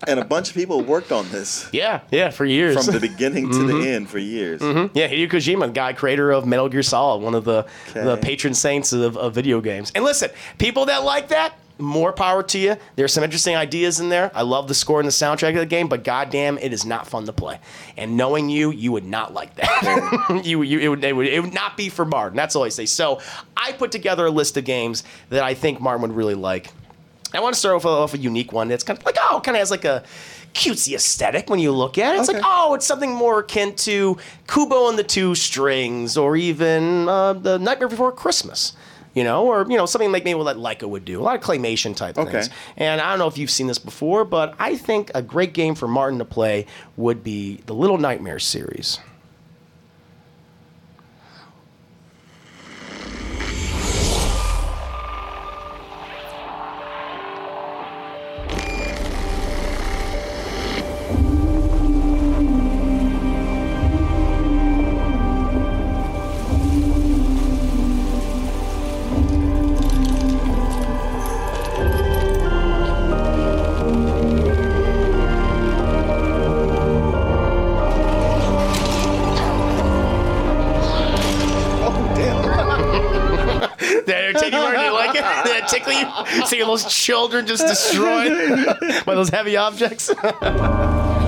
[0.06, 2.84] and a bunch of people worked on this Yeah, yeah, for years.
[2.84, 3.86] from the beginning to the mm-hmm.
[3.86, 4.60] end for years.
[4.60, 4.96] Mm-hmm.
[4.96, 8.54] Yeah, Hideo Kojima, the guy creator of Metal Gear Solid, one of the the patron
[8.54, 9.92] saints of, of video games.
[9.94, 12.76] And listen, people that like that, more power to you.
[12.96, 14.30] There's some interesting ideas in there.
[14.34, 17.06] I love the score and the soundtrack of the game, but goddamn, it is not
[17.06, 17.58] fun to play.
[17.96, 20.42] And knowing you, you would not like that.
[20.44, 22.36] you, you it, would, it would it would not be for Martin.
[22.36, 22.86] That's all I say.
[22.86, 23.20] So
[23.56, 26.72] I put together a list of games that I think Martin would really like.
[27.34, 29.56] I want to start off, off a unique one that's kind of like, oh, kind
[29.56, 30.04] of has like a
[30.54, 32.20] cutesy aesthetic when you look at it.
[32.20, 32.38] It's Okay.
[32.38, 34.16] like, oh, it's something more akin to
[34.46, 38.72] Kubo and the Two Strings, or even uh, the Nightmare Before Christmas.
[39.16, 41.40] You know, or you know, something like maybe what Laika would do, a lot of
[41.42, 42.30] claymation type Okay.
[42.30, 42.50] things.
[42.76, 45.74] And I don't know if you've seen this before, but I think a great game
[45.74, 46.66] for Martin to play
[46.98, 49.00] would be the Little Nightmares series.
[86.44, 88.32] Seeing those children just destroyed
[89.06, 90.10] by those heavy objects?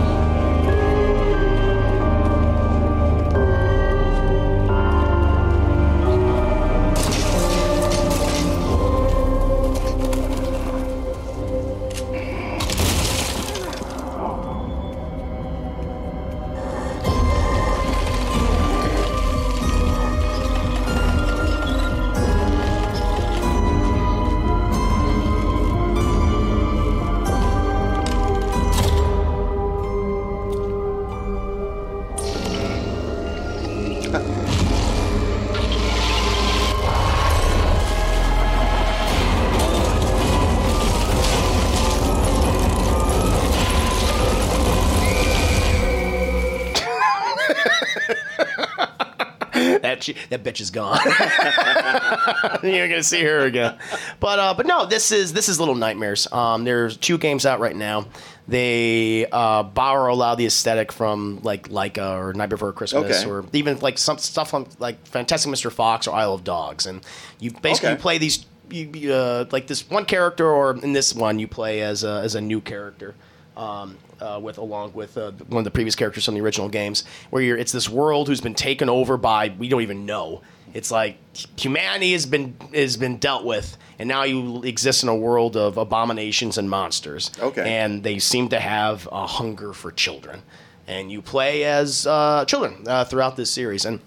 [50.09, 50.99] she, that bitch is gone.
[52.63, 53.79] You're gonna see her again.
[54.21, 56.31] But uh, but no, this is this is Little Nightmares.
[56.33, 58.07] Um, there's two games out right now.
[58.47, 63.23] They uh, borrow a lot of the aesthetic from like Laika or Night Before Christmas,
[63.23, 63.31] Okay.
[63.31, 65.71] or even like some stuff on like Fantastic Mr.
[65.71, 67.05] Fox or Isle of Dogs, and
[67.39, 68.01] you basically Okay.
[68.01, 68.47] play these.
[68.71, 72.21] You, you, uh, like this one character, or in this one, you play as a,
[72.23, 73.15] as a new character
[73.57, 77.05] um, uh, with along with uh, one of the previous characters from the original games,
[77.31, 80.43] where you're it's this world who's been taken over by we don't even know.
[80.75, 81.17] It's like
[81.59, 85.77] humanity has been has been dealt with, and now you exist in a world of
[85.77, 87.31] abominations and monsters.
[87.39, 87.69] Okay.
[87.79, 90.43] and they seem to have a hunger for children,
[90.87, 94.01] and you play as uh, children uh, throughout this series, and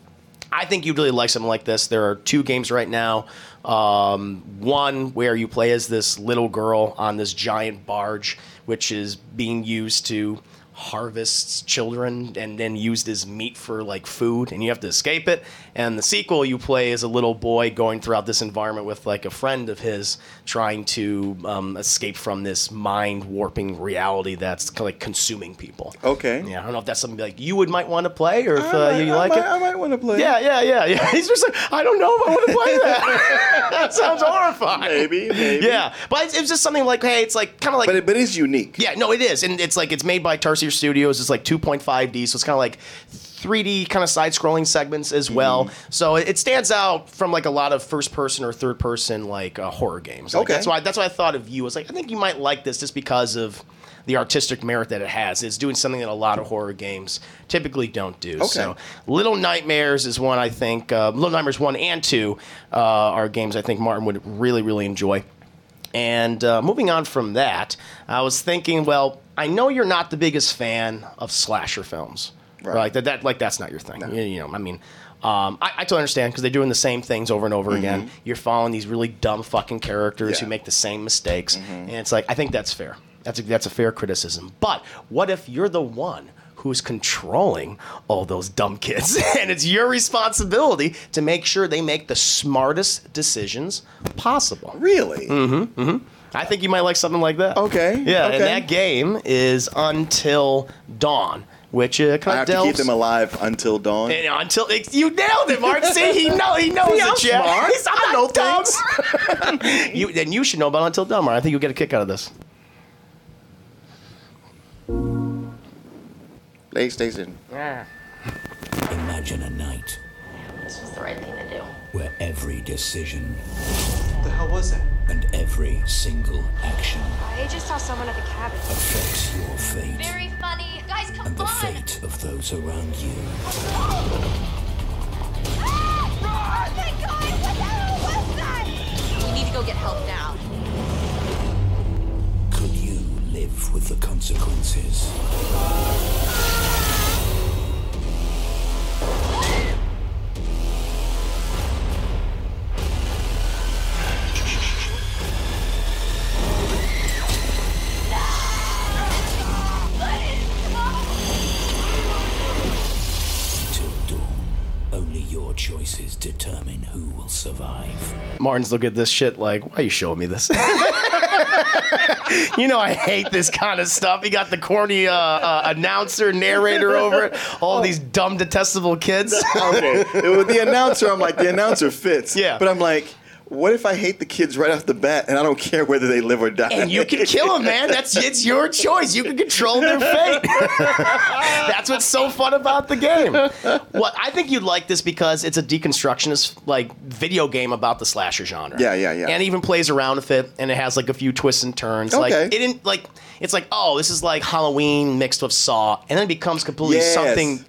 [0.52, 1.88] I think you'd really like something like this.
[1.88, 3.28] There are two games right now.
[3.64, 9.16] Um, one where you play as this little girl on this giant barge, which is
[9.16, 10.42] being used to
[10.82, 15.28] harvest children and then used as meat for like food, and you have to escape
[15.28, 15.44] it.
[15.76, 19.26] And the sequel, you play as a little boy going throughout this environment with like
[19.26, 24.82] a friend of his, trying to um, escape from this mind warping reality that's kind
[24.82, 25.94] of like consuming people.
[26.04, 26.44] Okay.
[26.48, 28.56] Yeah, I don't know if that's something like you would might want to play or
[28.56, 29.46] if uh, might- you I like might- it.
[29.46, 30.20] I might want to play.
[30.20, 31.12] Yeah, yeah, yeah, yeah.
[31.12, 33.68] He's just like, I don't know if I want to play that.
[33.72, 34.82] that sounds horrifying.
[34.82, 35.66] Maybe, maybe.
[35.66, 37.88] Yeah, but it's, it's just something like, hey, it's like kind of like.
[37.88, 38.76] But it, but it's unique.
[38.78, 41.20] yeah, no, it is, and it's like it's made by Tarsier Studios.
[41.20, 42.80] It's like 2.5D, so it's kind of like
[43.12, 45.66] 3D kind of side-scrolling segments as well.
[45.66, 45.92] Mm-hmm.
[45.92, 49.70] So it it stands out from like a lot of first-person or third-person like uh,
[49.72, 50.34] horror games.
[50.34, 50.54] Like, Okay.
[50.54, 51.64] that's why that's why I thought of you.
[51.64, 53.62] I was like, I think you might like this just because of
[54.08, 55.44] the artistic merit that it has.
[55.44, 58.38] It's doing something that a lot of horror games typically don't do.
[58.38, 58.46] Okay.
[58.48, 58.76] So
[59.06, 60.92] Little Nightmares is one I think.
[60.92, 62.38] Uh, Little Nightmares one and two
[62.74, 65.24] uh, are games I think Martin would really really enjoy.
[65.94, 67.76] And uh, moving on from that,
[68.08, 72.32] I was thinking, well, I know you're not the biggest fan of slasher films,
[72.62, 72.76] right?
[72.76, 74.00] Like that, that, like that's not your thing.
[74.14, 74.76] You, you know, I mean,
[75.24, 77.80] um, I, I totally understand because they're doing the same things over and over mm-hmm.
[77.80, 78.12] again.
[78.24, 81.74] You're following these really dumb fucking characters who make the same mistakes, mm-hmm.
[81.74, 82.98] and it's like I think that's fair.
[83.24, 84.52] That's a, that's a fair criticism.
[84.60, 86.30] But what if you're the one?
[86.58, 89.16] Who's controlling all those dumb kids?
[89.40, 93.82] and it's your responsibility to make sure they make the smartest decisions
[94.18, 94.76] possible.
[94.78, 95.26] Really?
[95.26, 95.98] Mm-hmm,
[96.34, 97.58] I think you might like something like that.
[97.58, 98.36] Okay, Yeah, okay.
[98.36, 102.78] and that game is Until Dawn, which uh, I kind have of to keep delves.
[102.80, 104.12] them alive until dawn.
[104.12, 105.84] and until it, you nailed it, Mark.
[105.86, 107.44] See, he know he knows I'm it, Jeff.
[107.44, 107.68] smart.
[107.72, 109.90] He's- I'm I know dumb.
[109.94, 111.38] you then you should know about Until Dawn, Martin.
[111.38, 112.32] I think you'll get a kick out of this.
[116.72, 117.34] PlayStation.
[117.52, 117.86] Yeah.
[118.92, 120.00] Imagine a night
[120.64, 121.64] This was the right thing to do.
[121.92, 123.34] where every decision
[124.16, 124.82] What the hell was that?
[125.12, 127.02] And every single action
[127.38, 128.58] I just saw someone at the cabin.
[128.58, 130.82] affects your fate Very funny.
[130.88, 131.50] Guys, come and the on.
[131.50, 133.12] fate of those around you.
[135.60, 136.08] Ah!
[136.24, 138.66] Oh my god, what the hell was that?
[139.26, 140.36] We need to go get help now.
[142.52, 143.00] Could you
[143.34, 145.10] live with the consequences?
[168.42, 170.50] Martin's look at this shit like, why are you showing me this?
[172.58, 174.24] you know I hate this kind of stuff.
[174.24, 177.38] You got the corny uh, uh, announcer, narrator over it.
[177.62, 179.34] All these dumb, detestable kids.
[179.56, 182.36] okay, with the announcer, I'm like the announcer fits.
[182.36, 182.58] Yeah.
[182.58, 183.14] but I'm like,
[183.52, 186.08] what if I hate the kids right off the bat and I don't care whether
[186.08, 186.70] they live or die?
[186.72, 187.90] and you can kill them, man.
[187.90, 189.14] That's it's your choice.
[189.14, 190.42] You can control their fate.
[190.80, 193.34] That's what's so fun about the game.
[193.34, 198.06] What I think you'd like this because it's a deconstructionist like video game about the
[198.06, 198.80] slasher genre.
[198.80, 199.28] Yeah, yeah, yeah.
[199.28, 202.14] And even plays around with it, and it has like a few twists and turns.
[202.14, 202.22] Okay.
[202.22, 203.04] Like it didn't like
[203.42, 206.98] it's like oh this is like Halloween mixed with Saw, and then it becomes completely
[206.98, 207.14] Yes.
[207.14, 207.66] something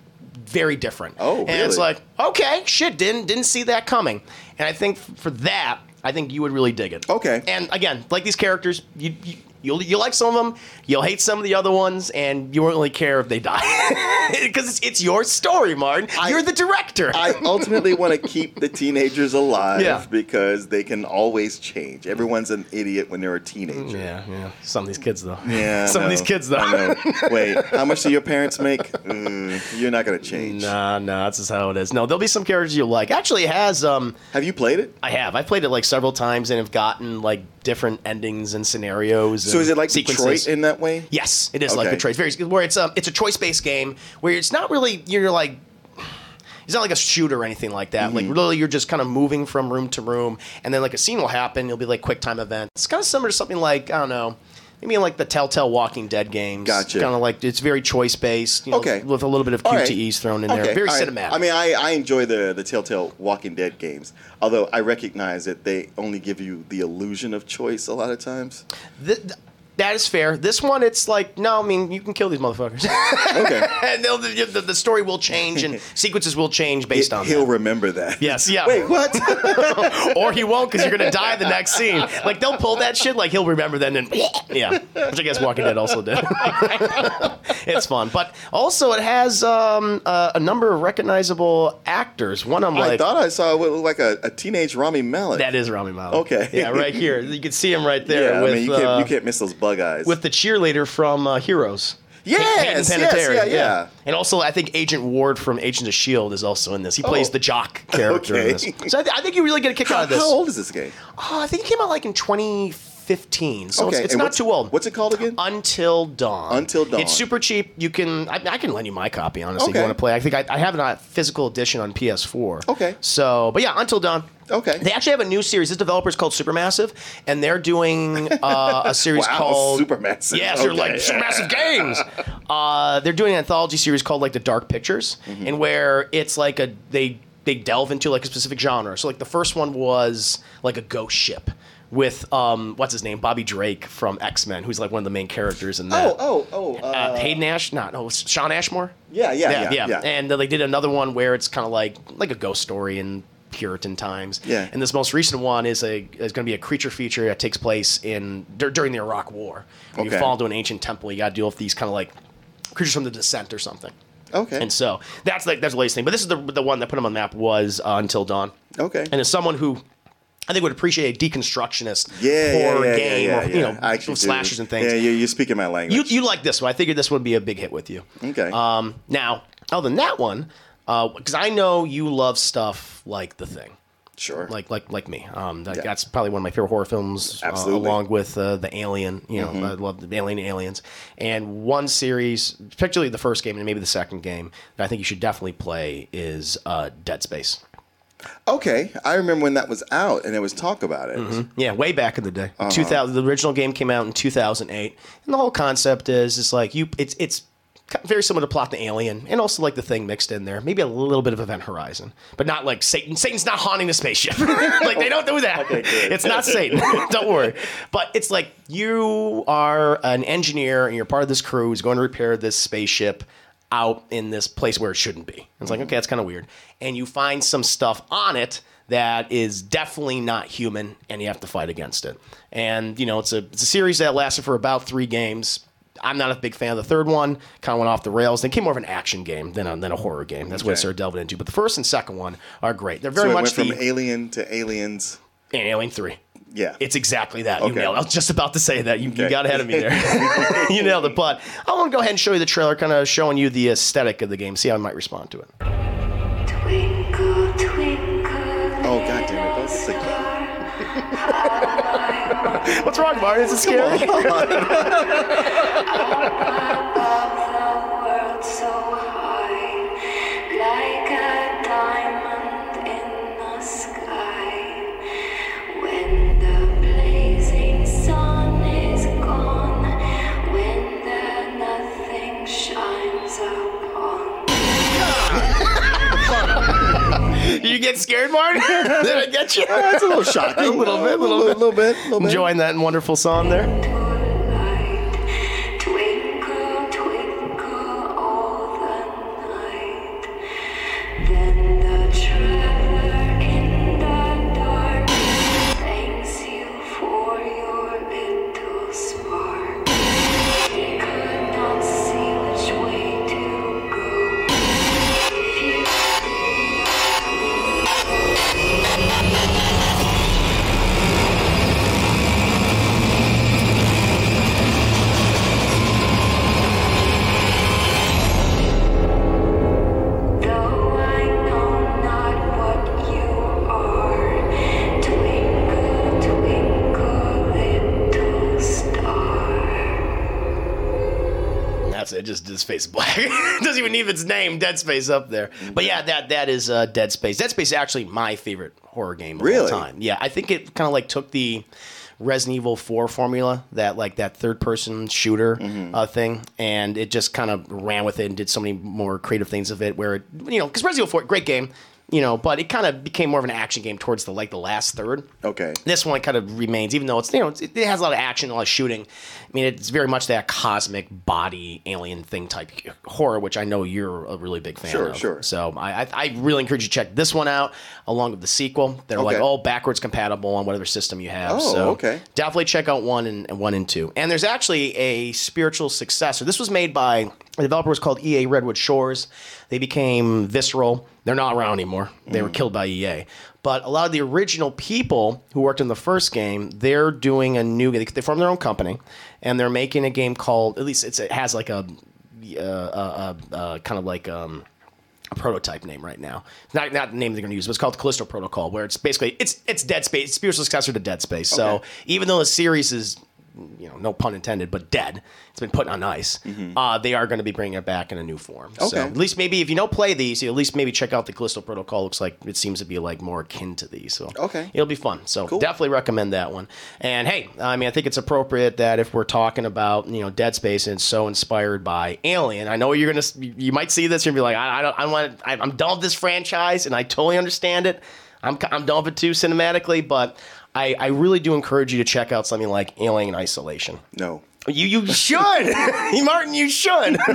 [0.53, 1.17] very different.
[1.19, 4.23] Oh, And it's like okay, shit, didn't didn't see that coming.
[4.59, 7.09] And I think for that, I think you would really dig it.
[7.09, 7.43] Okay.
[7.49, 11.21] And again, like these characters, you, you you'll you like some of them, you'll hate
[11.21, 13.63] some of the other ones, and you won't really care if they die
[14.43, 16.09] because it's, it's your story, Martin.
[16.29, 17.11] You're the director.
[17.15, 20.05] I ultimately want to keep the teenagers alive Yeah.
[20.11, 22.07] because they can always change.
[22.07, 23.97] Everyone's an idiot when they're a teenager.
[23.97, 24.51] yeah, yeah.
[24.63, 25.39] Some of these kids though.
[25.47, 26.57] Yeah, I Some of these kids though.
[26.57, 27.13] I know.
[27.31, 28.81] Wait, how much do your parents make?
[29.03, 30.63] Mm, you're not gonna change.
[30.63, 31.93] Nah, nah, that's just how it is.
[31.93, 33.11] No, there'll be some characters you'll like.
[33.11, 34.95] Actually, it has um Have you played it?
[35.03, 35.35] I have.
[35.37, 39.45] I've played it like several times and have gotten like different endings and scenarios.
[39.45, 40.45] So and is it like sequences.
[40.45, 41.05] Detroit in that way?
[41.11, 42.19] Yes, it is like Detroit.
[42.19, 45.31] It's very where it's um it's a choice based game where it's not really you're
[45.31, 45.59] like
[46.65, 48.09] it's not like a shooter or anything like that.
[48.09, 48.29] Mm-hmm.
[48.29, 50.99] Like really, you're just kind of moving from room to room, and then like a
[50.99, 51.69] scene will happen.
[51.69, 52.71] You'll be like quick time events.
[52.75, 54.37] It's kind of similar to something like I don't know.
[54.83, 56.67] Maybe like the Telltale Walking Dead games.
[56.67, 56.99] Gotcha.
[57.01, 58.67] Kind of like it's very choice based.
[58.67, 59.03] You know, Okay.
[59.05, 59.87] With a little bit of All right.
[59.89, 60.63] QTEs thrown in there.
[60.63, 61.09] Okay, Very all right.
[61.09, 61.33] cinematic.
[61.33, 65.63] I mean, I, I enjoy the the Telltale Walking Dead games, although I recognize that
[65.65, 68.65] they only give you the illusion of choice a lot of times.
[69.05, 69.33] Th- th-
[69.79, 70.37] that is fair.
[70.37, 71.63] This one, it's like no.
[71.63, 72.85] I mean, you can kill these motherfuckers.
[72.85, 77.25] Okay, and they'll, the, the, the story will change and sequences will change based on
[77.25, 77.53] he'll that.
[77.53, 78.21] remember that.
[78.21, 78.67] Yes, yeah.
[78.67, 80.17] Wait, what?
[80.17, 82.01] or he won't because you're gonna die the next scene.
[82.25, 83.17] Like they'll pull that shit.
[83.17, 84.15] Like he'll remember then and
[84.51, 86.19] yeah, which I guess Walking Dead also did.
[87.67, 92.45] it's fun, but also it has um, uh, a number of recognizable actors.
[92.45, 92.99] One I'm I like.
[93.01, 95.39] thought I saw what looked like a, a teenage Rami Malek.
[95.39, 96.15] that is Rami Malek.
[96.15, 96.51] Okay.
[96.53, 97.21] Yeah, right here.
[97.21, 98.35] You can see him right there.
[98.35, 99.55] yeah, with, I mean, you can't, uh, you can't miss those
[100.07, 101.97] with the cheerleader from uh, Heroes.
[102.25, 103.89] Yes, yes, Panettiere, yeah, yeah.
[104.07, 106.95] And also, I think Agent Ward from Agents of Shield is also in this.
[106.95, 107.33] He plays Oh.
[107.33, 108.63] the jock character in this.
[108.87, 110.19] So I, th- I think you really get a kick how, out of this.
[110.21, 110.93] how old is this game?
[111.19, 112.92] Oh, I think it came out like in 2015,
[113.71, 114.73] so Okay, it's, it's not too old.
[114.73, 115.35] What's it called again?
[115.39, 116.57] Until Dawn.
[116.57, 117.01] Until Dawn.
[117.01, 117.75] It's super cheap.
[117.77, 118.29] You can.
[118.29, 119.43] I, I can lend you my copy.
[119.43, 120.15] Honestly, if you want to play.
[120.15, 122.69] I think I, I have a physical edition on PS4.
[122.69, 122.97] Okay.
[123.01, 124.25] So, but yeah, Until Dawn.
[124.51, 124.79] Okay.
[124.79, 125.69] They actually have a new series.
[125.69, 126.93] This developer is called Supermassive,
[127.27, 130.37] and they're doing uh, a series Wow, called Supermassive.
[130.39, 131.99] Yes, they're like Supermassive Games.
[132.51, 135.47] Uh, they're doing an anthology series called like the Dark Pictures, Mm-hmm.
[135.47, 138.97] and where it's like a they they delve into like a specific genre.
[138.99, 141.51] So like the first one was like a ghost ship
[141.93, 145.11] with um what's his name Bobby Drake from X Men, who's like one of the
[145.11, 146.07] main characters in that.
[146.07, 146.75] Oh, oh, oh.
[146.77, 146.81] Uh,
[147.13, 148.91] Uh, Hayden Ash, not no, Shawn Ashmore.
[149.13, 150.01] yeah, yeah, yeah, yeah.
[150.01, 152.99] And uh, they did another one where it's kind of like like a ghost story
[152.99, 154.41] in Puritan times.
[154.47, 154.69] Yeah.
[154.73, 157.39] And this most recent one is a is going to be a creature feature that
[157.39, 159.67] takes place in dur- during the Iraq War.
[159.95, 161.93] When You fall into an ancient temple, you got to deal with these kind of
[161.93, 162.11] like
[162.73, 163.93] creatures from the descent or something.
[164.33, 164.63] okay.
[164.63, 166.07] And so that's like that's the latest thing.
[166.07, 168.25] But this is the the one that put him on the map was uh, Until
[168.25, 168.51] Dawn.
[168.79, 169.05] okay.
[169.13, 169.77] And as someone who
[170.49, 173.95] I think would appreciate a deconstructionist yeah, horror yeah, game yeah, or you know I
[173.95, 174.21] actually do.
[174.21, 174.93] slashers and things.
[174.93, 176.11] Yeah, you, you're speaking my language.
[176.11, 176.71] You you like this one?
[176.71, 178.03] I figured this would be a big hit with you.
[178.23, 178.51] Okay.
[178.51, 180.51] Um, now, other than that one,
[180.87, 183.77] because I know you love stuff like The Thing,
[184.17, 184.49] sure.
[184.49, 185.29] like like like me.
[185.33, 185.83] Um, that.
[185.85, 187.79] That's probably one of my favorite horror films, uh, Absolutely.
[187.79, 187.87] Mm-hmm.
[187.87, 189.25] along with uh, the Alien.
[189.29, 190.83] You know, I love the Alien and Aliens.
[191.19, 194.99] And one series, particularly the first game and maybe the second game, that I think
[194.99, 197.65] you should definitely play is uh, Dead Space.
[198.47, 201.47] Okay, I remember when that was out and there was talk about it.
[201.57, 202.51] Yeah, way back in the day.
[202.59, 202.71] Uh-huh.
[202.71, 203.15] 2000.
[203.15, 206.89] The original game came out in 2008, and the whole concept is it's like you.
[206.99, 207.43] It's it's
[208.05, 210.61] very similar to plot to Alien, and also like the thing mixed in there.
[210.61, 213.17] Maybe a little bit of Event Horizon, but not like Satan.
[213.17, 214.39] Satan's not haunting the spaceship.
[214.39, 215.67] like they don't do that.
[215.71, 216.79] it's not Satan.
[217.11, 217.55] don't worry.
[217.91, 221.97] But it's like you are an engineer and you're part of this crew who's going
[221.97, 223.25] to repair this spaceship
[223.73, 225.49] out in this place where it shouldn't be.
[225.61, 225.87] It's like mm-hmm.
[225.87, 226.47] okay, that's kind of weird,
[226.81, 231.41] and you find some stuff on it that is definitely not human, and you have
[231.41, 232.21] to fight against it.
[232.53, 235.61] And you know, it's a it's a series that lasted for about three games.
[236.03, 237.37] I'm not a big fan of the third one.
[237.61, 238.43] Kind of went off the rails.
[238.43, 240.49] They became more of an action game than a, than a horror game.
[240.49, 240.79] That's what I Okay.
[240.81, 241.37] started delving into.
[241.37, 243.03] But the first and second one are great.
[243.03, 245.19] They're So very it much went the from Alien to Aliens.
[245.53, 246.17] and Alien Three.
[246.55, 246.77] Yeah.
[246.81, 247.61] It's exactly that.
[247.61, 247.81] You Okay.
[247.81, 247.99] nailed it.
[247.99, 249.01] I was just about to say that.
[249.01, 249.93] You, you got ahead of me there.
[250.71, 251.15] you nailed it.
[251.17, 253.49] But I want to go ahead and show you the trailer, kind of showing you
[253.51, 255.49] the aesthetic of the game, see how I might respond to it.
[256.47, 259.57] Twinkle, twinkle, oh god damn it!
[259.61, 259.97] That's sick.
[262.85, 263.45] What's wrong, Mario?
[263.45, 263.99] Is it scary?
[287.71, 288.63] you get scared, Martin?
[288.63, 289.67] Did I get you?
[289.69, 290.65] That's a little shocking.
[290.65, 292.27] a little bit, a little bit, little bit, little bit.
[292.27, 294.02] Enjoying that wonderful song there.
[342.67, 342.83] That's it.
[342.83, 343.61] Just his face black.
[343.63, 344.59] Doesn't even need its name.
[344.59, 345.51] Dead Space up there.
[345.73, 347.39] But yeah, that that is uh, Dead Space.
[347.39, 349.71] Dead Space is actually my favorite horror game of all Really?
[349.71, 349.97] time.
[349.99, 351.65] Yeah, I think it kind of like took the
[352.19, 355.95] Resident Evil 4 formula, that like that third person shooter Mm-hmm.
[355.95, 359.19] uh, thing, and it just kind of ran with it and did so many more
[359.19, 359.97] creative things of it.
[359.97, 361.71] Where it, you know, because Resident Evil 4, great game,
[362.13, 364.51] you know, but it kind of became more of an action game towards the like
[364.51, 365.27] the last third.
[365.43, 365.73] Okay.
[365.85, 368.13] This one kind of remains, even though it's you know it's, it has a lot
[368.13, 369.07] of action, a lot of shooting.
[369.53, 372.71] I mean, it's very much that cosmic body alien thing type
[373.05, 375.17] horror, which I know you're a really big fan Sure, of.
[375.19, 375.35] sure.
[375.35, 375.43] sure.
[375.43, 377.75] So I, I, I really encourage you to check this one out
[378.07, 379.03] along with the sequel.
[379.09, 379.43] They're like Okay.
[379.43, 381.53] all backwards compatible on whatever system you have.
[381.57, 382.21] Oh, so okay.
[382.35, 384.11] definitely check out one and, and one and two.
[384.17, 386.47] And there's actually a spiritual successor.
[386.47, 389.27] This was made by the developer was called EA Redwood Shores.
[389.69, 391.07] They became Visceral.
[391.25, 392.11] They're not around anymore.
[392.27, 392.55] They were mm.
[392.55, 393.27] killed by EA.
[393.63, 397.57] But a lot of the original people who worked in the first game, they're doing
[397.57, 397.93] a new.
[397.93, 398.99] They, they formed their own company,
[399.41, 400.79] and they're making a game called.
[400.79, 401.87] At least it's, it has like a,
[402.57, 404.65] uh, uh, uh, uh, kind of like um,
[405.31, 406.43] a prototype name right now.
[406.75, 408.97] Not not the name they're going to use, but it's called Callisto Protocol, where it's
[408.97, 411.49] basically it's it's Dead Space, it's spiritual successor to Dead Space.
[411.49, 411.85] So Okay.
[412.07, 413.17] even though the series is
[413.79, 415.23] you know, no pun intended, but dead.
[415.51, 416.41] It's been put on ice.
[416.77, 418.73] Uh, they are going to be bringing it back in a new form.
[418.79, 418.97] So Mm-hmm.
[418.99, 419.09] Okay.
[419.11, 421.33] at least maybe if you don't play these, you at least maybe check out the
[421.33, 422.05] Callisto Protocol.
[422.05, 424.15] Looks like it seems to be like more akin to these.
[424.15, 424.71] So Okay.
[424.73, 425.21] it'll be fun.
[425.27, 426.69] So definitely recommend that one.
[427.01, 430.31] And hey, I mean, I think it's appropriate that if we're talking about you know
[430.31, 434.07] Dead Space and it's so inspired by Alien, I know you're gonna you might see
[434.07, 436.95] this and be like, I, I don't, I want, I'm done with this franchise, and
[436.95, 438.03] I totally understand it.
[438.45, 440.37] I'm, I'm done with it too cinematically, but
[440.75, 443.99] I, I really do encourage you to check out something like Alien Isolation.
[444.19, 444.43] No.
[444.69, 445.39] You you should,
[446.25, 446.55] Martin.
[446.55, 447.19] You should.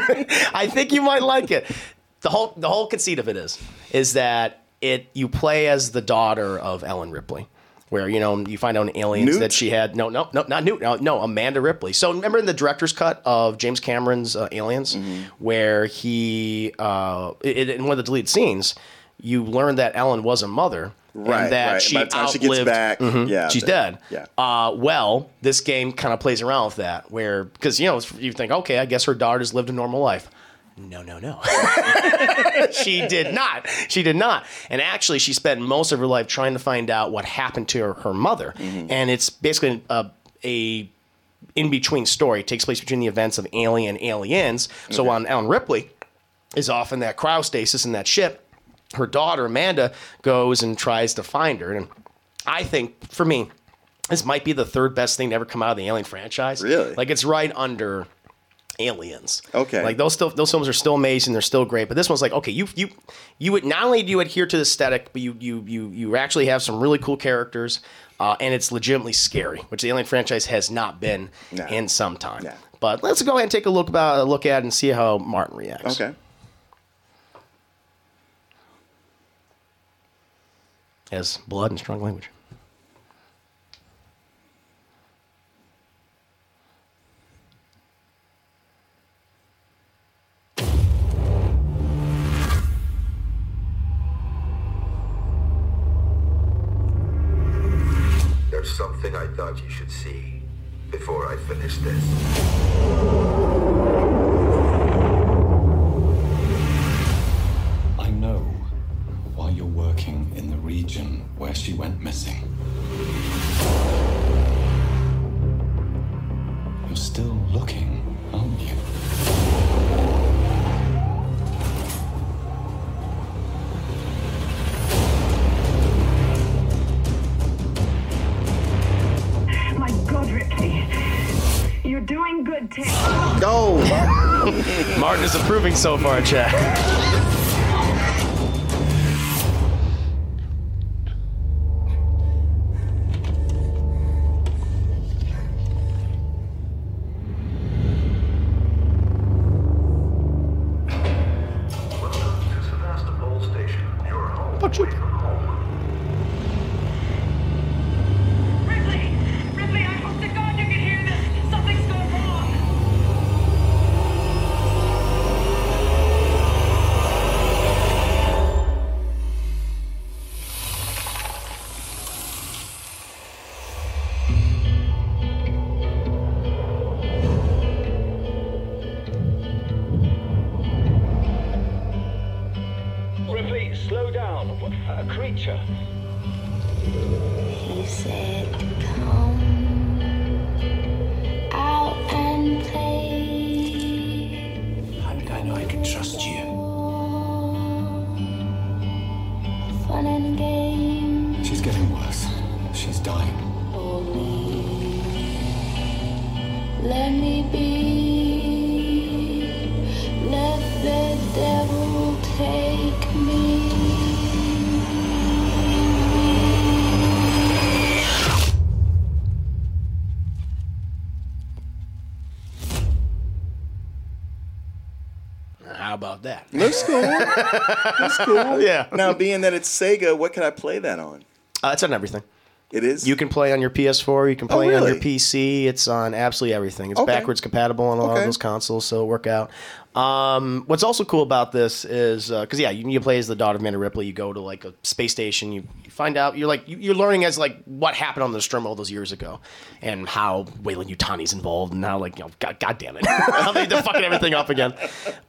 [0.53, 1.69] I think you might like it.
[2.21, 3.61] The whole the whole conceit of it is
[3.91, 7.47] is that it you play as the daughter of Ellen Ripley.
[7.89, 9.39] Where you know you find out in Aliens Newt?
[9.41, 11.91] that she had no no no not Newt no, no Amanda Ripley.
[11.93, 15.23] So remember in the director's cut of James Cameron's uh, Aliens, Mm-hmm.
[15.39, 18.73] where he uh, it, in one of the deleted scenes,
[19.21, 21.81] you learn that Ellen was a mother, Right, and that right.
[21.81, 23.97] she By the time she gets outlived- back, Mhm, yeah, she's dead.
[24.11, 24.27] yeah.
[24.37, 28.31] Uh, well, this game kind of plays around with that, where because you know you
[28.31, 30.29] think, okay, I guess her daughter's lived a normal life.
[30.77, 31.41] No, no, no.
[32.71, 33.67] she did not.
[33.87, 34.45] She did not.
[34.69, 37.79] And actually, she spent most of her life trying to find out what happened to
[37.79, 38.53] her, her mother.
[38.59, 40.11] And it's basically a,
[40.43, 40.87] a
[41.55, 42.41] in between story.
[42.41, 44.69] It takes place between the events of Alien Aliens.
[44.91, 45.09] So Okay.
[45.11, 45.89] on Ellen Ripley
[46.55, 48.46] is off in that cryostasis in that ship,
[48.95, 51.73] her daughter Amanda goes and tries to find her.
[51.73, 51.87] And
[52.45, 53.49] I think for me,
[54.09, 56.61] this might be the third best thing to ever come out of the Alien franchise.
[56.63, 56.93] Really?
[56.95, 58.07] Like it's right under
[58.79, 59.41] Aliens.
[59.55, 59.83] Okay.
[59.83, 61.33] Like those still those films are still amazing.
[61.33, 61.87] They're still great.
[61.87, 62.89] But this one's like okay, you you
[63.39, 66.15] you would not only do you adhere to the aesthetic, but you you you you
[66.15, 67.81] actually have some really cool characters,
[68.19, 71.65] uh, and it's legitimately scary, which the Alien franchise has not been No.
[71.65, 72.43] in some time.
[72.45, 72.55] Yeah.
[72.79, 74.89] But let's go ahead and take a look about a look at it and see
[74.89, 75.99] how Martin reacts.
[75.99, 76.15] Okay.
[81.11, 82.29] Has blood and strong language.
[98.51, 100.41] There's something I thought you should see
[100.91, 103.56] before I finish this.
[110.97, 112.35] In the region where she went missing.
[116.87, 118.01] You're still looking,
[118.33, 118.75] aren't you?
[129.77, 130.85] My God, Ripley.
[131.83, 132.85] You're doing good, Tim.
[133.39, 133.77] Go.
[134.99, 136.96] Martin is approving so far, chat.
[226.85, 227.01] That's cool.
[227.99, 228.61] That's cool.
[228.67, 228.87] Yeah.
[228.93, 231.23] Now, being that it's Sega, what can I play that on?
[231.63, 232.23] Uh, it's on everything.
[232.69, 233.07] It is.
[233.07, 234.29] You can play on your PS4.
[234.29, 234.95] You can play on your?
[234.97, 235.65] PC.
[235.67, 236.91] It's on absolutely everything.
[236.91, 237.13] It's Okay.
[237.13, 238.19] backwards compatible on a lot Okay.
[238.19, 239.49] of those consoles, so it'll work out.
[239.95, 243.55] Um, what's also cool about this is because yeah, you, you play as the daughter
[243.55, 244.05] of Amanda Ripley.
[244.05, 245.53] You go to like a space station.
[245.53, 248.41] You, you find out you're like you, you're learning as like what happened on the
[248.41, 249.39] Strom all those years ago,
[249.81, 253.65] and how Weyland-Yutani's involved, and how like you know, god, god damn it, how they,
[253.65, 254.73] they're fucking everything up again.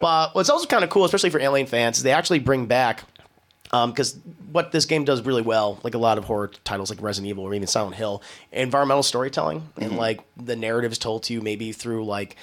[0.00, 3.04] But what's also kind of cool, especially for Alien fans, is they actually bring back
[3.70, 4.18] because
[4.50, 7.44] what this game does really well, like a lot of horror titles like Resident Evil
[7.44, 9.96] or even Silent Hill, environmental storytelling and Mhm.
[9.96, 12.36] like the narrative is told to you maybe through like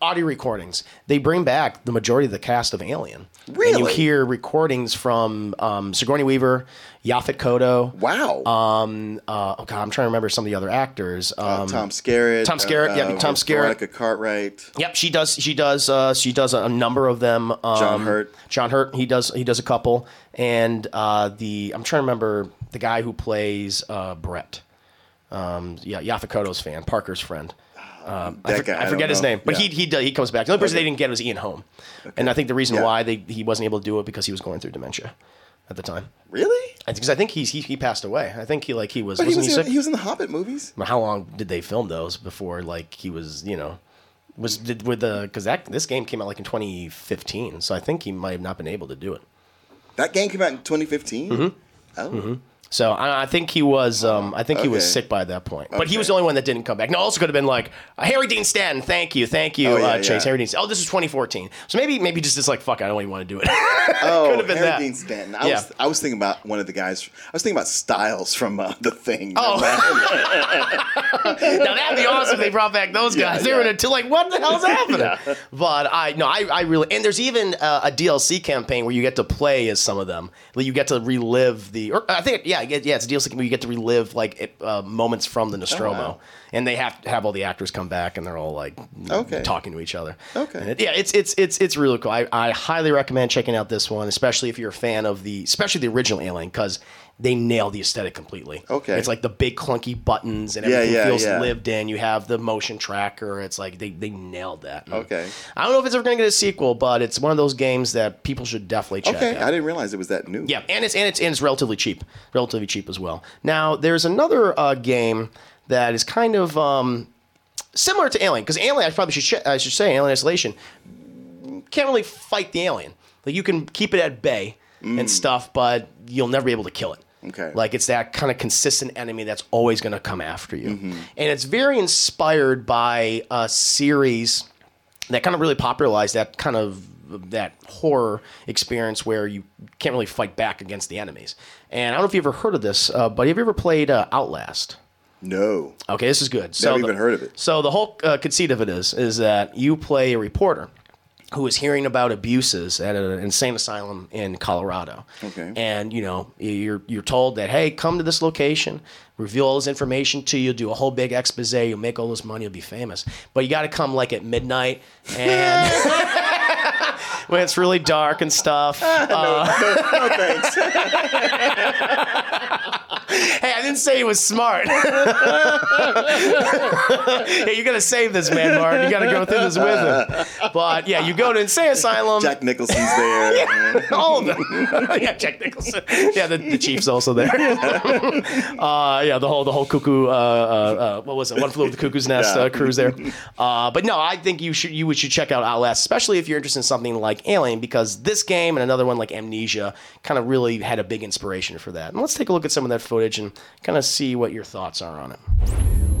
[0.00, 0.84] audio recordings.
[1.06, 3.26] They bring back the majority of the cast of Alien.
[3.46, 6.66] And you hear recordings from um, Sigourney Weaver,
[7.04, 7.94] Yaphet Kotto.
[7.96, 8.44] Wow.
[8.44, 11.32] Um, uh, oh god, I'm trying to remember some of the other actors.
[11.36, 12.44] Um, Uh, Tom Skerritt.
[12.44, 12.90] Tom Skerritt.
[12.90, 13.56] uh, yeah, Tom Skerritt.
[13.56, 14.70] Veronica Cartwright.
[14.78, 15.34] Yep, she does.
[15.34, 15.88] She does.
[15.88, 17.50] Uh, she does a, number of them.
[17.50, 18.34] Um, John Hurt.
[18.48, 18.94] John Hurt.
[18.94, 19.32] He does.
[19.34, 20.06] He does a couple.
[20.34, 24.60] And uh, the I'm trying to remember the guy who plays uh, Brett.
[25.32, 27.54] Um, yeah, Yaphet Kotto's fan, Parker's friend.
[28.04, 29.68] Um, I, for- guy, I I forget his name, but Yeah.
[29.68, 30.46] he he he comes back.
[30.46, 30.84] The only person Okay.
[30.84, 31.64] they didn't get was Ian Holm,
[32.16, 32.84] and I think the reason Yeah.
[32.84, 35.12] why they he wasn't able to do it because he was going through dementia
[35.68, 36.08] at the time.
[36.30, 36.76] Really?
[36.86, 38.34] Because I think he's he, he passed away.
[38.36, 40.30] I think he like he was But he was, he he was in the Hobbit
[40.30, 40.72] movies.
[40.82, 43.78] How long did they film those before like he was you know
[44.36, 47.80] was did with the because that this game came out like in 2015 so i
[47.80, 49.20] think he might have not been able to do it
[49.96, 51.30] That game came out in 2015.
[51.30, 51.52] Mhm.
[51.98, 52.38] Oh.
[52.72, 54.90] So I, I think he was um i think he was Okay.
[55.02, 56.98] sick by that point but he was the only one that didn't come back no
[56.98, 59.84] also could have been like uh, harry dean stanton thank you thank you Oh, yeah,
[59.86, 60.20] uh, chase yeah.
[60.22, 60.64] harry dean Stanton.
[60.66, 63.28] oh this is 2014 so maybe maybe just it's like fuck i don't even want
[63.28, 63.48] to do it
[64.02, 64.78] Oh, Could have been Harry that.
[64.78, 65.34] Dean Stanton.
[65.34, 65.54] I Yeah.
[65.56, 67.06] was I was thinking about one of the guys.
[67.26, 69.34] I was thinking about Styles from uh, the Thing.
[69.36, 69.58] Oh.
[71.24, 73.42] now that'd be awesome if they brought back those guys.
[73.42, 73.70] they were yeah.
[73.70, 75.36] into like, what the hell's happening?
[75.52, 79.02] But I no, I, I really and there's even uh, a DLC campaign where you
[79.02, 80.30] get to play as some of them.
[80.54, 81.92] Like, You get to relive the.
[81.92, 84.14] Or I think yeah, yeah, yeah, yeah, it's a DLC where you get to relive
[84.14, 86.20] like it, uh, moments from the Nostromo, Oh, wow.
[86.52, 88.78] and they have to have all the actors come back, and they're all like
[89.10, 89.42] Okay.
[89.42, 90.16] talking to each other.
[90.36, 90.58] Okay.
[90.58, 92.10] And it- yeah, it's it's it's it's really cool.
[92.12, 95.42] I, I highly recommend checking out this one, especially if you're a fan of the,
[95.44, 96.78] especially the original Alien, because
[97.20, 98.64] they nail the aesthetic completely.
[98.70, 98.98] Okay.
[98.98, 101.38] It's like the big clunky buttons and everything yeah, feels yeah.
[101.38, 101.88] lived in.
[101.88, 103.40] You have the motion tracker.
[103.40, 104.86] It's like they they nailed that.
[104.86, 105.28] And Okay.
[105.56, 107.36] I don't know if it's ever going to get a sequel, but it's one of
[107.36, 109.42] those games that people should definitely check Okay, out.
[109.42, 110.44] I didn't realize it was that new.
[110.48, 113.22] Yeah, and it's and it's and it's relatively cheap, relatively cheap as well.
[113.42, 115.30] Now there's another uh, game
[115.68, 117.06] that is kind of um,
[117.74, 120.54] similar to Alien because Alien, I probably should sh- I should say, Alien Isolation
[121.70, 122.94] can't really fight the alien.
[123.24, 126.70] Like you can keep it at bay and stuff, but you'll never be able to
[126.70, 127.00] kill it.
[127.28, 127.52] Okay.
[127.54, 130.94] Like it's that kind of consistent enemy that's always going to come after you, and
[131.16, 134.44] it's very inspired by a series
[135.10, 136.86] that kind of really popularized that kind of
[137.30, 139.42] that horror experience where you
[139.80, 141.34] can't really fight back against the enemies.
[141.70, 143.52] And I don't know if you've ever heard of this, uh, but have you ever
[143.52, 144.76] played uh, Outlast?
[145.20, 145.74] No.
[145.88, 146.56] Okay, this is good.
[146.62, 147.38] Never the- even heard of it.
[147.38, 150.70] So the whole uh, conceit of it is is that you play a reporter
[151.34, 155.04] who is hearing about abuses at an insane asylum in Colorado.
[155.22, 155.52] Okay.
[155.56, 158.80] And you know you're you're told that hey, come to this location,
[159.16, 162.24] reveal all this information to you, do a whole big expose, you'll make all this
[162.24, 163.04] money, you'll be famous.
[163.32, 164.82] But you got to come like at midnight
[165.16, 166.16] and.
[167.28, 168.82] When it's really dark and stuff.
[169.10, 169.46] Uh,
[169.92, 170.56] no, thanks.
[173.20, 174.66] hey, I didn't say he was smart.
[177.26, 178.84] hey, you got to save this man, Martin.
[178.84, 180.50] You got to go through this with him.
[180.52, 182.22] But yeah, you go to insane asylum.
[182.22, 183.20] Jack Nicholson's there.
[183.40, 184.42] Yeah, all of them.
[185.00, 185.82] yeah, Jack Nicholson.
[186.14, 187.28] Yeah, the, the chief's also there.
[188.58, 190.06] uh, yeah, the whole the whole cuckoo.
[190.06, 191.40] Uh, uh, uh, what was it?
[191.40, 192.42] One flew over the cuckoo's nest Yeah.
[192.42, 192.92] uh, cruise there.
[193.38, 196.38] Uh, but no, I think you should you should check out Outlast, especially if you're
[196.38, 200.26] interested in something like Alien, because this game and another one like Amnesia kind of
[200.26, 201.92] really had a big inspiration for that.
[201.92, 203.32] And let's take a look at some of that footage and
[203.62, 205.99] kind of see what your thoughts are on it.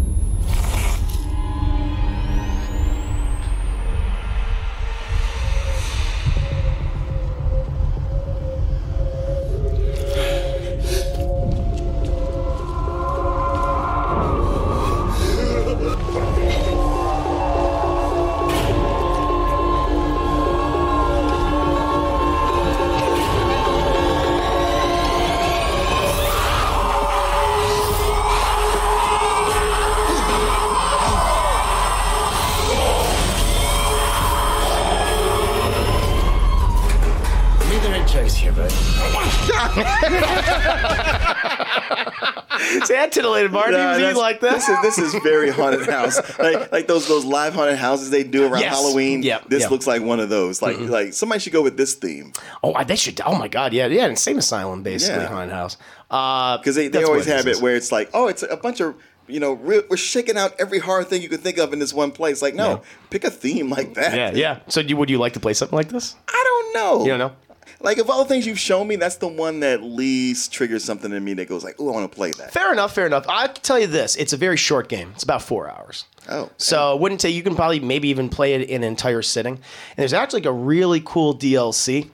[43.10, 43.74] That titillated Martin.
[43.74, 44.54] Nah, he was like that.
[44.54, 46.16] This is this is very haunted house.
[46.38, 48.74] Like like those those live haunted houses they do around Yes.
[48.74, 49.22] Halloween.
[49.22, 49.70] Yep, This yep.
[49.70, 50.62] looks like one of those.
[50.62, 52.32] Like like somebody should go with this theme
[52.62, 53.20] Oh, they should.
[53.24, 55.28] Oh my God, yeah, yeah, insane asylum, basically Yeah.
[55.28, 55.76] haunted house.
[56.10, 58.94] Uh, because they, they always have it where it's like oh it's a bunch of
[59.28, 61.92] you know re- we're shaking out every hard thing you could think of in this
[61.94, 62.42] one place.
[62.42, 62.78] Like no, Yeah.
[63.10, 64.14] pick a theme like that.
[64.14, 64.58] Yeah, yeah.
[64.68, 66.16] So, you, would you like to play something like this?
[66.28, 67.04] I don't know.
[67.04, 67.32] You don't know?
[67.80, 71.12] Like of all the things you've shown me, that's the one that least triggers something
[71.12, 72.52] in me that goes like, oh, I want to play that.
[72.52, 73.24] Fair enough, fair enough.
[73.28, 75.12] I can tell you this: it's a very short game.
[75.14, 76.04] It's about four hours.
[76.28, 79.54] Oh, So, wouldn't say you can probably maybe even play it in an entire sitting.
[79.54, 79.62] And
[79.96, 82.10] there's actually like a really cool DLC.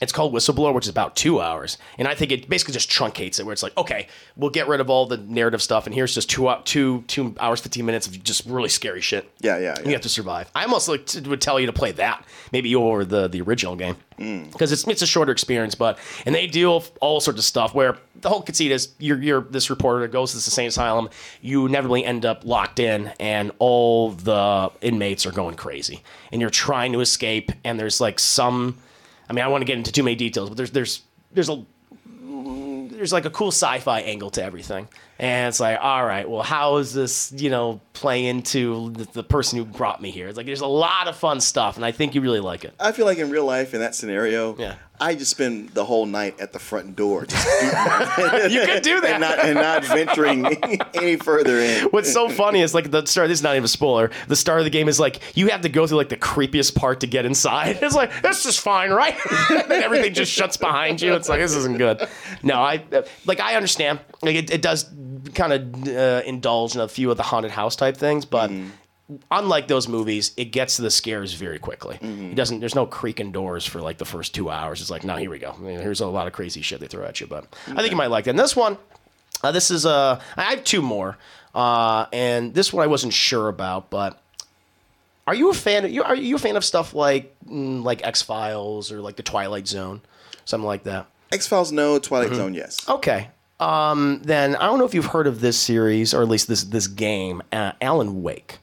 [0.00, 3.40] It's called Whistleblower, which is about two hours, and I think it basically just truncates
[3.40, 3.44] it.
[3.44, 6.28] Where it's like, okay, we'll get rid of all the narrative stuff, and here's just
[6.28, 9.30] two two two hours fifteen minutes of just really scary shit.
[9.40, 10.50] Yeah, yeah, You have to survive.
[10.54, 13.76] I almost like to, would tell you to play that, maybe over the the original
[13.76, 14.50] game, mm.
[14.52, 15.74] because it's it's a shorter experience.
[15.74, 19.20] But and they deal with all sorts of stuff where the whole conceit is you're
[19.22, 21.08] you're this reporter that goes to this insane asylum.
[21.40, 26.02] You inevitably end up locked in, and all the inmates are going crazy,
[26.32, 27.52] and you're trying to escape.
[27.64, 28.78] And there's like some,
[29.28, 31.64] I mean, I want to get into too many details, but there's there's there's a
[32.90, 34.88] there's like a cool sci-fi angle to everything
[35.18, 39.58] and it's like all right well how is this you know play into the, person
[39.58, 42.14] who brought me here it's like there's a lot of fun stuff and i think
[42.14, 44.76] you really like it I feel like in real life, in that scenario, Yeah.
[44.98, 47.46] I just spend the whole night at the front door, just
[48.50, 50.46] you could do that and not and not venturing
[50.94, 51.84] any further in.
[51.90, 53.28] What's so funny is like the start.
[53.28, 54.10] This is not even a spoiler.
[54.28, 56.74] The start of the game is like you have to go through like the creepiest
[56.74, 57.78] part to get inside.
[57.82, 59.16] It's like this is fine, right?
[59.50, 61.12] and everything just shuts behind you.
[61.14, 62.08] It's like this isn't good.
[62.42, 62.82] No, I
[63.26, 64.00] like I understand.
[64.22, 64.84] Like it, it does
[65.34, 68.50] kind of uh, indulge in a few of the haunted house type things, but.
[69.30, 71.96] Unlike those movies, it gets to the scares very quickly.
[72.02, 72.58] It doesn't.
[72.58, 74.80] There's no creaking doors for like the first two hours.
[74.80, 75.52] It's like, no, here we go.
[75.56, 77.28] I mean, here's a lot of crazy shit they throw at you.
[77.28, 78.30] But I think you might like that.
[78.30, 78.78] And this one,
[79.44, 81.18] uh, this is uh, I have two more,
[81.54, 83.90] uh, and this one I wasn't sure about.
[83.90, 84.20] But
[85.28, 85.84] are you a fan?
[85.84, 89.14] Of, you are you a fan of stuff like mm, like X Files or like
[89.14, 90.00] the Twilight Zone,
[90.46, 91.06] something like that?
[91.30, 92.00] X Files, no.
[92.00, 92.36] Twilight Mhm.
[92.36, 92.88] Zone, yes.
[92.88, 93.28] Okay.
[93.60, 96.64] Um, then I don't know if you've heard of this series or at least this
[96.64, 98.58] this game, uh, Alan Wake.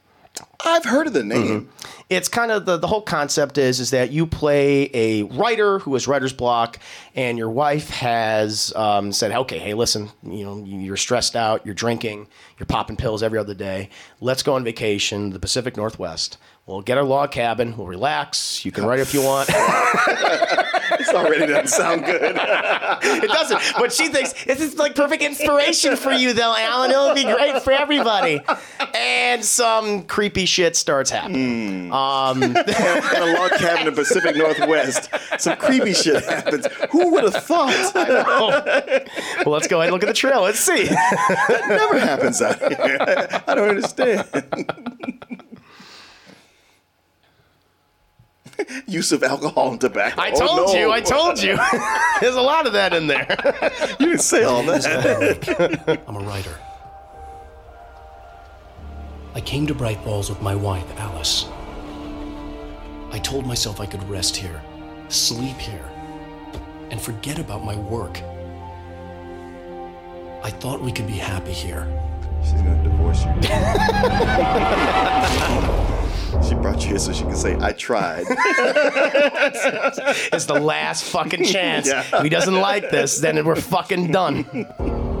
[0.66, 1.68] I've heard of the name.
[2.08, 5.92] It's kind of the, the whole concept is is that you play a writer who
[5.94, 6.78] has writer's block,
[7.14, 11.74] and your wife has um, said, "Okay, hey, listen, you know you're stressed out, you're
[11.74, 12.26] drinking,
[12.58, 13.90] you're popping pills every other day.
[14.20, 16.38] Let's go on vacation to the Pacific Northwest.
[16.66, 17.76] We'll get our log cabin.
[17.76, 18.64] We'll relax.
[18.64, 19.50] You can write if you want."
[20.98, 22.22] This already doesn't sound good.
[22.36, 23.60] it doesn't.
[23.78, 26.90] But she thinks this is like perfect inspiration for you, though, Alan.
[26.90, 28.40] It'll be great for everybody.
[28.94, 31.92] And some creepy shit starts happening.
[31.92, 36.66] Um, in a log cabin in the Pacific Northwest, some creepy shit happens.
[36.90, 37.92] Who would have thought?
[37.94, 40.42] well, let's go ahead and look at the trail.
[40.42, 40.84] Let's see.
[40.84, 42.98] that never happens out here.
[43.46, 45.13] I don't understand.
[48.86, 50.20] Use of alcohol and tobacco.
[50.20, 50.74] I Oh, told no.
[50.80, 50.90] you.
[50.92, 51.56] I told you.
[52.20, 53.26] There's a lot of that in there.
[54.00, 56.00] You didn't say all that.
[56.06, 56.54] I'm a writer.
[59.34, 61.46] I came to Bright Falls with my wife, Alice.
[63.10, 64.60] I told myself I could rest here,
[65.08, 65.84] sleep here,
[66.90, 68.20] and forget about my work.
[70.42, 71.86] I thought we could be happy here.
[72.42, 73.30] She's gonna divorce you.
[76.42, 78.24] She brought you here so she can say, "I tried."
[80.32, 81.88] it's the last fucking chance.
[81.94, 82.04] Yeah.
[82.14, 84.44] If he doesn't like this, then we're fucking done.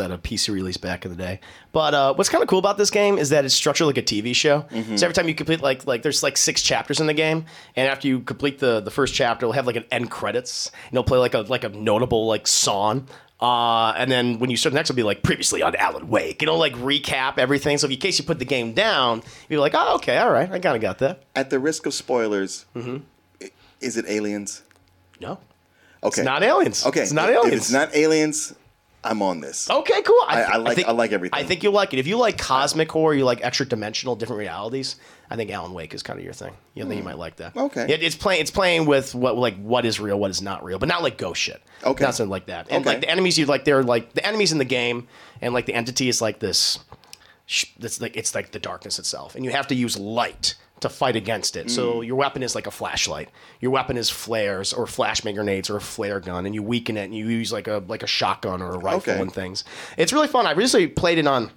[0.00, 1.40] At a PC release back in the day.
[1.72, 4.02] But uh, what's kind of cool about this game is that it's structured like a
[4.02, 4.62] TV show.
[4.70, 4.96] Mm-hmm.
[4.96, 7.46] So every time you complete like like there's like six chapters in the game,
[7.76, 10.92] and after you complete the the first chapter, it'll have like an end credits, and
[10.94, 13.06] it'll play like a like a notable like song.
[13.40, 16.44] Uh, and then when you start the next, it'll be like previously on Alan Wake.
[16.44, 17.76] It'll like recap everything.
[17.76, 20.48] So if in case you put the game down, you're like, oh, okay, all right,
[20.48, 21.24] I kind of got that.
[21.34, 23.50] At the risk of spoilers, i-
[23.80, 24.62] is it aliens?
[25.20, 25.40] No.
[26.04, 26.20] Okay.
[26.20, 26.86] It's not aliens.
[26.86, 27.00] Okay.
[27.02, 27.52] It's not aliens.
[27.54, 28.54] If it's not aliens,
[29.04, 29.68] I'm on this.
[29.68, 30.14] Okay, cool.
[30.28, 31.40] I, I thi- like I, think- like everything.
[31.40, 31.98] I think you'll like it.
[31.98, 34.96] If you like cosmic horror, you like extra dimensional, different realities.
[35.28, 36.52] I think Alan Wake is kind of your thing.
[36.74, 37.52] You think you might like that.
[37.54, 37.58] Hmm.
[37.60, 37.92] Okay.
[37.92, 38.42] It, it's playing.
[38.42, 41.18] It's playing with what like what is real, what is not real, but not like
[41.18, 41.60] ghost shit.
[41.84, 42.04] Okay.
[42.04, 42.68] Not something like that.
[42.70, 42.90] And Okay.
[42.94, 45.08] like the enemies, you like they're like the enemies in the game,
[45.40, 46.78] and like the entity is like this.
[47.46, 50.88] sh- That's like it's like the darkness itself, and you have to use light to
[50.88, 51.70] fight against it.
[51.70, 52.06] So Mm.
[52.06, 53.28] your weapon is like a flashlight.
[53.60, 57.04] Your weapon is flares or flashbang grenades or a flare gun, and you weaken it,
[57.04, 59.20] and you use like a like a shotgun or a rifle Okay.
[59.20, 59.64] and things.
[59.96, 60.46] It's really fun.
[60.46, 61.50] I recently played it on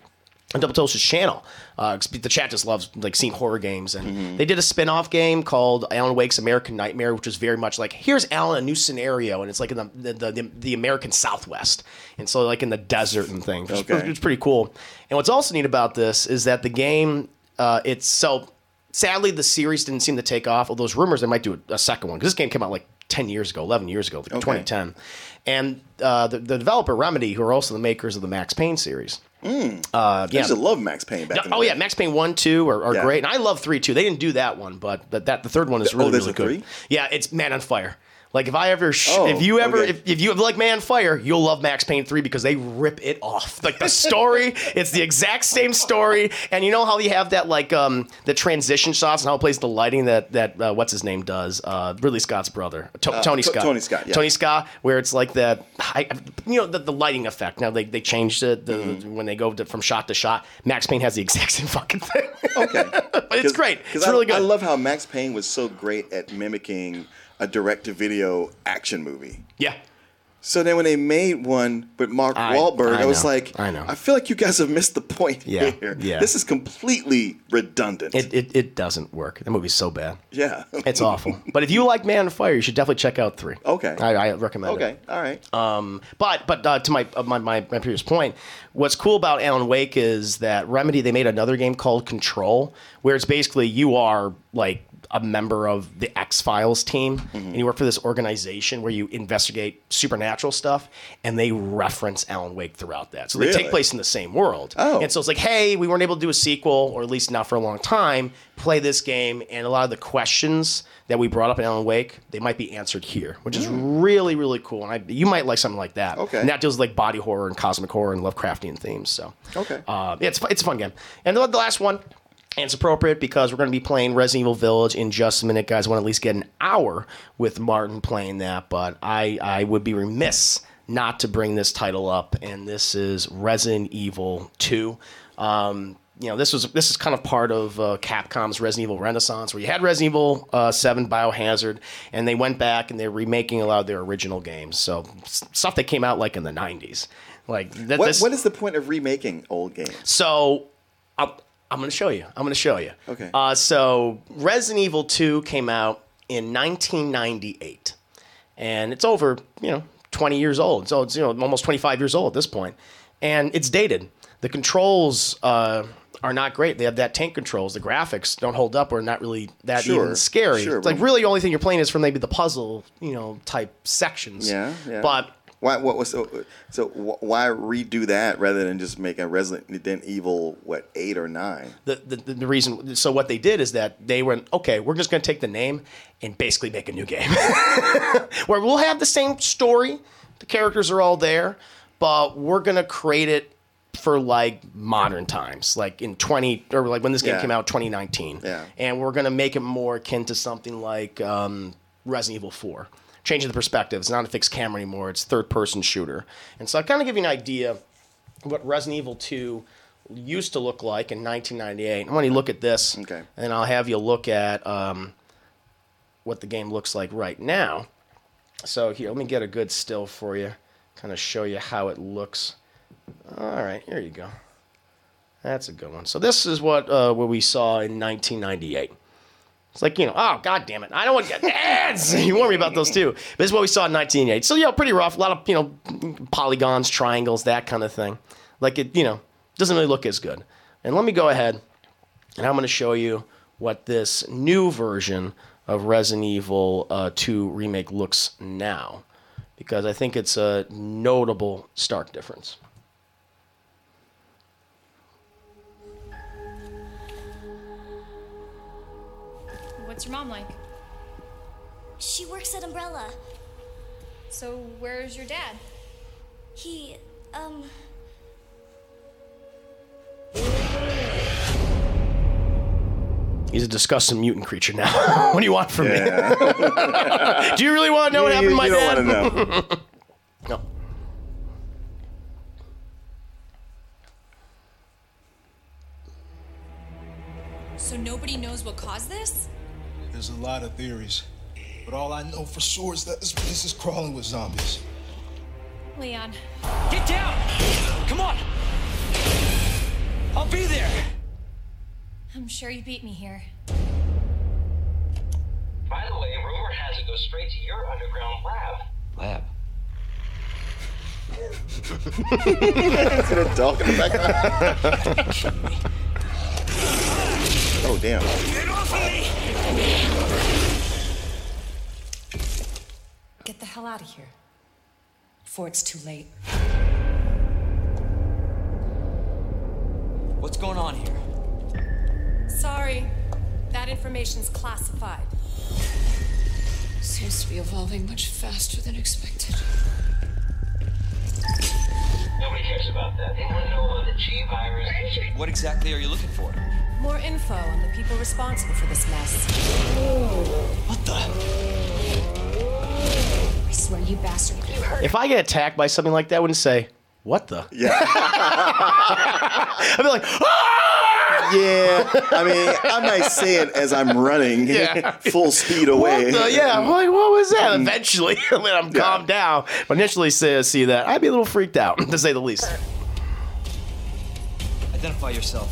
[0.54, 1.44] on Double Toasted's channel.
[1.78, 4.38] Uh, the chat just loves like seeing horror games, and Mm-hmm.
[4.38, 7.92] they did a spin-off game called Alan Wake's American Nightmare, which was very much like
[7.92, 11.84] here's Alan a new scenario, and it's like in the the, the, the American Southwest,
[12.18, 13.70] and so like in the desert and things.
[13.72, 14.08] It's, Okay.
[14.10, 14.74] it's pretty cool.
[15.10, 17.28] And what's also neat about this is that the game
[17.58, 18.48] uh, it's so
[18.96, 20.70] sadly the series didn't seem to take off.
[20.70, 22.72] Although there's rumors they might do a, a second one because this game came out
[22.72, 24.40] like 10 years ago, 11 years ago, like Okay.
[24.64, 24.96] 2010.
[25.46, 28.78] And uh, the, the developer Remedy, who are also the makers of the Max Payne
[28.78, 29.20] series.
[29.44, 29.86] Mm.
[29.94, 30.40] Uh, I yeah.
[30.40, 32.84] used to love Max Payne back in the Oh yeah, Max Payne one, two are,
[32.84, 33.04] are Yeah.
[33.04, 33.94] great, and I love three too.
[33.94, 36.24] They didn't do that one, but but that the third one is Oh, really there's
[36.24, 36.64] really a good.
[36.64, 36.64] three?
[36.90, 37.98] Yeah, it's Man on Fire.
[38.36, 39.90] Like if I ever, sh- Oh, if you ever, okay.
[39.92, 43.18] if, if you like Man Fire, you'll love Max Payne three because they rip it
[43.22, 43.64] off.
[43.64, 47.48] Like the story, it's the exact same story, and you know how you have that
[47.48, 50.92] like um the transition shots and how it plays the lighting that that uh, what's
[50.92, 54.14] his name does, uh, Ridley Scott's brother, To- Uh, Tony To- Scott, Tony Scott, yeah.
[54.14, 56.10] Tony Scott, where it's like that, I,
[56.46, 57.62] you know, the, the lighting effect.
[57.62, 59.16] Now they they changed it the, Mm-hmm.
[59.16, 60.46] when they go to, from shot to shot.
[60.66, 62.28] Max Payne has the exact same fucking thing.
[62.58, 62.84] Okay.
[63.14, 63.80] but it's great.
[63.94, 64.36] It's I, really good.
[64.36, 67.06] I love how Max Payne was so great at mimicking
[67.40, 69.44] a direct-to-video action movie.
[69.58, 69.76] yeah.
[70.48, 73.30] So then when they made one with Mark I- Wahlberg, I, I was know.
[73.32, 73.84] like, I know.
[73.88, 75.98] I feel like you guys have missed the point Yeah, here.
[76.00, 76.20] yeah.
[76.20, 78.14] This is completely redundant.
[78.14, 79.40] It, it, it doesn't work.
[79.40, 80.20] That movie's so bad.
[80.30, 80.66] yeah.
[80.86, 81.36] It's awful.
[81.52, 83.56] but if you like Man on Fire, you should definitely check out three.
[83.66, 83.96] Okay.
[84.00, 84.84] I, I recommend it.
[84.84, 84.98] okay.
[85.10, 85.42] All right.
[85.52, 88.36] Um, but but uh, to my, uh, my my my previous point,
[88.74, 92.72] what's cool about Alan Wake is that Remedy they made another game called Control,
[93.02, 97.38] where it's basically you are like a member of the X Files team, Mm-hmm.
[97.38, 100.90] and you work for this organization where you investigate supernatural stuff,
[101.24, 103.32] and they reference Alan Wake throughout that.
[103.32, 103.64] So they Really?
[103.64, 104.74] take place in the same world.
[104.78, 105.02] Oh.
[105.02, 107.32] And so it's like, hey, we weren't able to do a sequel, or at least
[107.32, 108.32] not for a long time.
[108.56, 111.86] Play this game, and a lot of the questions that we brought up in Alan
[111.86, 114.84] Wake, they might be answered here, which is really, really cool.
[114.84, 116.18] And I, you might like something like that.
[116.18, 116.40] Okay.
[116.40, 119.10] And that deals with like body horror and cosmic horror and Lovecraftian themes.
[119.12, 119.84] So Okay.
[119.88, 120.94] uh, yeah, it's it's a fun game.
[121.26, 122.00] And the, the last one,
[122.58, 125.46] and it's appropriate because we're going to be playing Resident Evil Village in just a
[125.46, 125.88] minute, guys.
[125.88, 127.06] I want to at least get an hour
[127.38, 132.10] with Martin playing that, but I I would be remiss not to bring this title
[132.10, 134.98] up, and this is Resident Evil Two.
[135.38, 139.00] Um, you know, this was this is kind of part of uh, Capcom's Resident Evil
[139.00, 141.80] Renaissance, where you had Resident Evil uh, Seven, Biohazard,
[142.14, 144.80] and they went back and they're remaking a lot of their original games.
[144.80, 147.08] So stuff that came out like in the '90s,
[147.50, 148.00] like that.
[148.00, 149.94] What, this, what is the point of remaking old games?
[150.04, 150.68] so
[151.18, 151.32] I'm,
[151.72, 152.26] I'm going to show you.
[152.36, 152.92] I'm going to show you.
[153.10, 153.30] Okay.
[153.34, 157.96] Uh, so Resident Evil 2 came out in 1998,
[158.58, 160.88] and it's over, you know, 20 years old.
[160.88, 162.76] So it's you know almost 25 years old at this point,
[163.22, 164.10] and it's dated.
[164.42, 165.84] The controls uh,
[166.24, 166.78] are not great.
[166.78, 167.74] They have that tank controls.
[167.74, 170.64] The graphics don't hold up or not really that Sure, even scary.
[170.64, 173.14] sure, it's like really the only thing you're playing is from maybe the puzzle, you
[173.14, 174.50] know, type sections.
[174.50, 175.02] Yeah, yeah.
[175.02, 175.78] But why?
[175.78, 176.30] What was so?
[176.72, 181.74] So why redo that rather than just make a Resident Evil what eight or nine?
[181.86, 185.10] the, the, the reason so what they did is that they went okay we're just
[185.10, 185.82] going to take the name
[186.22, 187.30] and basically make a new game
[188.48, 190.00] where we'll have the same story
[190.40, 191.58] the characters are all there
[192.00, 193.52] but we're going to create it
[193.96, 197.42] for like modern times like in 20 or like when this game Yeah.
[197.42, 198.66] came out 2019 Yeah.
[198.78, 201.74] and we're going to make it more akin to something like um,
[202.06, 202.88] resident evil 4
[203.26, 206.26] changing the perspective it's not a fixed camera anymore it's third person shooter
[206.60, 207.76] and so i kind of give you an idea
[208.44, 209.64] what Resident Evil 2
[210.14, 212.08] used to look like in 1998.
[212.08, 213.24] I want you to look at this, Okay.
[213.38, 215.14] and I'll have you look at um,
[216.26, 217.88] what the game looks like right now.
[218.64, 220.52] So here, let me get a good still for you,
[220.96, 222.56] kind of show you how it looks.
[223.36, 224.30] All right, here you go.
[225.42, 226.06] That's a good one.
[226.06, 228.92] So this is what uh, what we saw in 1998.
[229.76, 230.92] It's like, you know, oh, god damn it.
[230.94, 232.16] I don't want to get ads.
[232.26, 233.12] you me about those too.
[233.12, 234.46] But this is what we saw in 1988.
[234.46, 235.18] So, you know, pretty rough.
[235.18, 238.18] A lot of, you know, polygons, triangles, that kind of thing.
[238.62, 239.20] Like it, you know,
[239.58, 240.46] doesn't really look as good.
[240.86, 241.60] And let me go ahead
[242.38, 243.26] and I'm going to show you
[243.58, 245.34] what this new version
[245.68, 249.04] of Resident Evil uh, 2 Remake looks now.
[249.58, 252.60] Because I think it's a notable, stark difference.
[259.96, 260.50] What's your mom like?
[262.00, 263.10] She works at Umbrella.
[264.30, 265.56] So, where's your dad?
[266.54, 266.98] He,
[267.34, 267.64] um,
[273.54, 275.32] He's a disgusting mutant creature now.
[275.34, 275.94] what do you want from me?
[277.56, 279.34] do you really want to know what You- happened to my you don't dad?
[279.34, 279.80] wanna
[280.50, 280.62] no.
[287.78, 289.48] So nobody knows what caused this?
[290.16, 291.24] There's a lot of theories,
[291.84, 294.80] but all I know for sure is that this place is crawling with zombies.
[296.00, 296.32] Leon.
[296.90, 297.38] Get down!
[298.08, 298.38] Come on!
[300.34, 300.90] I'll be there!
[302.34, 303.44] I'm sure you beat me here.
[305.90, 308.84] By the way, rumor has it goes straight to your underground lab.
[309.18, 309.44] Lab.
[312.48, 315.92] Is it a dog in the background?
[317.88, 318.22] oh damn!
[318.22, 319.00] Get off of
[319.76, 320.26] me!
[323.44, 324.30] Get the hell out of here.
[325.44, 326.28] Before it's too late.
[330.40, 332.50] What's going on here?
[332.50, 333.06] Sorry.
[333.72, 335.26] That information's classified.
[337.02, 339.56] Seems to be evolving much faster than expected.
[342.40, 343.36] Nobody cares about that.
[343.36, 344.90] They want to know about the G virus.
[345.36, 346.54] What exactly are you looking for?
[347.06, 349.46] More info on the people responsible for this mess.
[350.88, 351.14] What the?
[353.68, 354.68] I swear, you bastard.
[354.68, 356.88] You heard If I get attacked by something like that, I wouldn't say,
[357.22, 357.68] what the?
[357.72, 357.92] Yeah.
[359.96, 361.52] I'd be like, ah!
[361.54, 365.12] Yeah, I mean, I might say it as I'm running Yeah.
[365.20, 366.32] full speed away.
[366.32, 366.52] What the?
[366.52, 367.74] Yeah, I'm like, what was that?
[367.74, 367.84] Mm-hmm.
[367.84, 371.78] Eventually, when I'm calmed down, but initially say, see that, I'd be a little freaked
[371.78, 372.68] out, to say the least.
[374.96, 375.72] Identify yourself.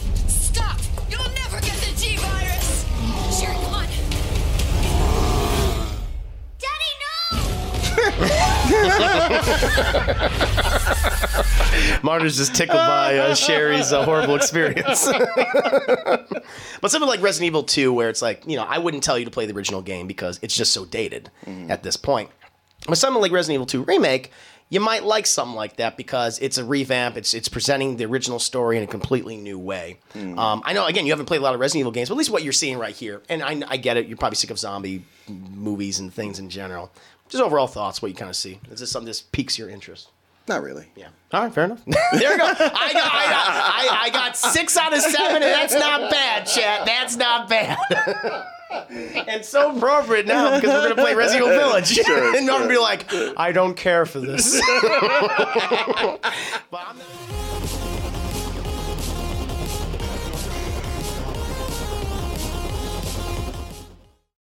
[12.03, 15.07] Marty's just tickled by uh, Sherry's uh, horrible experience.
[16.81, 19.25] but something like Resident Evil 2, where it's like, you know, I wouldn't tell you
[19.25, 21.29] to play the original game because it's just so dated
[21.69, 22.29] at this point.
[22.87, 24.31] But something like Resident Evil 2 Remake,
[24.69, 27.15] you might like something like that because it's a revamp.
[27.15, 29.99] It's it's presenting the original story in a completely new way.
[30.15, 32.17] Um, I know, again, you haven't played a lot of Resident Evil games, but at
[32.17, 34.57] least what you're seeing right here, and I, I get it, you're probably sick of
[34.57, 36.91] zombie movies and things in general.
[37.29, 38.59] Just overall thoughts, what you kind of see.
[38.71, 40.09] Is this something that piques your interest?
[40.47, 40.87] Not really.
[40.95, 41.07] Yeah.
[41.31, 41.83] All right, fair enough.
[41.85, 42.45] there you go.
[42.45, 46.45] I got, I, got, I, I got six out of seven, and that's not bad,
[46.45, 46.85] chat.
[46.85, 47.77] That's not bad.
[49.27, 51.97] and so appropriate now because we're going to play Resident Evil Village.
[52.03, 52.67] Sure, and sure.
[52.67, 53.05] be like,
[53.37, 54.59] I don't care for this.
[54.81, 56.19] but
[56.73, 56.97] I'm